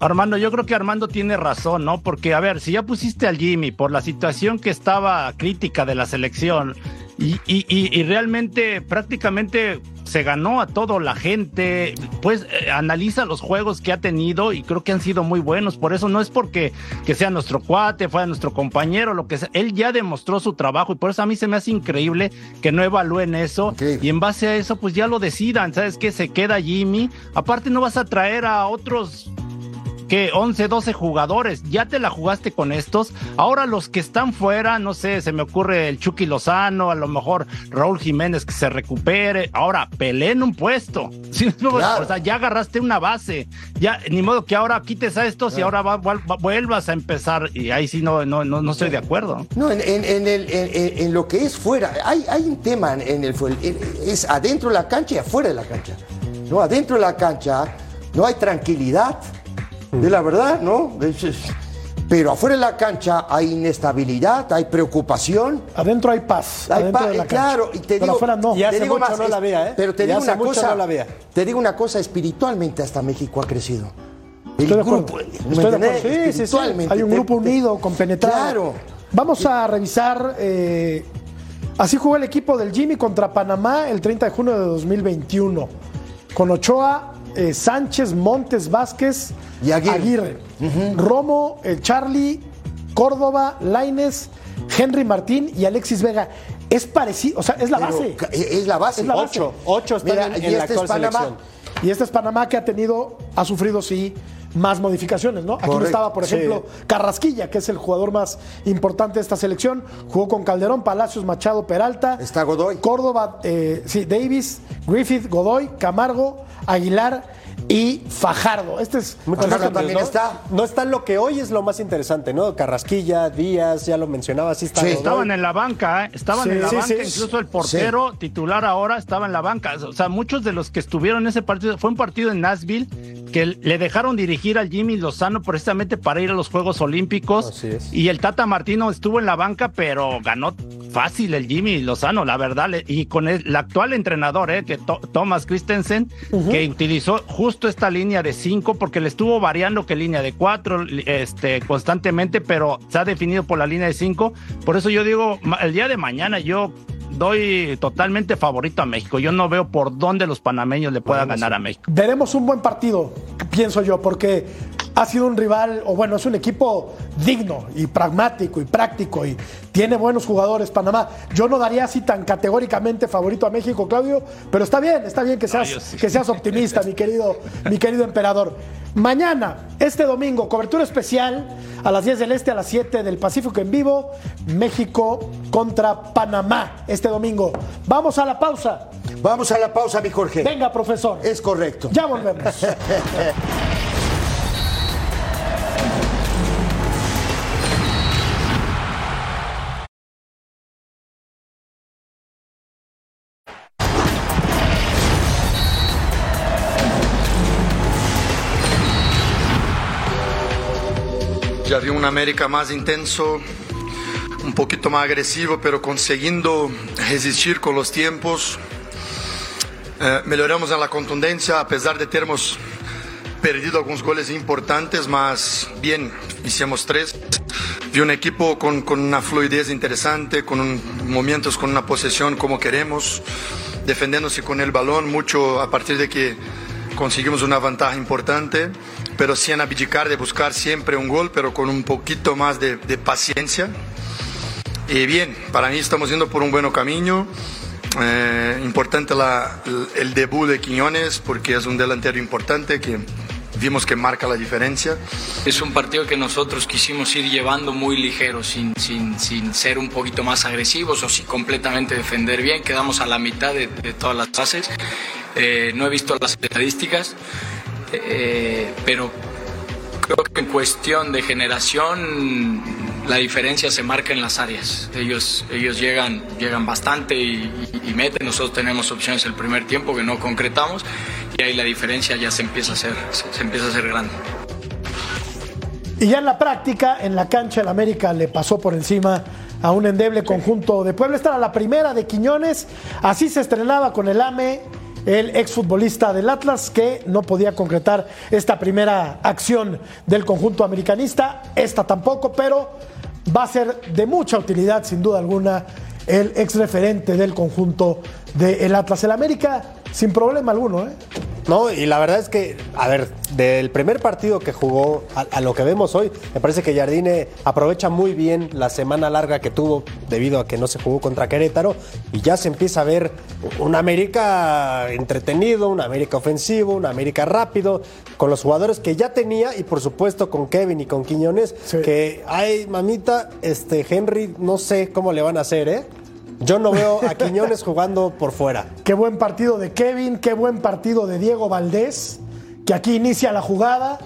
Armando, 0.00 0.36
yo 0.36 0.52
creo 0.52 0.64
que 0.64 0.74
Armando 0.76 1.08
tiene 1.08 1.36
razón, 1.36 1.84
¿no? 1.84 2.00
Porque, 2.00 2.32
a 2.32 2.38
ver, 2.40 2.60
si 2.60 2.70
ya 2.72 2.84
pusiste 2.84 3.26
al 3.26 3.36
Jimmy 3.36 3.72
por 3.72 3.90
la 3.90 4.00
situación 4.00 4.60
que 4.60 4.70
estaba 4.70 5.32
crítica 5.36 5.84
de 5.84 5.96
la 5.96 6.06
selección 6.06 6.76
y, 7.18 7.32
y- 7.46 7.66
y- 7.68 7.98
y 7.98 8.02
realmente 8.04 8.80
prácticamente 8.80 9.80
se 10.08 10.22
ganó 10.22 10.60
a 10.60 10.66
toda 10.66 10.98
la 11.00 11.14
gente, 11.14 11.94
pues 12.22 12.46
eh, 12.50 12.70
analiza 12.70 13.24
los 13.24 13.40
juegos 13.40 13.80
que 13.80 13.92
ha 13.92 14.00
tenido 14.00 14.52
y 14.52 14.62
creo 14.62 14.82
que 14.82 14.92
han 14.92 15.00
sido 15.00 15.22
muy 15.22 15.40
buenos. 15.40 15.76
Por 15.76 15.92
eso 15.92 16.08
no 16.08 16.20
es 16.20 16.30
porque 16.30 16.72
que 17.06 17.14
sea 17.14 17.30
nuestro 17.30 17.60
cuate, 17.60 18.08
fuera 18.08 18.26
nuestro 18.26 18.52
compañero, 18.52 19.14
lo 19.14 19.28
que 19.28 19.38
sea. 19.38 19.50
Él 19.52 19.74
ya 19.74 19.92
demostró 19.92 20.40
su 20.40 20.54
trabajo 20.54 20.92
y 20.92 20.96
por 20.96 21.10
eso 21.10 21.22
a 21.22 21.26
mí 21.26 21.36
se 21.36 21.46
me 21.46 21.56
hace 21.56 21.70
increíble 21.70 22.32
que 22.62 22.72
no 22.72 22.82
evalúen 22.82 23.34
eso 23.34 23.74
y 23.80 24.08
en 24.08 24.20
base 24.20 24.48
a 24.48 24.56
eso 24.56 24.76
pues 24.76 24.94
ya 24.94 25.06
lo 25.06 25.18
decidan. 25.18 25.74
¿Sabes 25.74 25.98
qué? 25.98 26.12
Se 26.12 26.30
queda 26.30 26.60
Jimmy. 26.60 27.10
Aparte 27.34 27.70
no 27.70 27.80
vas 27.80 27.96
a 27.96 28.04
traer 28.04 28.46
a 28.46 28.66
otros 28.66 29.30
que 30.08 30.30
11, 30.32 30.68
12 30.68 30.92
jugadores, 30.92 31.62
ya 31.70 31.86
te 31.86 31.98
la 31.98 32.10
jugaste 32.10 32.52
con 32.52 32.72
estos, 32.72 33.12
ahora 33.36 33.66
los 33.66 33.88
que 33.88 34.00
están 34.00 34.32
fuera, 34.32 34.78
no 34.78 34.94
sé, 34.94 35.20
se 35.20 35.32
me 35.32 35.42
ocurre 35.42 35.88
el 35.88 35.98
Chucky 35.98 36.26
Lozano, 36.26 36.90
a 36.90 36.94
lo 36.94 37.08
mejor 37.08 37.46
Raúl 37.70 37.98
Jiménez 37.98 38.44
que 38.46 38.52
se 38.52 38.70
recupere, 38.70 39.50
ahora 39.52 39.88
peleen 39.98 40.42
un 40.42 40.54
puesto, 40.54 41.10
¿Sí? 41.30 41.54
o 41.62 42.04
sea, 42.06 42.18
ya 42.18 42.36
agarraste 42.36 42.80
una 42.80 42.98
base, 42.98 43.48
ya 43.78 43.98
ni 44.10 44.22
modo 44.22 44.44
que 44.44 44.56
ahora 44.56 44.80
quites 44.80 45.16
a 45.18 45.26
estos 45.26 45.56
y 45.58 45.60
ahora 45.60 45.82
va- 45.82 45.96
va- 45.98 46.14
va- 46.30 46.36
vuelvas 46.36 46.88
a 46.88 46.92
empezar. 46.94 47.50
Y 47.54 47.70
ahí 47.70 47.86
sí 47.88 48.00
no, 48.02 48.24
no, 48.24 48.44
no, 48.44 48.62
no 48.62 48.72
estoy 48.72 48.90
de 48.90 48.96
acuerdo. 48.96 49.46
No, 49.56 49.70
en, 49.70 49.80
en- 49.80 50.04
en 50.04 50.26
el- 50.26 50.46
en- 50.50 51.12
lo 51.12 51.28
que 51.28 51.44
es 51.44 51.56
fuera, 51.56 51.92
hay, 52.04 52.24
hay 52.28 52.42
un 52.44 52.56
tema 52.62 52.94
en, 52.94 53.24
el 53.24 53.34
es 54.06 54.24
adentro 54.28 54.68
de 54.70 54.74
la 54.74 54.88
cancha 54.88 55.16
y 55.16 55.18
afuera 55.18 55.48
de 55.50 55.54
la 55.54 55.64
cancha. 55.64 55.92
No, 56.48 56.60
adentro 56.60 56.96
de 56.96 57.02
la 57.02 57.16
cancha 57.16 57.74
no 58.14 58.24
hay 58.24 58.34
tranquilidad, 58.34 59.18
de 59.92 60.10
la 60.10 60.22
verdad, 60.22 60.60
¿no? 60.60 60.92
Pero 62.08 62.30
afuera 62.32 62.54
de 62.54 62.60
la 62.62 62.76
cancha 62.76 63.26
hay 63.28 63.52
inestabilidad, 63.52 64.50
hay 64.52 64.64
preocupación. 64.64 65.62
Adentro 65.76 66.10
hay 66.10 66.20
paz. 66.20 66.70
Hay 66.70 66.82
adentro 66.84 67.02
pa- 67.04 67.10
de 67.10 67.16
la 67.18 67.24
eh, 67.24 67.26
claro, 67.26 67.64
cancha. 67.64 67.76
y 67.76 67.80
te 67.80 67.86
Pero 67.88 68.04
digo, 68.04 68.16
afuera 68.16 68.36
no. 68.36 68.54
te 68.54 68.80
digo 68.80 68.98
más, 68.98 69.10
es- 69.10 69.18
¿eh? 69.68 69.74
Pero 69.76 69.94
te 69.94 70.04
Y 70.04 70.06
digo 70.06 70.18
hace 70.18 70.28
una 70.28 70.36
mucho 70.36 70.48
cosa, 70.48 70.68
no 70.70 70.74
la 70.76 70.86
te 71.34 71.44
digo 71.44 71.58
una 71.58 71.76
cosa, 71.76 71.98
espiritualmente 71.98 72.82
hasta 72.82 73.02
México 73.02 73.42
ha 73.42 73.46
crecido. 73.46 73.88
El 74.56 74.64
Estoy 74.64 74.82
grupo, 74.82 75.16
¿me 75.16 75.54
Estoy 75.54 75.70
de. 75.78 76.00
Sí, 76.00 76.08
sí, 76.08 76.08
sí. 76.08 76.28
Espiritualmente, 76.42 76.94
Hay 76.94 77.02
un 77.02 77.10
grupo 77.10 77.34
te- 77.34 77.40
unido, 77.40 77.78
compenetrado. 77.78 78.34
Claro. 78.36 78.74
Vamos 79.12 79.44
a 79.44 79.66
revisar. 79.66 80.34
eh, 80.38 81.04
así 81.76 81.96
jugó 81.98 82.16
el 82.16 82.24
equipo 82.24 82.56
del 82.56 82.72
Jimmy 82.72 82.96
contra 82.96 83.32
Panamá 83.32 83.88
el 83.90 84.00
30 84.00 84.26
de 84.26 84.32
junio 84.32 84.54
de 84.58 84.64
2021. 84.66 85.68
Con 86.34 86.50
Ochoa, 86.50 87.12
eh, 87.36 87.54
Sánchez, 87.54 88.12
Montes, 88.14 88.70
Vázquez 88.70 89.30
y 89.64 89.72
Aguirre. 89.72 90.38
Romo, 90.96 91.60
eh, 91.64 91.78
Charlie, 91.80 92.40
Córdoba, 92.94 93.56
Laines, 93.60 94.28
Henry 94.76 95.04
Martín 95.04 95.52
y 95.56 95.64
Alexis 95.64 96.02
Vega. 96.02 96.28
Es 96.70 96.86
parecido, 96.86 97.40
o 97.40 97.42
sea, 97.42 97.56
es 97.58 97.70
la 97.70 97.78
base. 97.78 98.14
ca- 98.16 98.28
es 98.32 98.66
la 98.66 98.76
base. 98.78 99.00
Es 99.02 99.06
la 99.06 99.14
base. 99.14 99.40
Ocho. 99.40 99.54
Ocho 99.64 99.96
están 99.96 100.10
Mira, 100.16 100.26
en- 100.36 100.42
y 100.42 100.46
en 100.46 100.52
la 100.58 100.58
este 100.64 100.74
es 100.74 100.80
actual 100.80 100.88
Panamá. 101.00 101.18
selección. 101.20 101.58
Y 101.82 101.90
este 101.90 102.04
es 102.04 102.10
Panamá 102.10 102.48
que 102.48 102.56
ha 102.56 102.64
tenido, 102.64 103.18
ha 103.36 103.44
sufrido 103.44 103.80
sí 103.82 104.14
más 104.54 104.80
modificaciones, 104.80 105.44
¿no? 105.44 105.54
Aquí 105.54 105.68
no 105.68 105.84
estaba, 105.84 106.12
por 106.12 106.24
Sí. 106.26 106.34
ejemplo, 106.36 106.64
Carrasquilla, 106.86 107.50
que 107.50 107.58
es 107.58 107.68
el 107.68 107.76
jugador 107.76 108.12
más 108.12 108.38
importante 108.64 109.14
de 109.14 109.20
esta 109.20 109.36
selección. 109.36 109.84
Jugó 110.08 110.28
con 110.28 110.44
Calderón, 110.44 110.82
Palacios, 110.82 111.24
Machado, 111.24 111.66
Peralta. 111.66 112.18
Está 112.20 112.42
Godoy. 112.44 112.76
Córdoba, 112.76 113.40
eh, 113.42 113.82
sí, 113.86 114.04
Davis, 114.04 114.60
Griffith, 114.86 115.28
Godoy, 115.28 115.68
Camargo, 115.78 116.44
Aguilar 116.66 117.37
y 117.68 118.02
Fajardo. 118.08 118.80
Este 118.80 118.98
es 118.98 119.16
Fajardo 119.24 119.70
también 119.70 119.98
¿no? 119.98 120.04
está. 120.04 120.42
No 120.50 120.64
está 120.64 120.84
lo 120.84 121.04
que 121.04 121.18
hoy 121.18 121.40
es 121.40 121.50
lo 121.50 121.62
más 121.62 121.80
interesante, 121.80 122.32
¿no? 122.32 122.54
Carrasquilla, 122.54 123.28
Díaz, 123.30 123.86
ya 123.86 123.96
lo 123.96 124.06
mencionaba, 124.06 124.54
sí 124.54 124.66
está. 124.66 124.82
Sí, 124.82 124.88
estaban 124.88 125.30
en 125.30 125.42
la 125.42 125.52
banca, 125.52 126.06
¿eh? 126.06 126.10
estaban 126.12 126.44
Sí, 126.44 126.50
en 126.50 126.62
la 126.62 126.68
sí, 126.68 126.76
banca, 126.76 126.88
sí. 126.88 126.94
incluso 126.94 127.38
el 127.38 127.46
portero 127.46 128.14
titular 128.14 128.64
ahora 128.64 128.96
estaba 128.96 129.26
en 129.26 129.32
la 129.32 129.40
banca. 129.40 129.74
O 129.86 129.92
sea, 129.92 130.08
muchos 130.08 130.44
de 130.44 130.52
los 130.52 130.70
que 130.70 130.80
estuvieron 130.80 131.22
en 131.22 131.28
ese 131.28 131.42
partido, 131.42 131.76
fue 131.78 131.90
un 131.90 131.96
partido 131.96 132.30
en 132.30 132.40
Nashville, 132.40 132.86
que 133.32 133.44
le 133.46 133.76
dejaron 133.76 134.16
dirigir 134.16 134.58
al 134.58 134.70
Jimmy 134.70 134.96
Lozano 134.96 135.42
precisamente 135.42 135.96
para 135.98 136.20
ir 136.20 136.30
a 136.30 136.34
los 136.34 136.48
Juegos 136.48 136.80
Olímpicos. 136.80 137.64
Y 137.92 138.08
el 138.08 138.20
Tata 138.20 138.46
Martino 138.46 138.90
estuvo 138.90 139.18
en 139.18 139.26
la 139.26 139.36
banca, 139.36 139.68
pero 139.68 140.20
ganó 140.22 140.54
fácil 140.90 141.34
el 141.34 141.46
Jimmy 141.46 141.82
Lozano, 141.82 142.24
la 142.24 142.36
verdad. 142.36 142.70
Y 142.86 143.06
con 143.06 143.28
el, 143.28 143.54
actual 143.54 143.92
entrenador, 143.92 144.50
eh, 144.50 144.64
que 144.64 144.78
Thomas 145.12 145.44
Christensen, 145.44 146.10
que 146.50 146.68
utilizó 146.68 147.22
justo 147.26 147.47
esta 147.48 147.90
línea 147.90 148.22
de 148.22 148.32
cinco, 148.32 148.74
porque 148.74 149.00
le 149.00 149.08
estuvo 149.08 149.40
variando 149.40 149.86
que 149.86 149.96
línea 149.96 150.22
de 150.22 150.32
cuatro 150.32 150.84
este, 151.06 151.60
constantemente, 151.60 152.40
pero 152.40 152.78
se 152.88 152.98
ha 152.98 153.04
definido 153.04 153.42
por 153.42 153.58
la 153.58 153.66
línea 153.66 153.86
de 153.86 153.94
cinco. 153.94 154.32
Por 154.64 154.76
eso 154.76 154.90
yo 154.90 155.04
digo, 155.04 155.38
el 155.60 155.72
día 155.72 155.88
de 155.88 155.96
mañana 155.96 156.38
yo 156.38 156.72
doy 157.10 157.76
totalmente 157.80 158.36
favorito 158.36 158.82
a 158.82 158.86
México. 158.86 159.18
Yo 159.18 159.32
no 159.32 159.48
veo 159.48 159.68
por 159.68 159.96
dónde 159.96 160.26
los 160.26 160.40
panameños 160.40 160.92
le 160.92 161.00
puedan 161.00 161.28
ganar 161.28 161.54
a 161.54 161.58
México. 161.58 161.84
Veremos 161.88 162.34
un 162.34 162.46
buen 162.46 162.60
partido, 162.60 163.12
pienso 163.50 163.82
yo, 163.82 164.00
porque 164.00 164.46
ha 164.98 165.06
sido 165.06 165.28
un 165.28 165.36
rival, 165.36 165.84
o 165.86 165.94
bueno, 165.94 166.16
es 166.16 166.26
un 166.26 166.34
equipo 166.34 166.94
digno 167.24 167.66
y 167.76 167.86
pragmático 167.86 168.60
y 168.60 168.64
práctico 168.64 169.24
y 169.24 169.36
tiene 169.70 169.96
buenos 169.96 170.26
jugadores 170.26 170.72
Panamá. 170.72 171.08
Yo 171.32 171.46
no 171.48 171.56
daría 171.56 171.84
así 171.84 172.00
tan 172.00 172.24
categóricamente 172.24 173.06
favorito 173.06 173.46
a 173.46 173.50
México, 173.50 173.86
Claudio, 173.86 174.20
pero 174.50 174.64
está 174.64 174.80
bien, 174.80 175.04
está 175.04 175.22
bien 175.22 175.38
que 175.38 175.46
seas, 175.46 175.94
que 176.00 176.10
seas 176.10 176.28
optimista, 176.28 176.82
mi 176.82 176.94
querido, 176.94 177.38
mi 177.70 177.78
querido 177.78 178.02
emperador. 178.02 178.56
Mañana, 178.96 179.68
este 179.78 180.02
domingo, 180.02 180.48
cobertura 180.48 180.82
especial 180.82 181.46
a 181.84 181.92
las 181.92 182.04
10 182.04 182.18
del 182.18 182.32
Este, 182.32 182.50
a 182.50 182.54
las 182.56 182.66
7 182.66 183.04
del 183.04 183.18
Pacífico 183.18 183.60
en 183.60 183.70
vivo, 183.70 184.10
México 184.46 185.30
contra 185.52 186.12
Panamá, 186.12 186.82
este 186.88 187.06
domingo. 187.06 187.52
Vamos 187.86 188.18
a 188.18 188.26
la 188.26 188.36
pausa. 188.36 188.90
Vamos 189.22 189.52
a 189.52 189.58
la 189.58 189.72
pausa, 189.72 190.00
mi 190.00 190.10
Jorge. 190.10 190.42
Venga, 190.42 190.72
profesor. 190.72 191.20
Es 191.22 191.40
correcto. 191.40 191.88
Ya 191.92 192.06
volvemos. 192.06 192.66
Ya 211.78 211.84
vi 211.84 211.90
un 211.90 212.04
América 212.04 212.48
más 212.48 212.72
intenso, 212.72 213.40
un 214.42 214.52
poquito 214.52 214.90
más 214.90 215.04
agresivo, 215.04 215.60
pero 215.60 215.80
consiguiendo 215.80 216.72
resistir 217.08 217.60
con 217.60 217.76
los 217.76 217.92
tiempos. 217.92 218.58
Eh, 220.00 220.22
mejoramos 220.24 220.72
en 220.72 220.80
la 220.80 220.88
contundencia, 220.88 221.60
a 221.60 221.68
pesar 221.68 221.96
de 221.96 222.08
termos 222.08 222.58
perdido 223.40 223.78
algunos 223.78 224.02
goles 224.02 224.28
importantes, 224.30 225.06
más 225.06 225.70
bien, 225.80 226.10
hicimos 226.44 226.84
tres. 226.84 227.14
Vi 227.92 228.00
un 228.00 228.10
equipo 228.10 228.58
con, 228.58 228.82
una 228.88 229.22
fluidez 229.22 229.70
interesante, 229.70 230.44
con 230.44 230.80
momentos 231.08 231.56
con 231.56 231.70
una 231.70 231.86
posesión 231.86 232.34
como 232.34 232.58
queremos, 232.58 233.22
defendiéndose 233.86 234.42
con 234.42 234.60
el 234.60 234.72
balón, 234.72 235.12
mucho 235.12 235.60
a 235.60 235.70
partir 235.70 235.96
de 235.96 236.08
que 236.08 236.36
conseguimos 236.96 237.42
una 237.42 237.60
ventaja 237.60 237.96
importante 237.96 238.72
pero 239.18 239.36
sin 239.36 239.60
abdicar 239.60 240.08
de 240.08 240.16
buscar 240.16 240.54
siempre 240.54 240.96
un 240.96 241.08
gol, 241.08 241.30
pero 241.34 241.52
con 241.52 241.68
un 241.68 241.82
poquito 241.82 242.36
más 242.36 242.58
de, 242.60 242.78
paciencia. 242.96 243.68
Y 244.88 245.04
bien, 245.04 245.36
para 245.52 245.68
mí 245.68 245.76
estamos 245.76 246.08
yendo 246.08 246.28
por 246.28 246.42
un 246.42 246.50
buen 246.50 246.70
camino. 246.70 247.26
Eh, 248.00 248.60
importante 248.64 249.14
la, 249.14 249.60
el 249.96 250.14
debut 250.14 250.48
de 250.48 250.60
Quiñones 250.60 251.18
porque 251.18 251.54
es 251.56 251.66
un 251.66 251.76
delantero 251.76 252.18
importante 252.18 252.80
que 252.80 252.98
vimos 253.58 253.86
que 253.86 253.96
marca 253.96 254.28
la 254.28 254.36
diferencia. 254.36 254.96
Es 255.44 255.60
un 255.60 255.72
partido 255.72 256.06
que 256.06 256.16
nosotros 256.16 256.66
quisimos 256.66 257.14
ir 257.16 257.28
llevando 257.30 257.72
muy 257.72 257.96
ligero, 257.96 258.44
sin, 258.44 258.74
sin, 258.76 259.18
sin 259.18 259.52
ser 259.52 259.78
un 259.78 259.88
poquito 259.88 260.22
más 260.22 260.44
agresivos 260.44 261.02
o 261.02 261.08
sin 261.08 261.26
completamente 261.26 261.94
defender 261.96 262.42
bien. 262.42 262.62
Quedamos 262.62 263.00
a 263.00 263.06
la 263.06 263.18
mitad 263.18 263.52
de, 263.52 263.66
todas 263.94 264.16
las 264.16 264.28
fases. 264.28 264.70
Eh, 265.34 265.72
no 265.74 265.86
he 265.86 265.90
visto 265.90 266.16
las 266.20 266.38
estadísticas, 266.40 267.16
eh, 267.92 268.72
pero 268.84 269.10
creo 270.00 270.24
que 270.24 270.40
en 270.40 270.46
cuestión 270.46 271.12
de 271.12 271.22
generación 271.22 272.62
la 273.08 273.16
diferencia 273.16 273.70
se 273.70 273.82
marca 273.82 274.12
en 274.12 274.20
las 274.20 274.38
áreas. 274.38 274.90
Ellos, 274.94 275.44
ellos 275.50 275.80
llegan, 275.80 276.22
llegan 276.38 276.66
bastante 276.66 277.14
y, 277.14 277.92
meten, 277.94 278.26
nosotros 278.26 278.52
tenemos 278.52 278.92
opciones 278.92 279.24
el 279.24 279.34
primer 279.34 279.66
tiempo 279.66 279.96
que 279.96 280.02
no 280.02 280.18
concretamos 280.20 280.84
y 281.36 281.42
ahí 281.42 281.54
la 281.54 281.64
diferencia 281.64 282.16
ya 282.16 282.30
se 282.30 282.42
empieza 282.42 282.72
a 282.72 282.74
hacer, 282.74 282.92
se, 283.10 283.42
empieza 283.42 283.66
a 283.66 283.68
hacer 283.70 283.88
grande. 283.88 284.12
Y 286.00 286.06
ya 286.06 286.18
en 286.18 286.26
la 286.26 286.38
práctica, 286.38 286.98
en 287.00 287.16
la 287.16 287.28
cancha, 287.28 287.62
el 287.62 287.68
América 287.68 288.12
le 288.12 288.28
pasó 288.28 288.58
por 288.58 288.74
encima 288.74 289.24
a 289.62 289.72
un 289.72 289.86
endeble 289.86 290.22
conjunto 290.22 290.84
de 290.84 290.94
Puebla. 290.94 291.16
Esta 291.16 291.30
era 291.30 291.38
la 291.38 291.50
primera 291.50 291.92
de 291.92 292.06
Quiñones. 292.06 292.68
Así 293.02 293.28
se 293.28 293.40
estrenaba 293.40 293.92
con 293.92 294.06
el 294.06 294.20
AME 294.20 294.60
el 295.08 295.34
exfutbolista 295.34 296.12
del 296.12 296.28
Atlas 296.28 296.68
que 296.68 297.02
no 297.06 297.22
podía 297.22 297.56
concretar 297.56 298.06
esta 298.30 298.58
primera 298.58 299.20
acción 299.22 299.80
del 300.06 300.26
conjunto 300.26 300.64
americanista, 300.64 301.44
esta 301.56 301.84
tampoco, 301.84 302.30
pero 302.32 302.72
va 303.34 303.44
a 303.44 303.46
ser 303.46 303.80
de 303.94 304.04
mucha 304.04 304.36
utilidad 304.38 304.84
sin 304.84 305.02
duda 305.02 305.18
alguna 305.18 305.64
el 306.06 306.32
ex 306.36 306.56
referente 306.56 307.16
del 307.16 307.32
conjunto 307.32 308.02
del 308.34 308.74
Atlas. 308.74 309.02
El 309.04 309.12
América 309.12 309.62
sin 309.90 310.12
problema 310.12 310.52
alguno, 310.52 310.86
¿eh? 310.86 310.92
No, 311.48 311.70
y 311.72 311.86
la 311.86 311.98
verdad 311.98 312.18
es 312.18 312.28
que, 312.28 312.58
a 312.76 312.88
ver, 312.88 313.08
del 313.34 313.70
primer 313.70 314.00
partido 314.00 314.38
que 314.38 314.52
jugó 314.52 315.04
a, 315.14 315.40
lo 315.40 315.54
que 315.54 315.62
vemos 315.62 315.94
hoy, 315.94 316.12
me 316.34 316.40
parece 316.40 316.62
que 316.62 316.74
Jardine 316.74 317.28
aprovecha 317.42 317.88
muy 317.88 318.12
bien 318.12 318.50
la 318.52 318.68
semana 318.68 319.08
larga 319.08 319.38
que 319.38 319.50
tuvo 319.50 319.82
debido 320.10 320.40
a 320.40 320.46
que 320.46 320.58
no 320.58 320.66
se 320.66 320.78
jugó 320.78 321.00
contra 321.00 321.26
Querétaro 321.26 321.74
y 322.12 322.20
ya 322.20 322.36
se 322.36 322.48
empieza 322.48 322.82
a 322.82 322.84
ver 322.84 323.12
un 323.58 323.74
América 323.74 324.92
entretenido, 324.92 325.70
un 325.70 325.80
América 325.80 326.18
ofensivo, 326.18 326.74
un 326.74 326.84
América 326.84 327.24
rápido, 327.24 327.80
con 328.18 328.28
los 328.28 328.42
jugadores 328.42 328.78
que 328.78 328.94
ya 328.94 329.14
tenía 329.14 329.56
y 329.56 329.62
por 329.62 329.80
supuesto 329.80 330.28
con 330.28 330.48
Kevin 330.48 330.82
y 330.82 330.86
con 330.86 331.02
Quiñones, 331.02 331.54
que, 331.82 332.24
ay, 332.26 332.66
mamita, 332.66 333.30
este 333.40 333.86
Henry, 333.88 334.34
no 334.38 334.58
sé 334.58 334.90
cómo 334.92 335.14
le 335.14 335.22
van 335.22 335.38
a 335.38 335.40
hacer, 335.40 335.68
¿eh? 335.68 335.84
Yo 336.40 336.58
no 336.58 336.70
veo 336.70 337.00
a 337.08 337.14
Quiñones 337.14 337.62
jugando 337.62 338.10
por 338.10 338.32
fuera. 338.32 338.66
Qué 338.84 338.94
buen 338.94 339.18
partido 339.18 339.58
de 339.58 339.72
Kevin, 339.72 340.18
qué 340.18 340.34
buen 340.34 340.60
partido 340.60 341.06
de 341.06 341.18
Diego 341.18 341.48
Valdés, 341.48 342.20
que 342.64 342.74
aquí 342.74 342.94
inicia 342.94 343.32
la 343.32 343.42
jugada. 343.42 343.98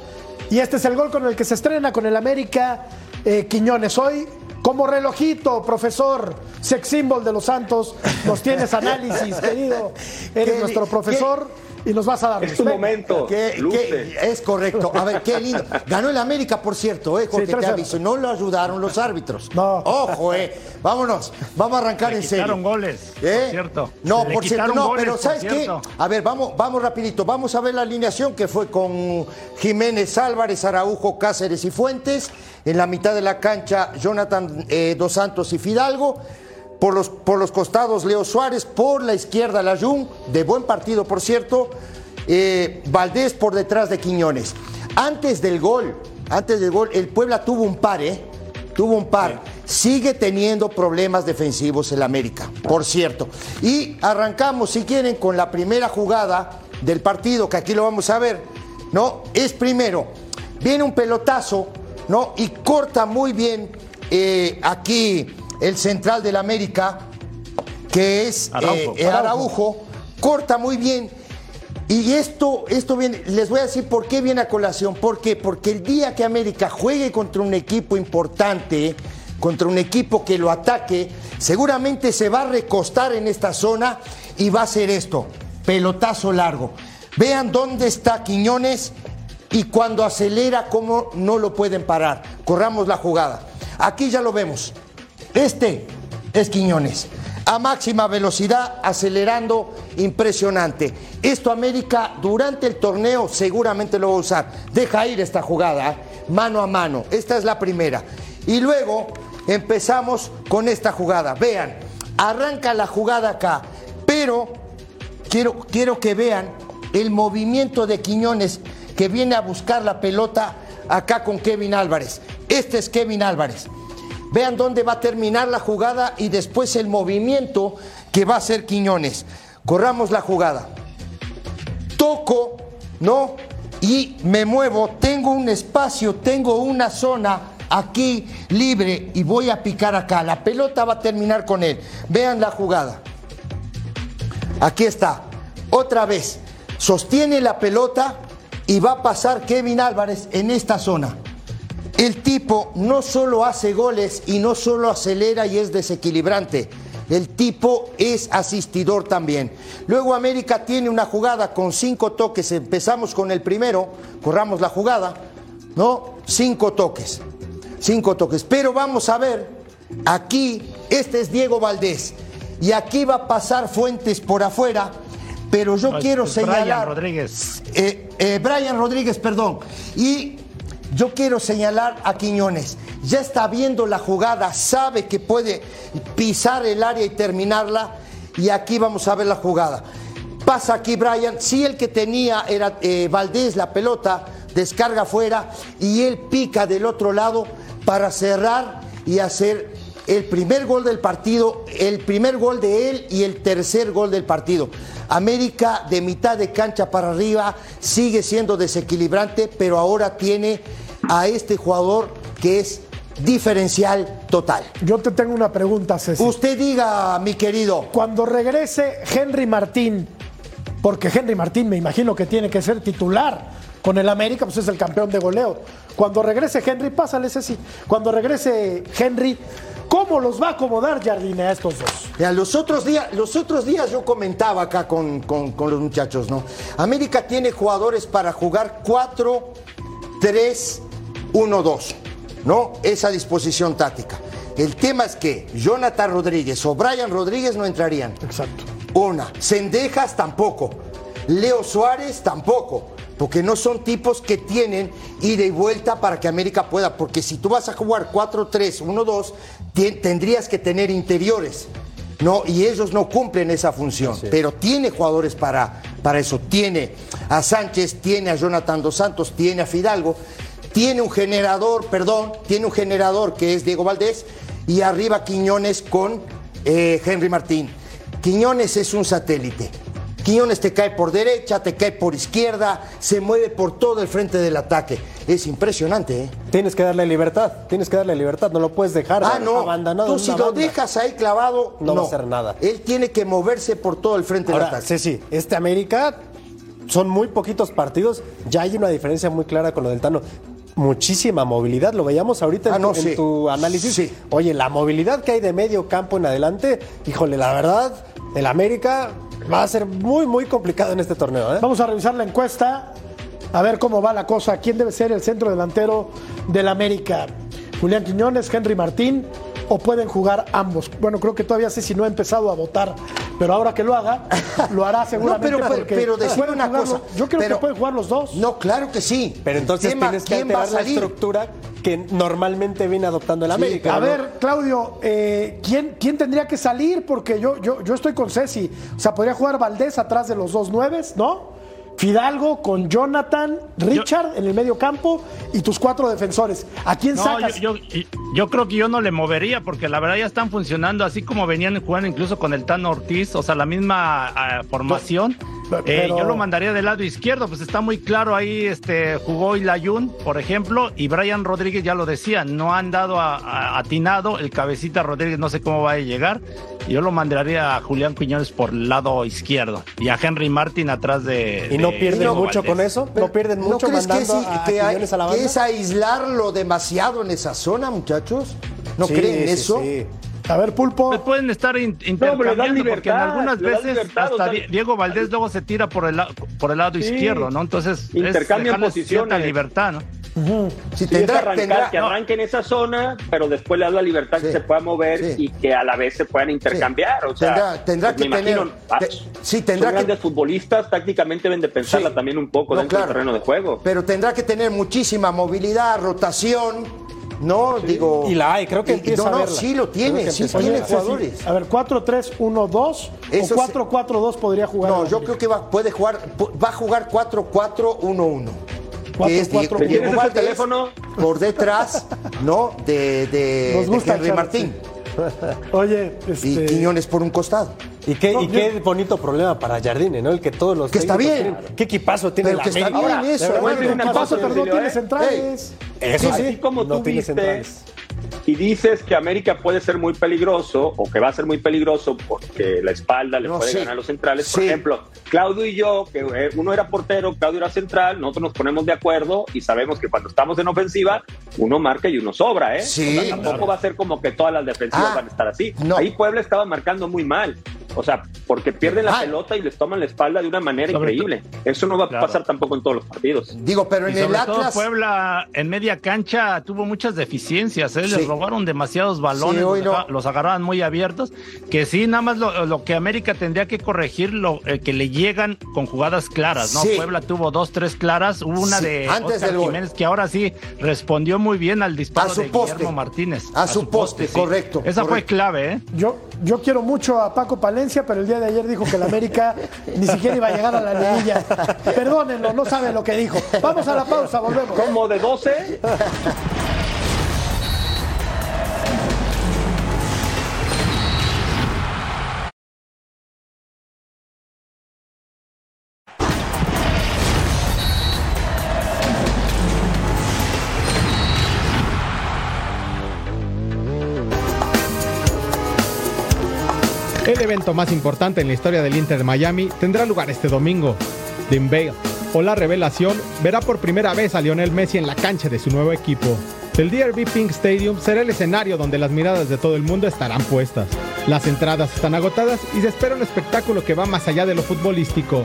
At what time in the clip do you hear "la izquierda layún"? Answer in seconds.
39.05-40.09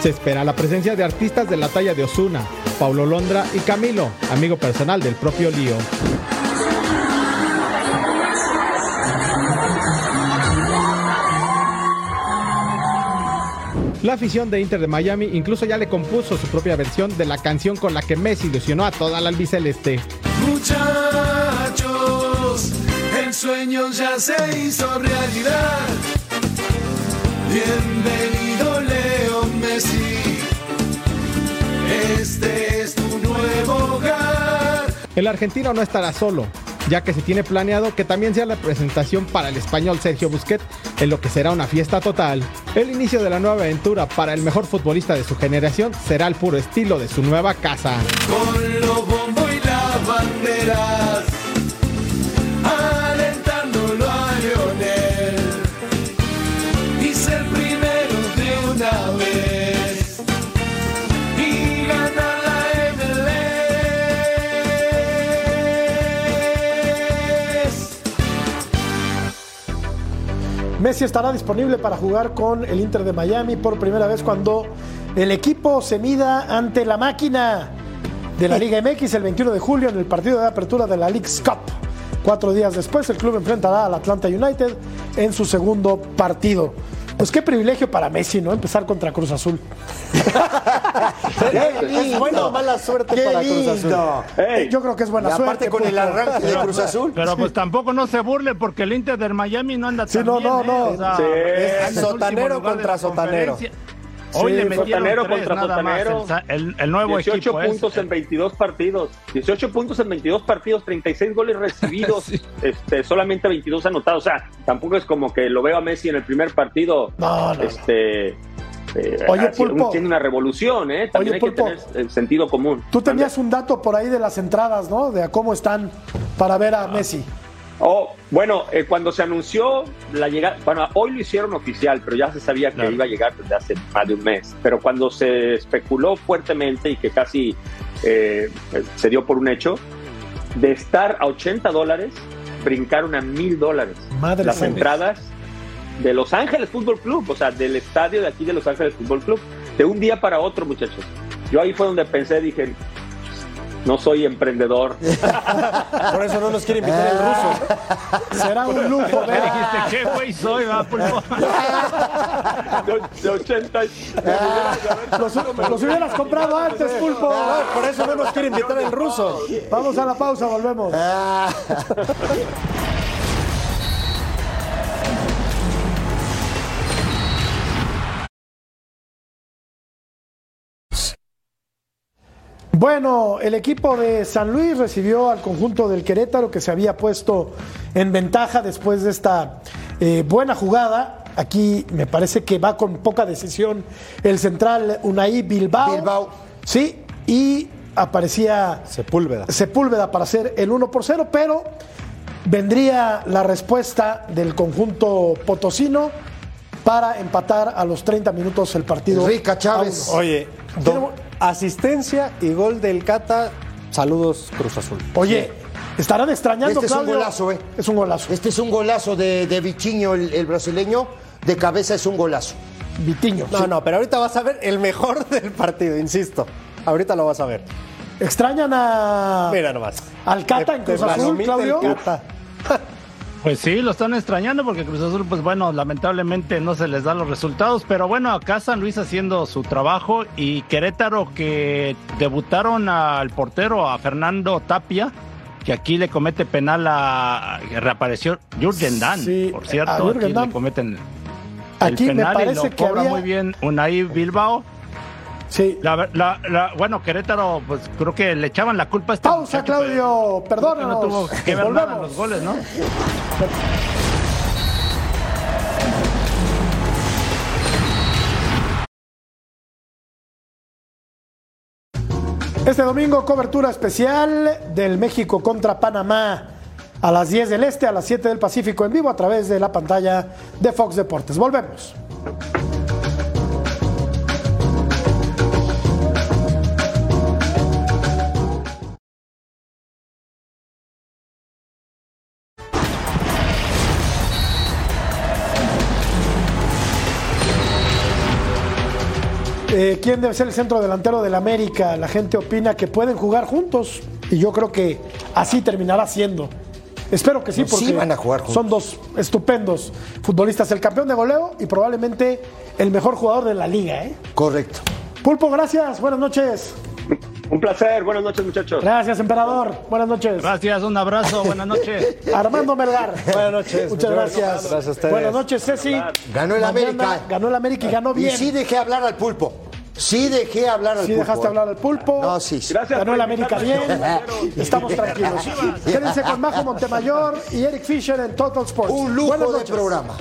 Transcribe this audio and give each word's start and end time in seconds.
Se 0.00 0.10
espera 0.10 0.44
la 0.44 0.56
presencia 0.56 0.96
de 0.96 1.04
artistas 1.04 1.48
de 1.48 1.56
la 1.56 1.68
talla 1.68 1.94
de 1.94 2.04
Osuna, 2.04 2.46
Paulo 2.78 3.04
Londra 3.04 3.44
y 3.54 3.58
Camilo, 3.58 4.10
amigo 4.30 4.56
personal 4.56 5.00
del 5.00 5.14
propio 5.14 5.50
Lío. 5.50 5.76
La 14.04 14.12
afición 14.12 14.50
de 14.50 14.60
Inter 14.60 14.80
de 14.80 14.86
Miami 14.86 15.30
incluso 15.32 15.64
ya 15.64 15.78
le 15.78 15.88
compuso 15.88 16.36
su 16.36 16.46
propia 16.48 16.76
versión 16.76 17.16
de 17.16 17.24
la 17.24 17.38
canción 17.38 17.74
con 17.74 17.94
la 17.94 18.02
que 18.02 18.16
Messi 18.16 18.48
ilusionó 18.48 18.84
a 18.84 18.90
toda 18.90 19.18
la 19.18 19.30
albiceleste. 19.30 19.98
Muchachos, 20.46 21.82
el 23.24 23.32
sueño 23.32 23.90
ya 23.92 24.20
se 24.20 24.34
hizo 24.58 24.98
realidad. 24.98 25.78
Bienvenido 27.50 28.82
Leo 28.82 29.46
Messi. 29.58 30.18
Este 32.20 32.82
es 32.82 32.94
tu 32.94 33.08
nuevo 33.20 33.72
hogar. 33.94 34.84
El 35.16 35.26
argentino 35.26 35.72
no 35.72 35.80
estará 35.80 36.12
solo, 36.12 36.46
ya 36.88 37.02
que 37.02 37.12
se 37.12 37.22
tiene 37.22 37.44
planeado 37.44 37.94
que 37.94 38.04
también 38.04 38.34
sea 38.34 38.46
la 38.46 38.56
presentación 38.56 39.24
para 39.26 39.48
el 39.48 39.56
español 39.56 39.98
Sergio 40.00 40.28
Busquets, 40.28 40.64
en 41.00 41.10
lo 41.10 41.20
que 41.20 41.28
será 41.28 41.50
una 41.50 41.66
fiesta 41.66 42.00
total. 42.00 42.42
El 42.74 42.90
inicio 42.90 43.22
de 43.22 43.30
la 43.30 43.40
nueva 43.40 43.62
aventura 43.62 44.06
para 44.06 44.34
el 44.34 44.42
mejor 44.42 44.66
futbolista 44.66 45.14
de 45.14 45.24
su 45.24 45.36
generación 45.36 45.92
será 46.06 46.26
el 46.26 46.34
puro 46.34 46.56
estilo 46.56 46.98
de 46.98 47.08
su 47.08 47.22
nueva 47.22 47.54
casa. 47.54 47.98
Con 48.28 48.80
los 48.80 49.06
bombos 49.06 49.50
y 49.52 49.66
las 49.66 50.06
banderas. 50.06 51.13
Messi 70.84 71.02
estará 71.02 71.32
disponible 71.32 71.78
para 71.78 71.96
jugar 71.96 72.34
con 72.34 72.62
el 72.62 72.78
Inter 72.78 73.04
de 73.04 73.14
Miami 73.14 73.56
por 73.56 73.78
primera 73.78 74.06
vez 74.06 74.22
cuando 74.22 74.66
el 75.16 75.30
equipo 75.30 75.80
se 75.80 75.98
mida 75.98 76.58
ante 76.58 76.84
la 76.84 76.98
máquina 76.98 77.70
de 78.38 78.48
la 78.50 78.58
Liga 78.58 78.82
MX 78.82 79.14
el 79.14 79.22
21 79.22 79.52
de 79.52 79.60
julio 79.60 79.88
en 79.88 79.96
el 79.96 80.04
partido 80.04 80.38
de 80.38 80.46
apertura 80.46 80.86
de 80.86 80.98
la 80.98 81.08
League's 81.08 81.40
Cup. 81.40 81.72
Cuatro 82.22 82.52
días 82.52 82.76
después 82.76 83.08
el 83.08 83.16
club 83.16 83.36
enfrentará 83.36 83.86
al 83.86 83.94
Atlanta 83.94 84.28
United 84.28 84.76
en 85.16 85.32
su 85.32 85.46
segundo 85.46 85.96
partido. 85.96 86.74
Pues 87.16 87.30
qué 87.30 87.42
privilegio 87.42 87.90
para 87.90 88.10
Messi, 88.10 88.40
¿no? 88.40 88.52
Empezar 88.52 88.84
contra 88.86 89.12
Cruz 89.12 89.30
Azul. 89.30 89.58
¿Es 91.52 92.18
buena 92.18 92.46
o 92.46 92.50
mala 92.50 92.78
suerte 92.78 93.14
¡Qué 93.14 93.22
para 93.22 93.40
Cruz 93.40 93.68
Azul? 93.68 93.94
Ey, 94.36 94.68
Yo 94.68 94.80
creo 94.80 94.96
que 94.96 95.04
es 95.04 95.10
buena 95.10 95.28
Y 95.28 95.32
aparte 95.32 95.66
suerte. 95.66 95.70
con 95.70 95.84
el 95.86 95.98
arranque 95.98 96.46
de 96.46 96.54
Cruz 96.56 96.78
Azul. 96.80 97.12
Pero 97.14 97.36
pues 97.36 97.52
tampoco 97.52 97.92
no 97.92 98.06
se 98.06 98.20
burle 98.20 98.54
porque 98.54 98.82
el 98.82 98.92
Inter 98.92 99.16
del 99.18 99.32
Miami 99.34 99.76
no 99.78 99.88
anda 99.88 100.06
Sí, 100.06 100.18
tan 100.18 100.26
no, 100.26 100.38
bien, 100.38 100.50
no, 100.50 100.60
¿eh? 100.60 100.66
no. 100.66 100.84
O 100.90 100.96
sea, 100.96 101.16
Sí. 101.90 101.94
Sotanero 102.00 102.62
contra 102.62 102.98
sotanero. 102.98 103.56
Hoy 104.34 104.52
Sí, 104.52 104.58
le 104.58 104.64
metieron 104.64 104.86
sotanero 104.88 105.22
tres 105.24 105.36
contra 105.38 105.54
nada 105.54 105.82
más, 105.82 106.02
sotanero. 106.04 106.44
el 106.48 106.74
el, 106.78 106.90
nuevo 106.90 107.16
18 107.16 107.36
equipo 107.38 107.60
es- 107.62 107.68
puntos 107.70 107.96
en 107.96 108.08
22 108.08 108.52
partidos. 108.54 109.10
18 109.32 109.72
puntos 109.72 110.00
en 110.00 110.08
22 110.08 110.42
partidos, 110.42 110.84
36 110.84 111.34
goles 111.34 111.56
recibidos, 111.56 112.30
este, 112.62 113.04
solamente 113.04 113.48
22 113.48 113.86
anotados. 113.86 114.24
O 114.26 114.30
sea, 114.30 114.48
tampoco 114.64 114.96
es 114.96 115.04
como 115.04 115.32
que 115.32 115.48
lo 115.48 115.62
veo 115.62 115.76
a 115.76 115.80
Messi 115.80 116.08
en 116.08 116.16
el 116.16 116.22
primer 116.24 116.52
partido. 116.54 117.12
No, 117.18 117.54
no, 117.54 117.62
este, 117.62 118.28
eh, 118.96 119.26
Oye, 119.28 119.48
Pulpo. 119.56 119.90
Tiene 119.90 120.06
una 120.06 120.18
revolución, 120.18 120.90
¿eh? 120.90 121.08
También 121.08 121.34
Oye, 121.34 121.44
hay 121.46 121.52
que 121.52 121.62
Pulpo. 121.62 121.64
tener 121.84 121.96
el 121.96 122.10
sentido 122.10 122.48
común. 122.48 122.82
Tú 122.90 123.02
tenías 123.02 123.36
un 123.38 123.50
dato 123.50 123.82
por 123.82 123.96
ahí 123.96 124.08
de 124.08 124.18
las 124.18 124.38
entradas, 124.38 124.88
¿no? 124.90 125.10
De 125.10 125.22
a 125.24 125.28
cómo 125.30 125.52
están 125.52 125.90
para 126.38 126.58
ver 126.58 126.74
a 126.74 126.86
Messi. 126.88 127.24
Oh, 127.86 128.14
bueno, 128.30 128.64
eh, 128.72 128.86
cuando 128.88 129.12
se 129.12 129.22
anunció 129.22 129.84
la 130.14 130.30
llegada, 130.30 130.56
bueno, 130.64 130.88
hoy 130.94 131.10
lo 131.12 131.20
hicieron 131.20 131.52
oficial, 131.52 132.00
pero 132.02 132.16
ya 132.16 132.32
se 132.32 132.40
sabía 132.40 132.70
que 132.70 132.76
Claro. 132.76 132.90
iba 132.92 133.04
a 133.04 133.06
llegar 133.06 133.36
desde 133.36 133.54
hace 133.54 133.74
más 133.92 134.08
de 134.08 134.14
un 134.14 134.24
mes. 134.24 134.56
Pero 134.62 134.80
cuando 134.80 135.10
se 135.10 135.52
especuló 135.54 136.16
fuertemente 136.16 136.88
y 136.88 136.96
que 136.96 137.10
casi 137.10 137.54
eh, 138.02 138.48
se 138.96 139.10
dio 139.10 139.26
por 139.26 139.36
un 139.36 139.48
hecho, 139.48 139.74
de 140.56 140.72
estar 140.72 141.18
a 141.20 141.26
80 141.26 141.70
dólares, 141.72 142.14
brincaron 142.64 143.14
a 143.14 143.20
mil 143.20 143.58
dólares. 143.58 143.96
Madre 144.18 144.46
Las 144.46 144.62
entradas 144.62 145.20
de 146.02 146.14
Los 146.14 146.32
Ángeles 146.32 146.70
Fútbol 146.70 146.98
Club, 147.00 147.28
o 147.28 147.36
sea, 147.36 147.50
del 147.50 147.76
estadio 147.76 148.22
de 148.22 148.28
aquí 148.28 148.46
de 148.46 148.54
Los 148.54 148.66
Ángeles 148.66 148.94
Fútbol 148.94 149.20
Club, 149.20 149.40
de 149.76 149.84
un 149.84 150.00
día 150.00 150.20
para 150.20 150.40
otro, 150.40 150.64
muchachos. 150.64 151.04
Yo 151.52 151.60
ahí 151.60 151.74
fue 151.74 151.86
donde 151.86 152.04
pensé, 152.06 152.40
dije, 152.40 152.74
no 153.84 153.98
soy 153.98 154.24
emprendedor. 154.24 154.96
Por 154.96 156.24
eso 156.24 156.40
no 156.40 156.50
nos 156.50 156.64
quiere 156.64 156.80
invitar 156.80 157.06
el 157.08 157.18
ruso. 157.18 158.44
Será 158.46 158.66
un 158.66 158.88
lujo 158.90 159.20
ver. 159.26 159.42
dijiste, 159.42 159.78
¿qué 159.90 160.04
güey 160.04 160.32
soy, 160.32 160.64
va, 160.64 160.82
pulpo? 160.84 161.22
De, 162.86 163.02
de 163.22 163.28
80 163.30 163.84
y- 163.84 163.90
Los, 165.18 165.34
los 165.34 165.82
hubieras 165.82 166.14
comprado 166.14 166.56
antes, 166.58 166.90
pulpo. 166.92 167.32
Por 167.74 167.84
eso 167.84 168.06
no 168.06 168.14
nos 168.16 168.32
quiere 168.32 168.48
invitar 168.48 168.78
el 168.78 168.90
ruso. 168.92 169.40
Vamos 169.70 169.98
a 169.98 170.06
la 170.06 170.14
pausa, 170.14 170.46
volvemos. 170.46 170.92
Bueno, 182.84 183.38
el 183.40 183.54
equipo 183.54 183.96
de 183.96 184.26
San 184.26 184.52
Luis 184.52 184.76
recibió 184.76 185.30
al 185.30 185.40
conjunto 185.40 185.88
del 185.88 186.04
Querétaro 186.04 186.50
que 186.50 186.60
se 186.60 186.70
había 186.70 186.98
puesto 186.98 187.52
en 187.94 188.12
ventaja 188.12 188.60
después 188.60 189.02
de 189.04 189.10
esta 189.10 189.60
eh, 190.00 190.22
buena 190.28 190.54
jugada. 190.54 191.24
Aquí 191.34 191.86
me 191.94 192.04
parece 192.06 192.44
que 192.44 192.58
va 192.58 192.76
con 192.76 192.98
poca 192.98 193.24
decisión 193.24 193.82
el 194.22 194.38
central 194.38 195.00
Unai 195.02 195.40
Bilbao. 195.40 195.94
Bilbao. 195.94 196.28
Sí, 196.62 197.02
y 197.26 197.70
aparecía 197.96 198.82
Sepúlveda. 198.84 199.46
Sepúlveda 199.48 200.10
para 200.10 200.24
hacer 200.24 200.52
el 200.58 200.70
1 200.70 200.90
por 200.90 201.04
0, 201.04 201.28
pero 201.32 201.64
vendría 202.44 203.22
la 203.24 203.44
respuesta 203.44 204.26
del 204.28 204.54
conjunto 204.54 205.32
potosino 205.46 206.10
para 206.84 207.18
empatar 207.18 207.72
a 207.74 207.82
los 207.86 208.04
30 208.04 208.30
minutos 208.32 208.74
el 208.74 208.84
partido. 208.84 209.26
Rica 209.26 209.56
Chávez. 209.56 210.10
Oye, 210.10 210.46
do- 210.82 211.12
asistencia 211.40 212.32
y 212.40 212.52
gol 212.52 212.80
del 212.80 213.04
Cata. 213.04 213.50
Saludos, 213.90 214.50
Cruz 214.56 214.76
Azul. 214.78 214.98
Oye, 215.14 215.52
estarán 215.98 216.28
extrañando, 216.30 216.80
Este 216.80 216.86
es 216.86 216.92
un 216.92 217.06
golazo, 217.06 217.52
¿eh? 217.52 217.58
Es 217.78 217.88
un 217.88 217.96
golazo. 217.96 218.32
Este 218.32 218.48
es 218.48 218.58
un 218.58 218.70
golazo 218.70 219.14
de, 219.16 219.46
de 219.46 219.60
Vichiño, 219.60 220.14
el, 220.14 220.32
el 220.34 220.46
brasileño. 220.46 221.06
De 221.46 221.56
cabeza 221.56 221.94
es 221.94 222.06
un 222.06 222.16
golazo. 222.16 222.54
Vitiño. 223.00 223.46
No, 223.50 223.58
sí. 223.58 223.64
no, 223.68 223.84
pero 223.84 223.96
ahorita 223.98 224.18
vas 224.18 224.36
a 224.36 224.42
ver 224.42 224.58
el 224.62 224.78
mejor 224.78 225.26
del 225.28 225.50
partido, 225.52 225.96
insisto. 225.98 226.46
Ahorita 226.86 227.14
lo 227.14 227.26
vas 227.26 227.38
a 227.40 227.46
ver. 227.46 227.62
Extrañan 228.20 228.70
a 228.72 229.50
Mira 229.52 229.72
nomás. 229.72 229.96
al 230.24 230.46
Cata 230.46 230.76
en 230.76 230.84
Cruz 230.84 231.02
Azul, 231.02 231.36
Claudio. 231.42 231.80
Pues 233.44 233.58
sí, 233.58 233.82
lo 233.82 233.90
están 233.90 234.14
extrañando 234.14 234.64
porque 234.64 234.84
Cruz 234.84 235.02
Azul, 235.02 235.26
pues 235.28 235.42
bueno, 235.42 235.70
lamentablemente 235.70 236.62
no 236.62 236.74
se 236.74 236.88
les 236.88 237.04
da 237.04 237.12
los 237.12 237.28
resultados, 237.28 237.84
pero 237.86 238.08
bueno, 238.08 238.32
acá 238.32 238.58
San 238.58 238.80
Luis 238.80 238.96
haciendo 238.96 239.44
su 239.44 239.62
trabajo 239.62 240.24
y 240.34 240.62
Querétaro 240.62 241.28
que 241.34 241.94
debutaron 242.18 242.88
al 242.88 243.28
portero, 243.28 243.86
a 243.86 243.98
Fernando 243.98 244.60
Tapia, 244.60 245.12
que 245.62 245.74
aquí 245.74 245.98
le 245.98 246.08
comete 246.08 246.46
penal 246.46 246.86
a... 246.88 247.60
reapareció 247.80 248.38
Jürgen 248.58 248.98
Sí, 249.18 249.50
por 249.52 249.66
cierto, 249.66 250.08
aquí 250.08 250.32
le 250.32 250.50
cometen 250.50 250.94
el 250.94 250.98
Aquí 251.80 252.04
me 252.04 252.14
penal 252.14 252.50
y 252.50 252.54
lo 252.54 252.62
que 252.62 252.70
cobra 252.70 253.00
había- 253.02 253.10
muy 253.12 253.22
bien 253.22 253.54
Unai 253.60 254.04
Bilbao. 254.04 254.64
Sí. 255.54 255.78
La, 255.82 256.08
la- 256.14 256.40
la- 256.50 256.72
bueno, 256.76 257.00
Querétaro, 257.00 257.62
pues 257.64 257.82
creo 257.96 258.12
que 258.12 258.34
le 258.34 258.48
echaban 258.48 258.76
la 258.76 258.88
culpa 258.90 259.12
a 259.12 259.14
este 259.14 259.28
Pausa, 259.28 259.58
muchacho, 259.58 259.64
Claudio. 259.64 259.94
creo 259.94 260.42
que 260.42 260.48
Perdónanos. 260.48 260.88
no 260.88 261.00
tuvo 261.00 261.28
que 261.44 261.54
ver 261.54 261.70
nada 261.70 261.94
en 261.94 262.02
los 262.02 262.16
goles, 262.16 262.42
¿no? 262.42 262.56
Este 272.66 272.82
domingo, 272.82 273.24
cobertura 273.26 273.70
especial 273.70 274.58
del 274.74 274.96
México 274.96 275.42
contra 275.42 275.78
Panamá 275.78 276.48
a 277.02 277.12
las 277.12 277.28
10 277.28 277.50
del 277.50 277.64
Este, 277.64 277.86
a 277.86 277.92
las 277.92 278.06
7 278.06 278.28
del 278.28 278.38
Pacífico 278.38 278.86
en 278.86 278.92
vivo 278.92 279.10
a 279.10 279.16
través 279.16 279.48
de 279.48 279.60
la 279.60 279.70
pantalla 279.70 280.26
de 280.60 280.72
Fox 280.72 280.96
Deportes. 280.96 281.36
Volvemos. 281.36 281.94
Eh, 299.86 300.00
¿Quién 300.00 300.18
debe 300.18 300.32
ser 300.32 300.46
el 300.46 300.54
centro 300.54 300.80
delantero 300.80 301.20
del 301.20 301.34
América? 301.34 301.94
La 301.98 302.08
gente 302.08 302.38
opina 302.38 302.74
que 302.74 302.88
pueden 302.88 303.18
jugar 303.18 303.44
juntos 303.44 304.00
y 304.30 304.38
yo 304.38 304.50
creo 304.50 304.72
que 304.72 304.98
así 305.34 305.60
terminará 305.60 306.06
siendo. 306.06 306.48
Espero 307.10 307.44
que 307.44 307.52
sí, 307.52 307.64
porque 307.64 307.84
sí 307.84 307.92
van 307.92 308.10
a 308.10 308.16
jugar 308.16 308.44
son 308.48 308.70
dos 308.70 308.98
estupendos 309.18 309.92
futbolistas. 310.22 310.70
El 310.70 310.80
campeón 310.80 311.06
de 311.06 311.12
goleo 311.12 311.50
y 311.60 311.66
probablemente 311.66 312.40
el 312.78 312.90
mejor 312.90 313.16
jugador 313.16 313.44
de 313.44 313.52
la 313.52 313.68
liga. 313.68 314.06
¿eh? 314.06 314.14
Correcto. 314.34 314.80
Pulpo, 315.22 315.50
gracias. 315.50 316.00
Buenas 316.00 316.18
noches. 316.18 316.74
Un 317.50 317.60
placer, 317.60 318.04
buenas 318.04 318.22
noches 318.22 318.42
muchachos. 318.42 318.82
Gracias, 318.82 319.20
emperador. 319.20 319.74
Buenas 319.90 320.08
noches. 320.08 320.40
Gracias, 320.40 320.82
un 320.82 320.96
abrazo, 320.96 321.44
buenas 321.44 321.66
noches. 321.66 322.16
Armando 322.34 322.74
Melgar. 322.74 323.12
Buenas 323.26 323.52
noches. 323.52 323.90
Muchas 323.90 324.10
gracias. 324.10 324.70
Gracias 324.70 324.86
a 324.86 324.90
ustedes. 324.92 325.12
Buenas 325.12 325.32
noches, 325.34 325.62
Ceci. 325.62 325.92
Ganó 326.32 326.54
el 326.54 326.62
Mañana 326.62 326.68
América. 326.68 327.20
Ganó 327.28 327.48
el 327.48 327.54
América 327.54 327.86
y 327.86 327.90
ganó 327.90 328.14
bien. 328.14 328.32
Y 328.32 328.36
sí 328.38 328.50
dejé 328.50 328.78
hablar 328.78 329.02
al 329.02 329.16
pulpo. 329.16 329.52
Sí 329.96 330.28
dejé 330.28 330.68
hablar 330.68 330.98
al 330.98 331.06
Sí 331.06 331.12
pulpo. 331.12 331.20
dejaste 331.24 331.46
hablar 331.46 331.68
al 331.68 331.76
pulpo. 331.76 332.20
No, 332.22 332.40
sí, 332.40 332.60
sí. 332.60 332.74
Gracias 332.74 332.98
Ganó 332.98 333.14
el 333.14 333.20
América 333.20 333.58
bien. 333.58 333.80
Estamos 334.56 334.94
tranquilos. 334.94 335.48
Quédense 335.84 336.22
con 336.22 336.40
Majo 336.40 336.64
Montemayor 336.64 337.40
y 337.52 337.62
Eric 337.62 337.84
Fisher 337.84 338.18
en 338.20 338.34
Total 338.34 338.64
Sports. 338.64 338.92
Un 338.92 339.14
lujo 339.14 339.52
de 339.52 339.64
programa. 339.64 340.16